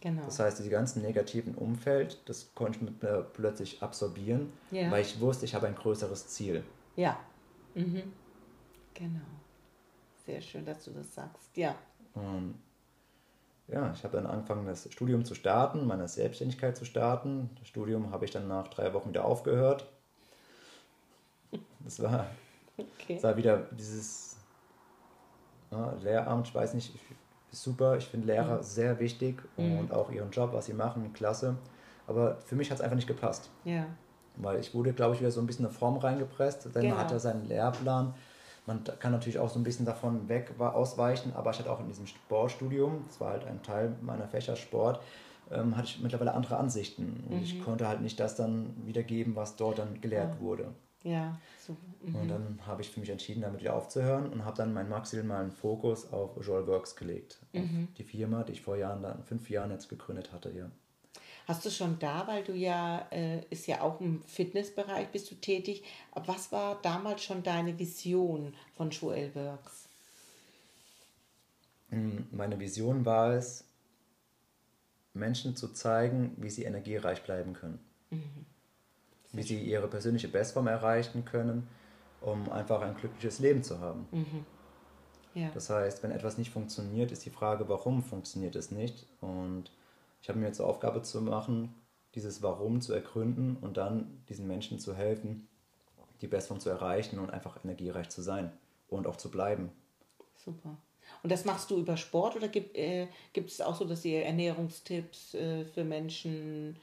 Genau. 0.00 0.24
Das 0.24 0.38
heißt, 0.38 0.58
diese 0.58 0.70
ganzen 0.70 1.02
negativen 1.02 1.54
Umfeld, 1.54 2.20
das 2.26 2.54
konnte 2.54 2.78
ich 2.78 2.82
mit 2.84 3.02
mir 3.02 3.26
plötzlich 3.32 3.82
absorbieren, 3.82 4.52
Ja. 4.70 4.90
weil 4.90 5.02
ich 5.02 5.20
wusste, 5.20 5.44
ich 5.46 5.54
habe 5.54 5.66
ein 5.66 5.74
größeres 5.74 6.28
Ziel. 6.28 6.62
Ja. 6.96 7.18
Mhm. 7.74 8.02
Genau. 8.94 9.20
Sehr 10.24 10.40
schön, 10.40 10.64
dass 10.64 10.84
du 10.84 10.90
das 10.90 11.14
sagst. 11.14 11.56
Ja. 11.56 11.74
Und 12.14 12.54
ja, 13.68 13.92
ich 13.92 14.04
habe 14.04 14.16
dann 14.16 14.26
angefangen, 14.26 14.66
das 14.66 14.90
Studium 14.92 15.24
zu 15.24 15.34
starten, 15.34 15.86
meine 15.86 16.06
Selbstständigkeit 16.08 16.76
zu 16.76 16.84
starten. 16.84 17.50
Das 17.58 17.68
Studium 17.68 18.10
habe 18.12 18.24
ich 18.24 18.30
dann 18.30 18.46
nach 18.48 18.68
drei 18.68 18.92
Wochen 18.92 19.08
wieder 19.10 19.24
aufgehört. 19.24 19.86
Das 21.80 22.00
war, 22.02 22.26
Okay. 22.78 23.14
das 23.14 23.22
war 23.22 23.36
wieder 23.36 23.58
dieses 23.72 24.25
Lehramt, 26.02 26.48
ich 26.48 26.54
weiß 26.54 26.74
nicht, 26.74 26.94
ich, 26.94 27.00
super. 27.58 27.96
Ich 27.96 28.06
finde 28.06 28.26
Lehrer 28.28 28.62
sehr 28.62 28.98
wichtig 29.00 29.42
und 29.56 29.92
auch 29.92 30.10
ihren 30.10 30.30
Job, 30.30 30.50
was 30.52 30.66
sie 30.66 30.74
machen, 30.74 31.12
klasse. 31.12 31.56
Aber 32.06 32.36
für 32.44 32.54
mich 32.54 32.70
hat 32.70 32.78
es 32.78 32.82
einfach 32.82 32.96
nicht 32.96 33.08
gepasst. 33.08 33.50
Ja. 33.64 33.86
Weil 34.36 34.60
ich 34.60 34.74
wurde, 34.74 34.92
glaube 34.92 35.14
ich, 35.14 35.20
wieder 35.20 35.30
so 35.30 35.40
ein 35.40 35.46
bisschen 35.46 35.64
in 35.64 35.70
eine 35.70 35.78
Form 35.78 35.96
reingepresst. 35.96 36.66
Denn 36.66 36.82
Genau. 36.82 36.94
man 36.94 37.04
hat 37.04 37.10
ja 37.10 37.18
seinen 37.18 37.46
Lehrplan. 37.46 38.14
Man 38.66 38.82
kann 38.98 39.12
natürlich 39.12 39.38
auch 39.38 39.48
so 39.48 39.58
ein 39.60 39.62
bisschen 39.64 39.86
davon 39.86 40.28
weg 40.28 40.52
ausweichen, 40.58 41.32
aber 41.34 41.50
ich 41.52 41.58
hatte 41.58 41.70
auch 41.70 41.80
in 41.80 41.86
diesem 41.86 42.06
Sportstudium, 42.06 43.04
das 43.06 43.20
war 43.20 43.30
halt 43.30 43.46
ein 43.46 43.62
Teil 43.62 43.94
meiner 44.02 44.26
Fächer 44.26 44.56
Sport, 44.56 45.00
ähm, 45.52 45.76
hatte 45.76 45.86
ich 45.86 46.00
mittlerweile 46.02 46.34
andere 46.34 46.56
Ansichten. 46.56 47.24
Und 47.30 47.42
ich 47.42 47.62
konnte 47.64 47.86
halt 47.86 48.00
nicht 48.00 48.18
das 48.18 48.34
dann 48.34 48.74
wiedergeben, 48.84 49.36
was 49.36 49.54
dort 49.56 49.78
dann 49.78 50.00
gelehrt 50.00 50.40
wurde. 50.40 50.68
Ja. 51.06 51.38
So. 51.64 51.76
Mhm. 52.02 52.14
Und 52.16 52.28
dann 52.28 52.58
habe 52.66 52.82
ich 52.82 52.90
für 52.90 53.00
mich 53.00 53.10
entschieden, 53.10 53.42
damit 53.42 53.60
wieder 53.60 53.74
aufzuhören 53.74 54.28
und 54.32 54.44
habe 54.44 54.56
dann 54.56 54.72
meinen 54.72 54.88
maximalen 54.88 55.52
Fokus 55.52 56.12
auf 56.12 56.36
Joel 56.44 56.66
Works 56.66 56.96
gelegt. 56.96 57.38
Auf 57.54 57.62
die 57.96 58.04
Firma, 58.04 58.42
die 58.42 58.52
ich 58.52 58.62
vor 58.62 58.76
Jahren, 58.76 59.02
dann 59.02 59.22
fünf 59.22 59.48
Jahren 59.48 59.70
jetzt 59.70 59.88
gegründet 59.88 60.32
hatte, 60.32 60.50
ja. 60.50 60.70
Hast 61.46 61.64
du 61.64 61.70
schon 61.70 61.96
da, 62.00 62.26
weil 62.26 62.42
du 62.42 62.52
ja, 62.54 63.06
äh, 63.12 63.44
ist 63.50 63.68
ja 63.68 63.80
auch 63.80 64.00
im 64.00 64.20
Fitnessbereich 64.22 65.08
bist 65.08 65.30
du 65.30 65.36
tätig, 65.36 65.84
was 66.12 66.50
war 66.50 66.80
damals 66.82 67.22
schon 67.22 67.44
deine 67.44 67.78
Vision 67.78 68.52
von 68.74 68.90
Joel 68.90 69.32
Works? 69.36 69.88
Mm, 71.90 72.18
Meine 72.32 72.58
Vision 72.58 73.04
war 73.04 73.34
es, 73.34 73.64
Menschen 75.14 75.54
zu 75.54 75.68
zeigen, 75.68 76.34
wie 76.36 76.50
sie 76.50 76.64
energiereich 76.64 77.22
bleiben 77.22 77.52
können. 77.52 77.78
Wie 79.32 79.42
sie 79.42 79.60
ihre 79.60 79.88
persönliche 79.88 80.28
Bestform 80.28 80.66
erreichen 80.66 81.24
können, 81.24 81.68
um 82.20 82.50
einfach 82.50 82.80
ein 82.80 82.96
glückliches 82.96 83.38
Leben 83.38 83.62
zu 83.62 83.80
haben. 83.80 84.06
Ja. 85.34 85.50
Das 85.52 85.68
heißt, 85.68 86.02
wenn 86.02 86.12
etwas 86.12 86.38
nicht 86.38 86.50
funktioniert, 86.50 87.12
ist 87.12 87.26
die 87.26 87.30
Frage, 87.30 87.68
warum 87.68 88.02
funktioniert 88.02 88.56
es 88.56 88.70
nicht? 88.70 89.06
Und 89.20 89.70
ich 90.22 90.28
habe 90.28 90.38
mir 90.38 90.46
jetzt 90.46 90.56
zur 90.56 90.66
Aufgabe 90.66 91.02
zu 91.02 91.20
machen, 91.20 91.74
dieses 92.14 92.42
Warum 92.42 92.80
zu 92.80 92.94
ergründen 92.94 93.56
und 93.60 93.76
dann 93.76 94.24
diesen 94.30 94.46
Menschen 94.46 94.78
zu 94.78 94.96
helfen, 94.96 95.46
die 96.22 96.26
Bestform 96.26 96.58
zu 96.58 96.70
erreichen 96.70 97.18
und 97.18 97.30
einfach 97.30 97.62
energiereich 97.62 98.08
zu 98.08 98.22
sein 98.22 98.50
und 98.88 99.06
auch 99.06 99.16
zu 99.16 99.30
bleiben. 99.30 99.70
Super. 100.34 100.78
Und 101.22 101.30
das 101.30 101.44
machst 101.44 101.70
du 101.70 101.76
über 101.76 101.96
Sport 101.98 102.36
oder 102.36 102.48
gibt 102.48 102.76
äh, 102.76 103.06
gibt 103.32 103.50
es 103.50 103.60
auch 103.60 103.76
so, 103.76 103.84
dass 103.84 104.04
ihr 104.04 104.24
Ernährungstipps 104.24 105.34
äh, 105.34 105.64
für 105.66 105.84
Menschen 105.84 106.74
äh, 106.74 106.78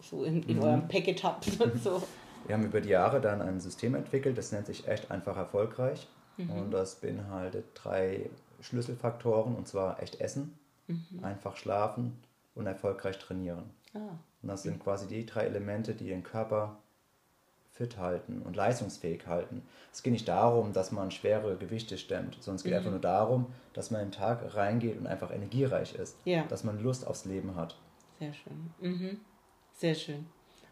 so 0.00 0.24
in, 0.24 0.42
in 0.44 0.58
eurem 0.60 0.88
Packet 0.88 1.22
habt? 1.24 1.44
so. 1.82 2.02
Wir 2.46 2.54
haben 2.54 2.64
über 2.64 2.80
die 2.80 2.90
Jahre 2.90 3.20
dann 3.20 3.42
ein 3.42 3.60
System 3.60 3.94
entwickelt, 3.94 4.38
das 4.38 4.52
nennt 4.52 4.66
sich 4.66 4.86
echt 4.86 5.10
einfach 5.10 5.36
erfolgreich. 5.36 6.06
Und 6.38 6.70
das 6.70 6.96
beinhaltet 6.96 7.64
drei 7.74 8.28
Schlüsselfaktoren, 8.60 9.56
und 9.56 9.66
zwar 9.66 10.02
echt 10.02 10.20
essen, 10.20 10.58
einfach 11.22 11.56
schlafen 11.56 12.18
und 12.54 12.66
erfolgreich 12.66 13.18
trainieren. 13.18 13.64
Ah, 13.94 13.98
Und 14.42 14.48
das 14.48 14.62
sind 14.62 14.82
quasi 14.82 15.06
die 15.06 15.24
drei 15.24 15.44
Elemente, 15.44 15.94
die 15.94 16.08
den 16.08 16.22
Körper 16.22 16.76
fit 17.72 17.98
halten 17.98 18.42
und 18.42 18.56
leistungsfähig 18.56 19.26
halten. 19.26 19.62
Es 19.92 20.02
geht 20.02 20.12
nicht 20.12 20.28
darum, 20.28 20.72
dass 20.72 20.92
man 20.92 21.10
schwere 21.10 21.56
Gewichte 21.56 21.98
stemmt, 21.98 22.36
sondern 22.40 22.56
es 22.56 22.64
geht 22.64 22.72
einfach 22.74 22.90
nur 22.90 23.00
darum, 23.00 23.46
dass 23.74 23.90
man 23.90 24.00
in 24.02 24.08
den 24.08 24.12
Tag 24.12 24.54
reingeht 24.54 24.98
und 24.98 25.06
einfach 25.06 25.30
energiereich 25.30 25.94
ist. 25.94 26.16
Ja. 26.24 26.44
Dass 26.44 26.64
man 26.64 26.82
Lust 26.82 27.06
aufs 27.06 27.24
Leben 27.26 27.54
hat. 27.56 27.76
Sehr 28.18 28.32
schön. 28.32 28.70
Mhm. 28.80 29.20
Sehr 29.76 29.94
schön. 29.94 30.26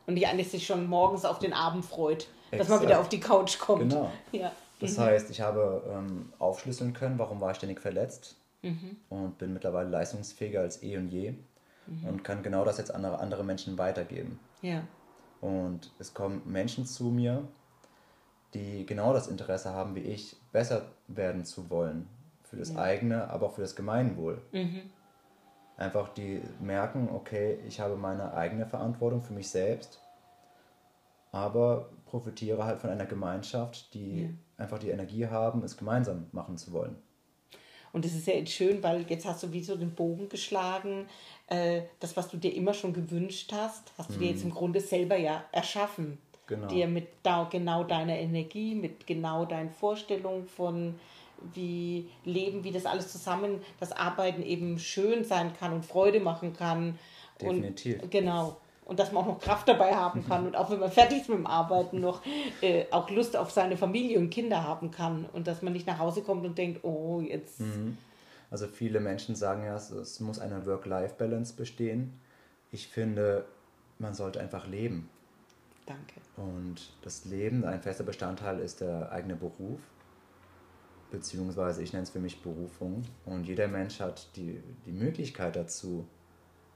Und 0.07 0.17
die 0.17 0.27
eine 0.27 0.45
sich 0.45 0.67
schon 0.67 0.87
morgens 0.87 1.25
auf 1.25 1.39
den 1.39 1.53
Abend 1.53 1.85
freut, 1.85 2.29
dass 2.51 2.69
man 2.69 2.79
Exakt. 2.79 2.83
wieder 2.83 3.01
auf 3.01 3.09
die 3.09 3.21
Couch 3.21 3.59
kommt. 3.59 3.91
Genau. 3.91 4.11
Ja. 4.33 4.53
Das 4.81 4.99
heißt, 4.99 5.31
ich 5.31 5.41
habe 5.41 5.83
ähm, 5.91 6.33
aufschlüsseln 6.39 6.93
können, 6.93 7.19
warum 7.19 7.41
war 7.41 7.51
ich 7.53 7.57
ständig 7.57 7.81
verletzt 7.81 8.37
Mhm. 8.63 8.97
und 9.11 9.37
bin 9.37 9.53
mittlerweile 9.53 9.91
leistungsfähiger 9.91 10.61
als 10.61 10.83
eh 10.83 10.97
und 10.97 11.11
je 11.11 11.35
und 12.09 12.25
kann 12.25 12.43
genau 12.43 12.65
das 12.65 12.79
jetzt 12.79 12.91
an 12.91 13.05
andere, 13.05 13.21
andere 13.21 13.45
Menschen 13.45 13.77
weitergeben. 13.77 14.39
Ja. 14.63 14.83
Und 15.43 15.93
es 15.99 16.15
kommen 16.15 16.41
Menschen 16.47 16.87
zu 16.87 17.05
mir, 17.05 17.47
die 18.55 18.87
genau 18.87 19.13
das 19.13 19.27
Interesse 19.27 19.71
haben 19.75 19.95
wie 19.95 20.01
ich, 20.01 20.37
besser 20.51 20.87
werden 21.09 21.45
zu 21.45 21.69
wollen. 21.69 22.09
Für 22.45 22.57
das 22.57 22.75
eigene, 22.77 23.29
aber 23.29 23.47
auch 23.47 23.53
für 23.55 23.61
das 23.61 23.77
Gemeinwohl. 23.77 24.41
Einfach 25.77 26.09
die 26.11 26.41
merken, 26.61 27.09
okay, 27.13 27.59
ich 27.67 27.81
habe 27.81 27.97
meine 27.97 28.33
eigene 28.35 28.67
Verantwortung 28.67 29.23
für 29.23 29.33
mich 29.33 29.51
selbst, 29.51 30.01
aber 31.33 31.91
profitiere 32.07 32.65
halt 32.65 32.79
von 32.79 32.91
einer 32.91 33.07
Gemeinschaft, 33.07 33.93
die 33.93 34.23
Ja. 34.23 34.29
einfach 34.57 34.79
die 34.79 34.91
Energie 34.91 35.27
haben, 35.27 35.65
es 35.65 35.77
gemeinsam 35.77 36.27
machen 36.31 36.57
zu 36.57 36.73
wollen. 36.73 36.97
Und 37.93 38.05
es 38.05 38.15
ist 38.15 38.27
ja 38.27 38.35
jetzt 38.35 38.53
schön, 38.53 38.83
weil 38.83 39.05
jetzt 39.09 39.25
hast 39.25 39.45
du 39.45 39.53
wie 39.53 39.63
so 39.63 39.77
den 39.77 39.95
Bogen 39.95 40.29
geschlagen. 40.29 41.07
Äh, 41.47 41.83
das, 42.01 42.17
was 42.17 42.29
du 42.29 42.37
dir 42.37 42.53
immer 42.55 42.75
schon 42.75 42.93
gewünscht 42.93 43.53
hast, 43.53 43.93
hast 43.97 44.11
du 44.11 44.19
dir 44.19 44.31
jetzt 44.31 44.43
im 44.43 44.51
Grunde 44.51 44.81
selber 44.81 45.17
ja 45.17 45.45
erschaffen. 45.53 46.07
Mhm. 46.07 46.19
Genau. 46.47 46.69
Dir 46.69 46.87
mit 46.89 47.09
da, 47.23 47.49
genau 47.51 47.85
deiner 47.85 48.19
Energie, 48.19 48.75
mit 48.75 49.07
genau 49.07 49.45
deinen 49.45 49.71
Vorstellungen 49.71 50.47
von 50.47 50.97
wie 51.53 52.09
Leben, 52.25 52.65
wie 52.65 52.73
das 52.73 52.87
alles 52.87 53.11
zusammen, 53.13 53.61
das 53.81 53.93
Arbeiten 53.93 54.43
eben 54.43 54.79
schön 54.79 55.25
sein 55.25 55.53
kann 55.59 55.73
und 55.73 55.85
Freude 55.85 56.21
machen 56.21 56.55
kann. 56.55 56.99
Definitiv. 57.41 58.03
Und, 58.03 58.11
genau. 58.11 58.57
Und 58.85 58.99
dass 58.99 59.13
man 59.13 59.25
auch 59.25 59.29
noch 59.29 59.41
Kraft 59.41 59.69
dabei 59.69 59.95
haben 59.95 60.27
kann 60.27 60.47
und 60.47 60.57
auch 60.57 60.71
wenn 60.71 60.79
man 60.79 60.91
fertig 60.91 61.23
ist 61.23 61.29
mit 61.29 61.39
dem 61.39 61.47
Arbeiten 61.47 62.01
noch 62.01 62.23
äh, 62.61 62.85
auch 62.91 63.09
Lust 63.11 63.37
auf 63.37 63.51
seine 63.51 63.77
Familie 63.77 64.19
und 64.19 64.31
Kinder 64.31 64.63
haben 64.63 64.91
kann 64.91 65.27
und 65.33 65.47
dass 65.47 65.63
man 65.63 65.73
nicht 65.73 65.87
nach 65.87 65.99
Hause 65.99 66.23
kommt 66.23 66.45
und 66.45 66.59
denkt, 66.59 66.85
oh, 66.85 67.21
jetzt. 67.21 67.61
Mhm. 67.61 67.97
Also 68.51 68.67
viele 68.67 69.01
Menschen 69.01 69.35
sagen 69.35 69.65
ja, 69.65 69.75
es 69.77 70.21
muss 70.21 70.39
eine 70.39 70.65
Work-Life-Balance 70.67 71.55
bestehen. 71.55 72.21
Ich 72.71 72.89
finde, 72.89 73.47
man 73.99 74.15
sollte 74.15 74.41
einfach 74.41 74.67
leben. 74.67 75.09
Danke. 75.87 76.21
Und 76.37 76.93
das 77.03 77.25
Leben, 77.25 77.65
ein 77.65 77.81
fester 77.81 78.05
Bestandteil 78.05 78.59
ist 78.61 78.81
der 78.81 79.13
eigene 79.13 79.37
Beruf, 79.37 79.81
beziehungsweise 81.15 81.83
ich 81.83 81.93
nenne 81.93 82.03
es 82.03 82.11
für 82.11 82.19
mich 82.19 82.43
Berufung. 82.43 83.03
Und 83.25 83.45
jeder 83.47 83.69
Mensch 83.69 84.01
hat 84.01 84.29
die, 84.37 84.61
die 84.85 84.93
Möglichkeit 84.93 85.57
dazu, 85.57 86.07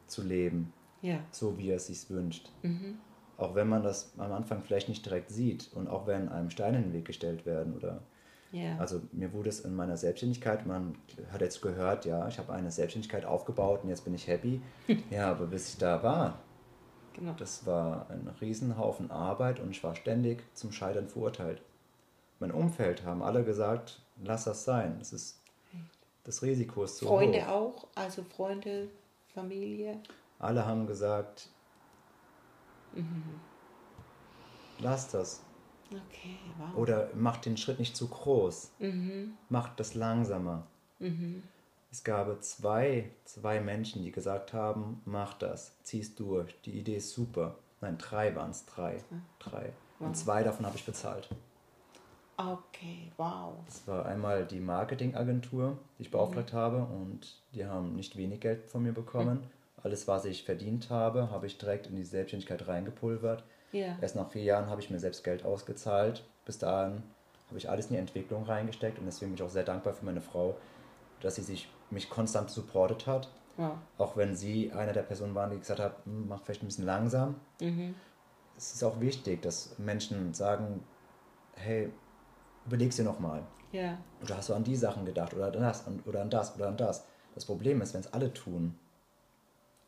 zu 0.06 0.22
leben, 0.22 0.72
ja. 1.02 1.18
so 1.32 1.58
wie 1.58 1.70
er 1.70 1.76
es 1.76 1.88
sich 1.88 2.08
wünscht. 2.08 2.50
Mhm. 2.62 2.98
Auch 3.36 3.54
wenn 3.54 3.68
man 3.68 3.82
das 3.82 4.12
am 4.16 4.32
Anfang 4.32 4.62
vielleicht 4.62 4.88
nicht 4.88 5.04
direkt 5.04 5.30
sieht 5.30 5.70
und 5.74 5.88
auch 5.88 6.06
wenn 6.06 6.28
einem 6.28 6.50
Steine 6.50 6.78
in 6.78 6.84
den 6.84 6.92
Weg 6.92 7.04
gestellt 7.04 7.46
werden 7.46 7.74
oder 7.74 8.02
ja. 8.50 8.78
Also 8.78 9.02
mir 9.12 9.34
wurde 9.34 9.50
es 9.50 9.60
in 9.60 9.74
meiner 9.74 9.98
Selbstständigkeit, 9.98 10.64
man 10.64 10.96
hat 11.30 11.42
jetzt 11.42 11.60
gehört, 11.60 12.06
ja, 12.06 12.26
ich 12.28 12.38
habe 12.38 12.50
eine 12.54 12.70
Selbstständigkeit 12.70 13.26
aufgebaut 13.26 13.80
und 13.82 13.90
jetzt 13.90 14.04
bin 14.04 14.14
ich 14.14 14.26
happy. 14.26 14.62
ja, 15.10 15.30
aber 15.30 15.48
bis 15.48 15.68
ich 15.68 15.76
da 15.76 16.02
war, 16.02 16.38
Genau. 17.18 17.34
Das 17.36 17.66
war 17.66 18.08
ein 18.10 18.28
Riesenhaufen 18.40 19.10
Arbeit 19.10 19.58
und 19.58 19.70
ich 19.70 19.82
war 19.82 19.96
ständig 19.96 20.44
zum 20.54 20.70
Scheitern 20.70 21.08
verurteilt. 21.08 21.62
Mein 22.38 22.52
Umfeld 22.52 23.04
haben 23.04 23.24
alle 23.24 23.42
gesagt, 23.42 24.00
lass 24.22 24.44
das 24.44 24.64
sein. 24.64 24.96
Das 24.98 25.12
ist 25.12 25.40
das 26.24 26.42
Risiko 26.42 26.84
ist 26.84 26.98
zu 26.98 27.06
Freunde 27.06 27.46
hoch. 27.46 27.48
auch, 27.48 27.86
also 27.94 28.22
Freunde, 28.22 28.88
Familie. 29.34 29.98
Alle 30.38 30.64
haben 30.66 30.86
gesagt, 30.86 31.48
Mhm. 32.92 33.40
lass 34.80 35.10
das. 35.10 35.42
Okay, 35.90 36.36
wow. 36.58 36.76
Oder 36.76 37.08
mach 37.14 37.38
den 37.38 37.56
Schritt 37.56 37.78
nicht 37.78 37.96
zu 37.96 38.08
groß. 38.08 38.72
Mhm. 38.78 39.34
Mach 39.48 39.74
das 39.76 39.94
langsamer. 39.94 40.66
Mhm. 40.98 41.42
Es 41.90 42.04
gab 42.04 42.42
zwei, 42.42 43.10
zwei 43.24 43.60
Menschen, 43.60 44.02
die 44.02 44.12
gesagt 44.12 44.52
haben, 44.52 45.00
mach 45.06 45.34
das, 45.34 45.72
zieh's 45.82 46.14
durch, 46.14 46.54
die 46.62 46.78
Idee 46.78 46.96
ist 46.96 47.12
super. 47.12 47.56
Nein, 47.80 47.96
drei 47.96 48.34
waren 48.36 48.50
es, 48.50 48.66
drei. 48.66 49.02
Drei. 49.38 49.72
Und 49.98 50.14
zwei 50.16 50.42
davon 50.42 50.66
habe 50.66 50.76
ich 50.76 50.84
bezahlt. 50.84 51.28
Okay, 52.38 53.10
wow. 53.16 53.54
Das 53.66 53.86
war 53.88 54.06
einmal 54.06 54.46
die 54.46 54.60
Marketingagentur, 54.60 55.76
die 55.98 56.02
ich 56.02 56.10
beauftragt 56.12 56.52
habe 56.52 56.84
und 56.84 57.42
die 57.52 57.66
haben 57.66 57.96
nicht 57.96 58.16
wenig 58.16 58.40
Geld 58.40 58.64
von 58.64 58.84
mir 58.84 58.92
bekommen. 58.92 59.44
Alles, 59.82 60.06
was 60.06 60.24
ich 60.24 60.44
verdient 60.44 60.88
habe, 60.88 61.30
habe 61.30 61.46
ich 61.46 61.58
direkt 61.58 61.88
in 61.88 61.96
die 61.96 62.04
Selbstständigkeit 62.04 62.66
reingepulvert. 62.68 63.44
Ja. 63.72 63.96
Erst 64.00 64.14
nach 64.16 64.30
vier 64.30 64.42
Jahren 64.42 64.70
habe 64.70 64.80
ich 64.80 64.90
mir 64.90 65.00
selbst 65.00 65.24
Geld 65.24 65.44
ausgezahlt. 65.44 66.24
Bis 66.44 66.58
dahin 66.58 67.02
habe 67.48 67.58
ich 67.58 67.68
alles 67.68 67.86
in 67.86 67.92
die 67.92 67.98
Entwicklung 67.98 68.44
reingesteckt 68.44 68.98
und 68.98 69.06
deswegen 69.06 69.32
bin 69.32 69.36
ich 69.36 69.42
auch 69.42 69.52
sehr 69.52 69.64
dankbar 69.64 69.94
für 69.94 70.04
meine 70.04 70.20
Frau, 70.20 70.56
dass 71.20 71.36
sie 71.36 71.42
sich 71.42 71.68
mich 71.90 72.10
konstant 72.10 72.50
supportet 72.50 73.06
hat. 73.06 73.28
Wow. 73.56 73.76
Auch 73.98 74.16
wenn 74.16 74.34
sie 74.36 74.72
eine 74.72 74.92
der 74.92 75.02
Personen 75.02 75.34
waren, 75.34 75.50
die 75.50 75.58
gesagt 75.58 75.80
hat, 75.80 76.04
"Hm, 76.04 76.28
mach 76.28 76.42
vielleicht 76.42 76.62
ein 76.62 76.66
bisschen 76.66 76.86
langsam. 76.86 77.36
Mhm. 77.60 77.94
Es 78.56 78.74
ist 78.74 78.82
auch 78.82 79.00
wichtig, 79.00 79.42
dass 79.42 79.78
Menschen 79.78 80.34
sagen, 80.34 80.84
hey, 81.54 81.90
überleg's 82.68 82.96
dir 82.96 83.04
nochmal. 83.04 83.42
Ja. 83.72 83.98
Oder 84.22 84.36
hast 84.38 84.48
du 84.48 84.54
an 84.54 84.64
die 84.64 84.76
Sachen 84.76 85.04
gedacht 85.04 85.34
oder 85.34 85.46
an 85.46 85.52
das 85.52 85.84
oder 86.06 86.22
an 86.22 86.30
das 86.30 86.54
oder 86.56 86.68
an 86.68 86.76
das. 86.76 87.04
Das 87.34 87.44
Problem 87.44 87.80
ist, 87.82 87.92
wenn 87.94 88.00
es 88.00 88.12
alle 88.12 88.32
tun, 88.32 88.74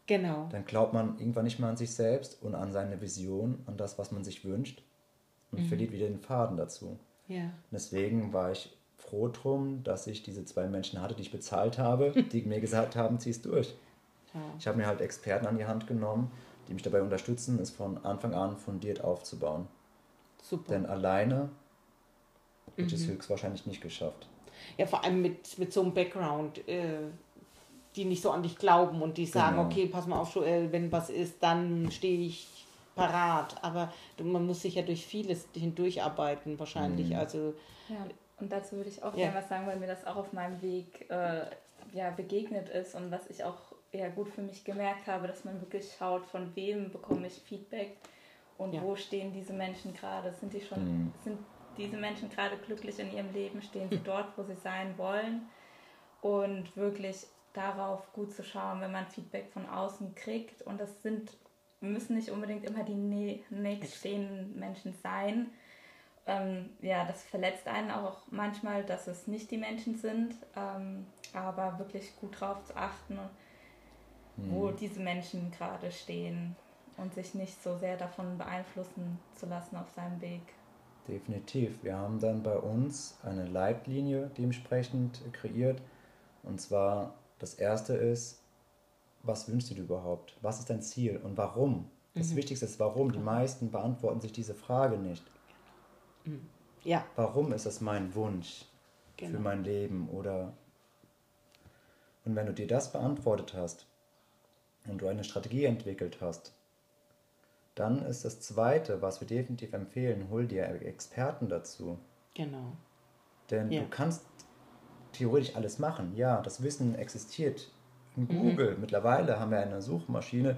Genau. 0.07 0.49
dann 0.51 0.64
glaubt 0.64 0.93
man 0.93 1.18
irgendwann 1.18 1.45
nicht 1.45 1.61
mehr 1.61 1.68
an 1.68 1.76
sich 1.76 1.93
selbst 1.95 2.43
und 2.43 2.55
an 2.55 2.72
seine 2.72 3.01
Vision, 3.01 3.62
an 3.66 3.76
das, 3.76 3.97
was 3.99 4.11
man 4.11 4.24
sich 4.24 4.45
wünscht 4.45 4.83
und 5.53 5.61
verliert 5.66 5.93
wieder 5.93 6.07
den 6.09 6.18
Faden 6.18 6.57
dazu. 6.57 6.99
Ja. 7.28 7.51
Deswegen 7.70 8.33
war 8.33 8.51
ich 8.51 8.76
froh 8.97 9.28
drum, 9.28 9.83
dass 9.85 10.07
ich 10.09 10.22
diese 10.24 10.45
zwei 10.45 10.66
Menschen 10.66 11.01
hatte, 11.01 11.14
die 11.14 11.22
ich 11.22 11.31
bezahlt 11.33 11.78
habe, 11.78 12.11
die 12.33 12.43
mir 12.43 12.61
gesagt 12.61 12.97
haben, 12.97 13.20
zieh's 13.20 13.41
durch. 13.41 13.74
ja. 14.35 14.41
Ich 14.59 14.66
habe 14.66 14.78
mir 14.78 14.87
halt 14.87 15.01
Experten 15.01 15.47
an 15.47 15.57
die 15.59 15.66
Hand 15.66 15.87
genommen, 15.87 16.31
die 16.68 16.74
mich 16.74 16.83
dabei 16.83 17.03
unterstützen, 17.03 17.59
es 17.61 17.70
von 17.70 18.05
Anfang 18.05 18.35
an 18.35 18.57
fundiert 18.57 19.03
aufzubauen. 19.03 19.68
Super. 20.43 20.72
Denn 20.72 20.87
alleine 20.87 21.51
hätte 22.83 22.95
ich 22.95 23.03
es 23.03 23.09
höchstwahrscheinlich 23.09 23.66
nicht 23.66 23.81
geschafft. 23.81 24.28
Ja, 24.76 24.87
vor 24.87 25.05
allem 25.05 25.22
mit, 25.22 25.59
mit 25.59 25.72
so 25.72 25.83
einem 25.83 25.95
Background, 25.95 26.66
äh, 26.68 26.99
die 27.97 28.05
nicht 28.05 28.22
so 28.22 28.31
an 28.31 28.43
dich 28.43 28.57
glauben 28.57 29.03
und 29.03 29.16
die 29.18 29.26
sagen, 29.26 29.57
Genau. 29.57 29.66
okay, 29.68 29.87
pass 29.87 30.07
mal 30.07 30.18
auf, 30.20 30.35
Joel, 30.35 30.70
wenn 30.72 30.93
was 30.93 31.11
ist, 31.11 31.43
dann 31.43 31.91
stehe 31.91 32.20
ich 32.26 32.64
parat. 32.95 33.62
Aber 33.64 33.93
man 34.22 34.47
muss 34.47 34.62
sich 34.62 34.74
ja 34.76 34.83
durch 34.83 35.05
vieles 35.07 35.49
hindurcharbeiten 35.55 36.59
wahrscheinlich. 36.59 37.11
Mhm. 37.11 37.16
Also 37.16 37.55
Ja, 37.89 38.07
und 38.39 38.53
dazu 38.53 38.76
würde 38.76 38.91
ich 38.91 39.03
auch 39.03 39.14
Ja. 39.16 39.26
gerne 39.28 39.39
was 39.39 39.49
sagen, 39.49 39.66
weil 39.66 39.78
mir 39.78 39.87
das 39.89 40.07
auch 40.07 40.16
auf 40.16 40.33
meinem 40.33 40.61
Weg 40.62 41.11
äh, 41.11 41.47
ja, 41.93 42.11
begegnet 42.11 42.68
ist 42.68 42.95
und 42.95 43.11
was 43.11 43.28
ich 43.28 43.43
auch 43.43 43.57
ja, 43.93 44.09
gut 44.09 44.28
für 44.28 44.43
mich 44.43 44.62
gemerkt 44.64 45.09
habe, 45.09 45.26
dass 45.26 45.45
man 45.45 45.61
wirklich 45.61 45.93
schaut, 45.99 46.24
von 46.26 46.55
wem 46.55 46.91
bekomme 46.93 47.26
ich 47.26 47.35
Feedback 47.35 47.97
und 48.57 48.72
Ja. 48.72 48.83
wo 48.83 48.95
stehen 48.95 49.33
diese 49.33 49.53
Menschen 49.53 49.93
gerade. 49.95 50.33
Sind 50.33 50.53
die 50.53 50.61
schon, 50.61 50.85
Mhm. 50.85 51.12
sind 51.24 51.39
diese 51.81 51.97
Menschen 51.97 52.31
gerade 52.31 52.57
glücklich 52.59 52.99
in 52.99 53.12
ihrem 53.12 53.33
Leben? 53.33 53.62
Stehen 53.62 53.91
sie 53.91 54.01
dort, 54.05 54.37
wo 54.37 54.43
sie 54.43 54.57
sein 54.57 54.97
wollen? 54.99 55.49
Und 56.20 56.76
wirklich 56.76 57.26
darauf 57.53 58.12
gut 58.12 58.33
zu 58.33 58.45
schauen, 58.45 58.81
wenn 58.81 58.93
man 58.93 59.07
Feedback 59.07 59.51
von 59.53 59.68
außen 59.68 60.14
kriegt. 60.14 60.62
Und 60.62 60.81
das 60.81 61.03
sind, 61.03 61.37
müssen 61.81 62.16
nicht 62.16 62.31
unbedingt 62.31 62.64
immer 62.64 62.85
die 62.85 62.95
nä- 62.95 63.41
nächststehenden 63.51 64.59
Menschen 64.59 64.95
sein. 65.03 65.51
Ähm, 66.26 66.70
ja, 66.81 67.05
das 67.07 67.24
verletzt 67.24 67.66
einen 67.66 67.91
auch 67.91 68.18
manchmal, 68.31 68.85
dass 68.85 69.07
es 69.07 69.26
nicht 69.26 69.51
die 69.51 69.57
Menschen 69.57 69.97
sind, 69.97 70.35
ähm, 70.55 71.07
aber 71.33 71.78
wirklich 71.78 72.14
gut 72.20 72.39
drauf 72.39 72.62
zu 72.64 72.76
achten, 72.76 73.18
wo 74.37 74.70
diese 74.70 75.01
Menschen 75.01 75.51
gerade 75.51 75.91
stehen 75.91 76.57
und 76.97 77.14
sich 77.14 77.35
nicht 77.35 77.62
so 77.62 77.76
sehr 77.78 77.97
davon 77.97 78.39
beeinflussen 78.39 79.18
zu 79.35 79.47
lassen 79.47 79.76
auf 79.76 79.91
seinem 79.91 80.20
Weg. 80.20 80.43
Definitiv. 81.11 81.82
Wir 81.82 81.96
haben 81.96 82.20
dann 82.20 82.42
bei 82.42 82.56
uns 82.56 83.18
eine 83.24 83.46
Leitlinie 83.46 84.30
dementsprechend 84.38 85.20
kreiert. 85.32 85.82
Und 86.44 86.61
zwar, 86.61 87.14
das 87.38 87.54
erste 87.54 87.94
ist, 87.94 88.40
was 89.22 89.48
wünschst 89.50 89.70
du 89.70 89.74
dir 89.74 89.82
überhaupt? 89.82 90.36
Was 90.40 90.61
ist 90.61 90.70
dein 90.70 90.82
Ziel 90.82 91.16
und 91.18 91.36
warum? 91.36 91.90
Das 92.14 92.34
Wichtigste 92.36 92.64
ist, 92.66 92.78
warum. 92.80 93.12
Die 93.12 93.18
meisten 93.18 93.70
beantworten 93.70 94.20
sich 94.20 94.32
diese 94.32 94.54
Frage 94.54 94.98
nicht. 94.98 95.24
ja, 96.84 97.04
Warum 97.16 97.52
ist 97.52 97.66
das 97.66 97.80
mein 97.80 98.14
Wunsch 98.14 98.64
für 99.16 99.26
Genau. 99.26 99.40
mein 99.40 99.64
Leben? 99.64 100.08
Oder 100.11 100.52
und 102.24 102.36
wenn 102.36 102.46
du 102.46 102.52
dir 102.52 102.66
das 102.66 102.92
beantwortet 102.92 103.54
hast 103.54 103.86
und 104.86 104.98
du 105.00 105.08
eine 105.08 105.24
Strategie 105.24 105.64
entwickelt 105.64 106.18
hast, 106.20 106.52
dann 107.81 108.03
ist 108.07 108.24
das 108.24 108.41
Zweite, 108.41 109.03
was 109.03 109.20
wir 109.20 109.26
definitiv 109.26 109.72
empfehlen, 109.72 110.28
hol 110.31 110.47
dir 110.47 110.64
Experten 110.83 111.49
dazu. 111.49 111.99
genau. 112.35 112.72
Denn 113.51 113.72
Ja. 113.72 113.81
du 113.83 113.89
kannst 113.89 114.22
theoretisch 115.12 115.57
alles 115.57 115.81
machen. 115.81 116.14
Ja, 116.14 116.41
das 116.41 116.62
Wissen 116.62 116.95
existiert 116.95 117.68
in 118.16 118.22
Mhm. 118.24 118.28
Google. 118.28 118.76
Mittlerweile 118.81 119.41
haben 119.41 119.51
wir 119.51 119.59
eine 119.59 119.83
Suchmaschine, 119.83 120.57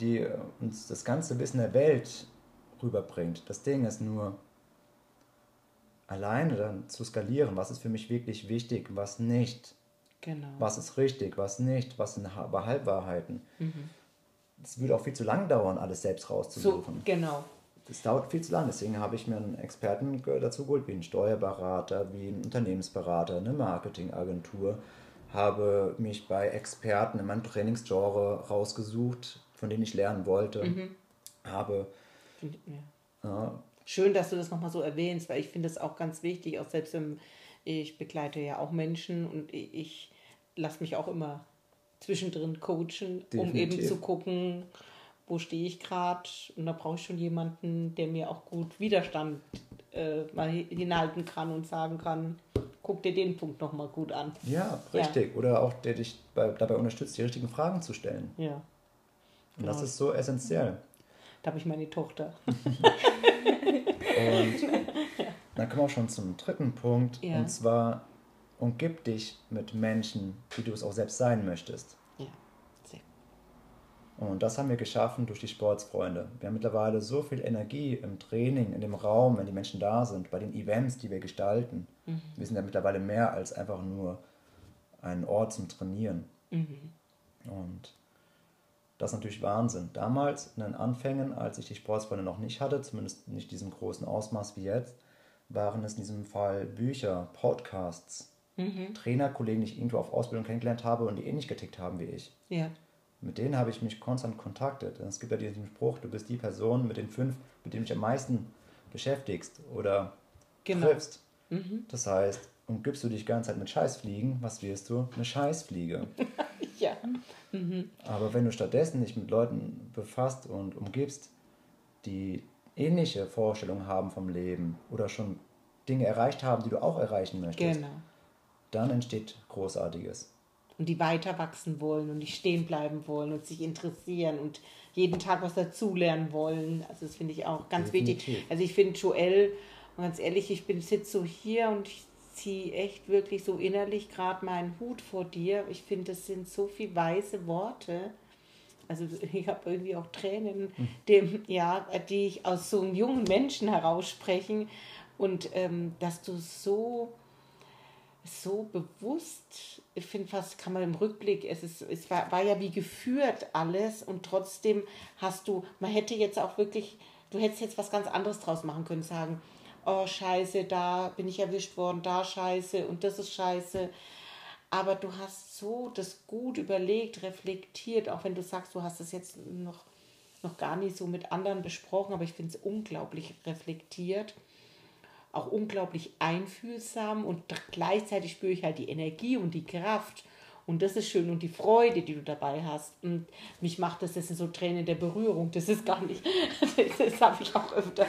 die 0.00 0.18
äh, 0.18 0.36
uns 0.60 0.88
das 0.88 1.04
ganze 1.04 1.38
Wissen 1.38 1.58
der 1.58 1.72
Welt 1.74 2.26
rüberbringt. 2.82 3.48
Das 3.48 3.62
Ding 3.62 3.84
ist 3.84 4.00
nur, 4.00 4.36
alleine 6.08 6.56
dann 6.56 6.88
zu 6.88 7.04
skalieren, 7.04 7.56
was 7.56 7.70
ist 7.70 7.78
für 7.78 7.88
mich 7.88 8.10
wirklich 8.10 8.48
wichtig, 8.48 8.88
was 8.96 9.18
nicht. 9.18 9.74
Genau. 10.20 10.48
Was 10.58 10.78
ist 10.78 10.96
richtig, 10.96 11.38
was 11.38 11.58
nicht, 11.60 11.98
was 11.98 12.14
sind 12.16 12.34
Ha- 12.34 12.50
Halbwahrheiten. 12.66 13.42
Mhm. 13.60 13.90
Es 14.62 14.80
würde 14.80 14.94
auch 14.94 15.00
viel 15.00 15.12
zu 15.12 15.24
lang 15.24 15.48
dauern, 15.48 15.78
alles 15.78 16.02
selbst 16.02 16.26
so, 16.26 16.34
rauszusuchen. 16.34 17.02
genau. 17.04 17.44
Das 17.86 18.02
dauert 18.02 18.30
viel 18.30 18.42
zu 18.42 18.52
lang, 18.52 18.66
deswegen 18.66 18.98
habe 18.98 19.16
ich 19.16 19.26
mir 19.26 19.36
einen 19.36 19.58
Experten 19.58 20.22
dazu 20.40 20.64
geholt, 20.64 20.86
wie 20.86 20.92
einen 20.92 21.02
Steuerberater, 21.02 22.12
wie 22.12 22.28
einen 22.28 22.44
Unternehmensberater, 22.44 23.38
eine 23.38 23.54
Marketingagentur, 23.54 24.78
habe 25.32 25.94
mich 25.96 26.28
bei 26.28 26.48
Experten 26.48 27.18
in 27.18 27.24
meinem 27.24 27.42
Trainingsgenre 27.42 28.46
rausgesucht, 28.48 29.40
von 29.54 29.70
denen 29.70 29.82
ich 29.82 29.94
lernen 29.94 30.26
wollte, 30.26 30.88
habe 31.44 31.86
Find- 32.38 32.58
ja. 32.66 33.30
ja, 33.30 33.62
Schön, 33.86 34.12
dass 34.12 34.28
du 34.28 34.36
das 34.36 34.50
nochmal 34.50 34.70
so 34.70 34.82
erwähnst, 34.82 35.30
weil 35.30 35.40
ich 35.40 35.48
finde 35.48 35.66
das 35.66 35.78
auch 35.78 35.96
ganz 35.96 36.22
wichtig, 36.22 36.60
auch 36.60 36.68
selbst 36.68 36.94
im, 36.94 37.18
ich 37.64 37.96
begleite 37.96 38.38
ja 38.38 38.58
auch 38.58 38.70
Menschen 38.70 39.26
und 39.26 39.52
ich, 39.54 39.72
ich 39.72 40.12
lasse 40.56 40.80
mich 40.80 40.94
auch 40.96 41.08
immer 41.08 41.44
zwischendrin 42.00 42.60
coachen, 42.60 43.24
um 43.34 43.48
eben 43.48 43.52
Definitiv. 43.52 43.88
zu 43.88 43.96
gucken, 43.96 44.62
wo 45.26 45.38
stehe 45.38 45.66
ich 45.66 45.78
gerade 45.80 46.28
und 46.56 46.66
da 46.66 46.72
brauche 46.72 46.94
ich 46.96 47.04
schon 47.04 47.18
jemanden, 47.18 47.94
der 47.94 48.06
mir 48.06 48.30
auch 48.30 48.44
gut 48.46 48.78
Widerstand 48.80 49.40
äh, 49.92 50.22
mal 50.32 50.50
hi- 50.50 50.66
hinhalten 50.70 51.24
kann 51.24 51.52
und 51.52 51.66
sagen 51.66 51.98
kann, 51.98 52.38
guck 52.82 53.02
dir 53.02 53.14
den 53.14 53.36
Punkt 53.36 53.60
nochmal 53.60 53.88
gut 53.88 54.12
an. 54.12 54.32
ja, 54.44 54.80
Ja. 54.92 55.00
richtig. 55.00 55.36
Oder 55.36 55.62
auch 55.62 55.74
der 55.74 55.94
dich 55.94 56.18
bei, 56.34 56.48
dabei 56.48 56.76
unterstützt, 56.76 57.18
die 57.18 57.22
richtigen 57.22 57.48
Fragen 57.48 57.82
zu 57.82 57.92
stellen. 57.92 58.30
Ja. 58.38 58.60
Und 59.58 59.66
das 59.66 59.82
ist 59.82 59.96
so 59.96 60.12
essentiell. 60.12 60.78
Da 61.42 61.50
habe 61.50 61.58
ich 61.58 61.66
meine 61.66 61.88
Tochter. 61.90 62.32
Und 62.46 62.56
dann 65.54 65.68
kommen 65.68 65.80
wir 65.80 65.84
auch 65.84 65.90
schon 65.90 66.08
zum 66.08 66.36
dritten 66.36 66.72
Punkt. 66.72 67.22
Ja. 67.22 67.38
Und 67.38 67.50
zwar, 67.50 68.02
umgib 68.58 69.04
dich 69.04 69.38
mit 69.50 69.74
Menschen, 69.74 70.36
wie 70.56 70.62
du 70.62 70.72
es 70.72 70.82
auch 70.82 70.92
selbst 70.92 71.18
sein 71.18 71.44
möchtest. 71.44 71.96
Ja, 72.18 72.26
sehr. 72.84 73.00
Und 74.16 74.42
das 74.42 74.58
haben 74.58 74.68
wir 74.68 74.76
geschaffen 74.76 75.26
durch 75.26 75.40
die 75.40 75.48
Sportsfreunde. 75.48 76.28
Wir 76.40 76.48
haben 76.48 76.54
mittlerweile 76.54 77.00
so 77.00 77.22
viel 77.22 77.40
Energie 77.40 77.94
im 77.94 78.18
Training, 78.18 78.72
in 78.72 78.80
dem 78.80 78.94
Raum, 78.94 79.38
wenn 79.38 79.46
die 79.46 79.52
Menschen 79.52 79.78
da 79.80 80.04
sind, 80.04 80.30
bei 80.30 80.38
den 80.38 80.52
Events, 80.54 80.98
die 80.98 81.10
wir 81.10 81.20
gestalten. 81.20 81.86
Wir 82.36 82.46
sind 82.46 82.56
ja 82.56 82.62
mittlerweile 82.62 82.98
mehr 82.98 83.32
als 83.32 83.52
einfach 83.52 83.82
nur 83.82 84.22
ein 85.02 85.24
Ort 85.24 85.52
zum 85.52 85.68
Trainieren. 85.68 86.24
Und 87.44 87.94
das 88.96 89.12
ist 89.12 89.16
natürlich 89.18 89.42
Wahnsinn. 89.42 89.90
Damals 89.92 90.52
in 90.56 90.62
den 90.62 90.74
Anfängen, 90.74 91.32
als 91.32 91.58
ich 91.58 91.66
die 91.66 91.74
Sportsfreunde 91.74 92.24
noch 92.24 92.38
nicht 92.38 92.60
hatte, 92.60 92.82
zumindest 92.82 93.28
nicht 93.28 93.50
diesem 93.50 93.70
großen 93.70 94.06
Ausmaß 94.06 94.56
wie 94.56 94.64
jetzt, 94.64 94.96
waren 95.48 95.84
es 95.84 95.94
in 95.94 96.00
diesem 96.00 96.24
Fall 96.24 96.66
Bücher, 96.66 97.28
Podcasts, 97.34 98.32
Trainerkollegen, 98.94 99.60
die 99.62 99.68
ich 99.72 99.78
irgendwo 99.78 99.98
auf 99.98 100.12
Ausbildung 100.12 100.44
kennengelernt 100.44 100.84
habe 100.84 101.04
und 101.06 101.16
die 101.16 101.24
ähnlich 101.24 101.48
getickt 101.48 101.78
haben 101.78 101.98
wie 101.98 102.04
ich. 102.04 102.32
Ja. 102.48 102.70
Mit 103.20 103.38
denen 103.38 103.56
habe 103.56 103.70
ich 103.70 103.82
mich 103.82 103.98
konstant 104.00 104.38
kontaktet. 104.38 105.00
Es 105.00 105.18
gibt 105.20 105.32
ja 105.32 105.38
diesen 105.38 105.66
Spruch, 105.66 105.98
du 105.98 106.08
bist 106.08 106.28
die 106.28 106.36
Person 106.36 106.86
mit 106.86 106.96
den 106.96 107.08
fünf, 107.08 107.34
mit 107.64 107.72
denen 107.74 107.84
du 107.84 107.88
dich 107.88 107.96
am 107.96 108.00
meisten 108.00 108.46
beschäftigst 108.92 109.60
oder 109.74 110.12
Genau. 110.64 110.86
triffst. 110.86 111.22
Das 111.88 112.06
heißt, 112.06 112.48
umgibst 112.66 113.02
du 113.02 113.08
dich 113.08 113.20
die 113.20 113.26
ganze 113.26 113.50
Zeit 113.50 113.58
mit 113.58 113.70
Scheißfliegen, 113.70 114.36
was 114.40 114.62
wirst 114.62 114.90
du? 114.90 115.08
Eine 115.14 115.24
Scheißfliege. 115.24 116.06
Ja. 116.78 116.96
Aber 118.06 118.32
wenn 118.34 118.44
du 118.44 118.52
stattdessen 118.52 119.00
dich 119.00 119.16
mit 119.16 119.30
Leuten 119.30 119.90
befasst 119.94 120.46
und 120.46 120.76
umgibst, 120.76 121.30
die 122.04 122.44
ähnliche 122.76 123.26
Vorstellungen 123.26 123.86
haben 123.88 124.12
vom 124.12 124.28
Leben 124.28 124.78
oder 124.90 125.08
schon 125.08 125.40
Dinge 125.88 126.06
erreicht 126.06 126.44
haben, 126.44 126.62
die 126.62 126.70
du 126.70 126.80
auch 126.80 126.98
erreichen 127.00 127.40
möchtest, 127.40 127.80
Genau. 127.80 127.90
Dann 128.70 128.90
entsteht 128.90 129.36
Großartiges. 129.48 130.30
Und 130.78 130.88
die 130.88 131.00
weiter 131.00 131.38
wachsen 131.38 131.80
wollen 131.80 132.08
und 132.10 132.18
nicht 132.18 132.36
stehen 132.36 132.64
bleiben 132.64 133.06
wollen 133.06 133.32
und 133.32 133.44
sich 133.44 133.60
interessieren 133.60 134.38
und 134.38 134.60
jeden 134.94 135.18
Tag 135.18 135.42
was 135.42 135.54
dazulernen 135.54 136.32
wollen. 136.32 136.84
Also 136.88 137.06
das 137.06 137.16
finde 137.16 137.32
ich 137.32 137.46
auch 137.46 137.68
ganz 137.68 137.92
wichtig. 137.92 138.18
Definitiv. 138.18 138.50
Also 138.50 138.62
ich 138.62 138.74
finde 138.74 138.98
Joel, 138.98 139.52
und 139.96 140.04
ganz 140.04 140.20
ehrlich, 140.20 140.50
ich 140.50 140.66
bin 140.66 140.80
sitze 140.80 141.18
so 141.18 141.24
hier 141.24 141.68
und 141.68 141.88
ich 141.88 142.04
ziehe 142.32 142.72
echt 142.72 143.08
wirklich 143.08 143.42
so 143.42 143.56
innerlich 143.56 144.10
gerade 144.10 144.44
meinen 144.44 144.74
Hut 144.78 145.00
vor 145.00 145.24
dir. 145.24 145.64
Ich 145.68 145.82
finde, 145.82 146.12
das 146.12 146.26
sind 146.26 146.48
so 146.48 146.68
viele 146.68 146.94
weise 146.94 147.46
Worte. 147.46 148.10
Also 148.86 149.06
ich 149.32 149.48
habe 149.48 149.70
irgendwie 149.70 149.96
auch 149.96 150.06
Tränen, 150.08 150.72
dem, 151.08 151.42
ja, 151.46 151.86
die 152.08 152.26
ich 152.26 152.46
aus 152.46 152.70
so 152.70 152.80
einem 152.80 152.94
jungen 152.94 153.24
Menschen 153.24 153.68
heraussprechen. 153.68 154.68
Und 155.16 155.50
ähm, 155.54 155.96
dass 155.98 156.22
du 156.22 156.36
so 156.36 157.12
so 158.28 158.68
bewusst, 158.72 159.82
ich 159.94 160.06
finde 160.06 160.28
fast, 160.28 160.58
kann 160.58 160.72
man 160.72 160.82
im 160.82 160.94
Rückblick, 160.94 161.44
es, 161.44 161.62
ist, 161.62 161.82
es 161.82 162.10
war, 162.10 162.30
war 162.30 162.42
ja 162.42 162.58
wie 162.60 162.70
geführt 162.70 163.46
alles 163.52 164.02
und 164.02 164.24
trotzdem 164.24 164.82
hast 165.16 165.48
du, 165.48 165.64
man 165.80 165.90
hätte 165.90 166.14
jetzt 166.14 166.38
auch 166.38 166.58
wirklich, 166.58 166.98
du 167.30 167.38
hättest 167.38 167.60
jetzt 167.60 167.78
was 167.78 167.90
ganz 167.90 168.06
anderes 168.06 168.40
draus 168.40 168.64
machen 168.64 168.84
können, 168.84 169.02
sagen, 169.02 169.40
oh 169.84 170.06
scheiße, 170.06 170.64
da 170.64 171.12
bin 171.16 171.28
ich 171.28 171.38
erwischt 171.38 171.76
worden, 171.76 172.02
da 172.02 172.24
scheiße 172.24 172.86
und 172.86 173.04
das 173.04 173.18
ist 173.18 173.32
scheiße. 173.32 173.90
Aber 174.70 174.94
du 174.94 175.16
hast 175.16 175.56
so 175.56 175.90
das 175.94 176.26
gut 176.26 176.58
überlegt, 176.58 177.22
reflektiert, 177.22 178.08
auch 178.08 178.24
wenn 178.24 178.34
du 178.34 178.42
sagst, 178.42 178.74
du 178.74 178.82
hast 178.82 179.00
es 179.00 179.12
jetzt 179.12 179.38
noch, 179.46 179.84
noch 180.42 180.58
gar 180.58 180.76
nicht 180.76 180.96
so 180.96 181.06
mit 181.06 181.32
anderen 181.32 181.62
besprochen, 181.62 182.12
aber 182.12 182.24
ich 182.24 182.34
finde 182.34 182.54
es 182.54 182.62
unglaublich 182.62 183.34
reflektiert 183.46 184.34
auch 185.32 185.50
unglaublich 185.50 186.12
einfühlsam 186.18 187.24
und 187.24 187.42
gleichzeitig 187.70 188.32
spüre 188.32 188.52
ich 188.52 188.64
halt 188.64 188.78
die 188.78 188.88
Energie 188.88 189.36
und 189.36 189.52
die 189.52 189.64
Kraft. 189.64 190.24
Und 190.66 190.82
das 190.82 190.96
ist 190.96 191.08
schön 191.08 191.30
und 191.30 191.42
die 191.42 191.48
Freude, 191.48 192.02
die 192.02 192.14
du 192.14 192.22
dabei 192.22 192.62
hast. 192.62 192.92
Und 193.02 193.26
mich 193.60 193.78
macht 193.78 194.02
das, 194.02 194.14
das 194.14 194.28
sind 194.28 194.36
so 194.36 194.48
Tränen 194.48 194.84
der 194.84 194.96
Berührung, 194.96 195.50
das 195.50 195.68
ist 195.68 195.86
gar 195.86 196.02
nicht, 196.02 196.22
das 196.98 197.20
habe 197.20 197.42
ich 197.42 197.54
auch 197.56 197.72
öfter, 197.72 198.06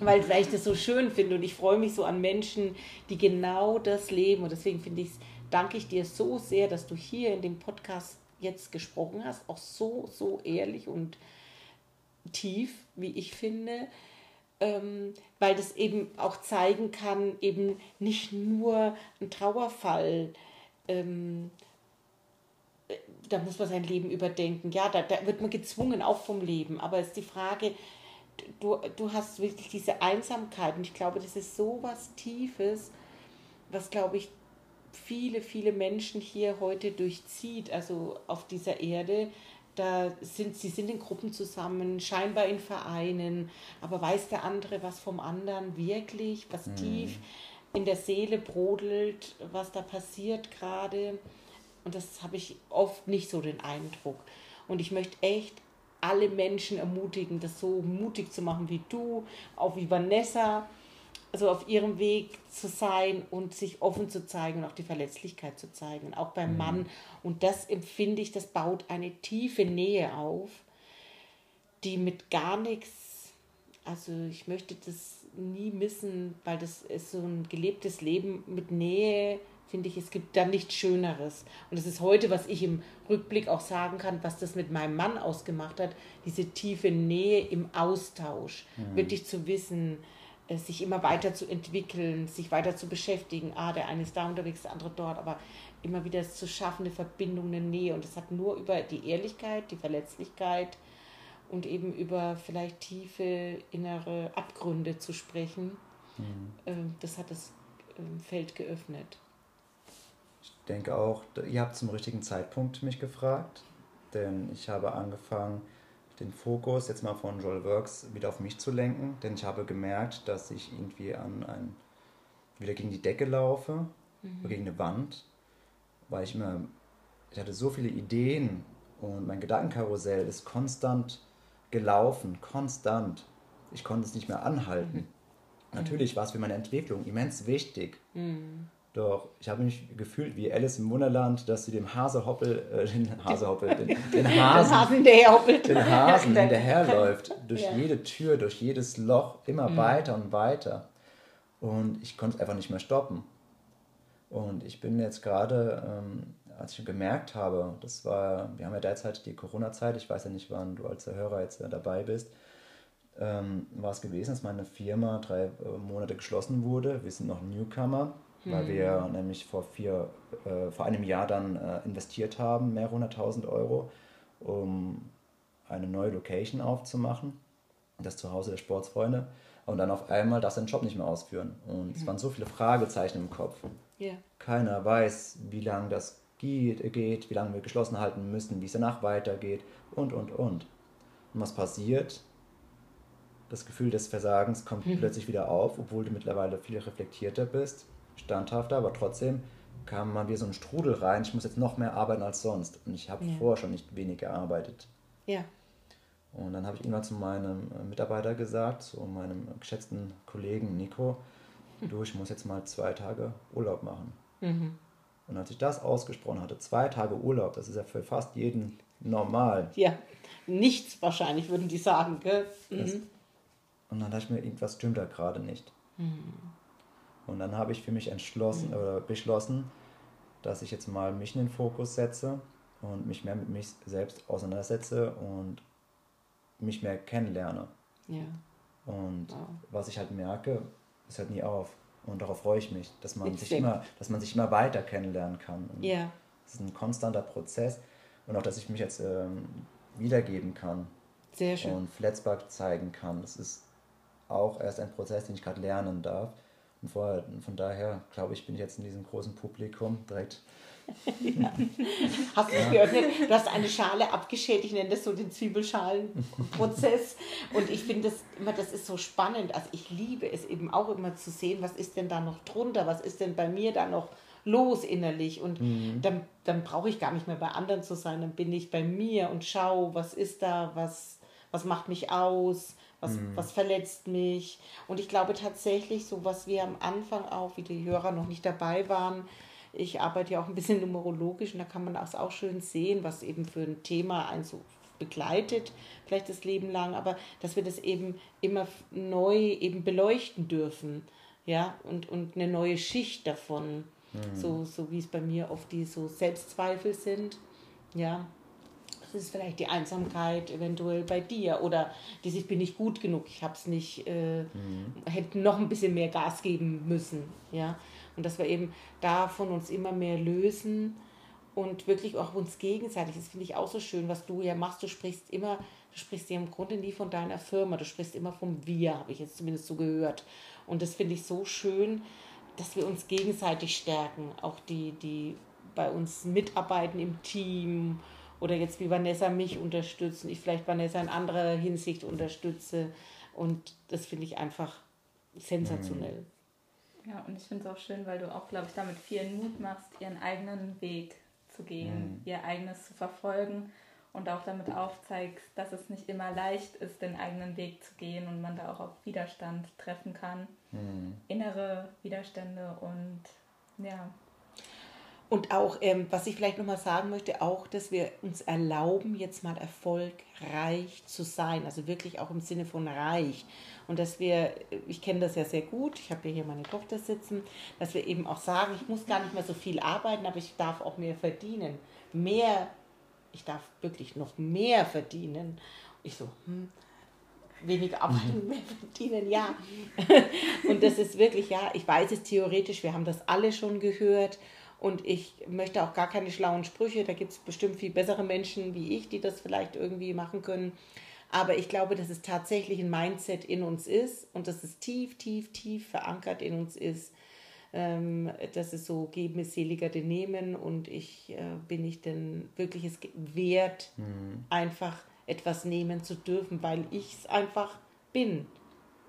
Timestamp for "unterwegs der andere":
94.26-94.90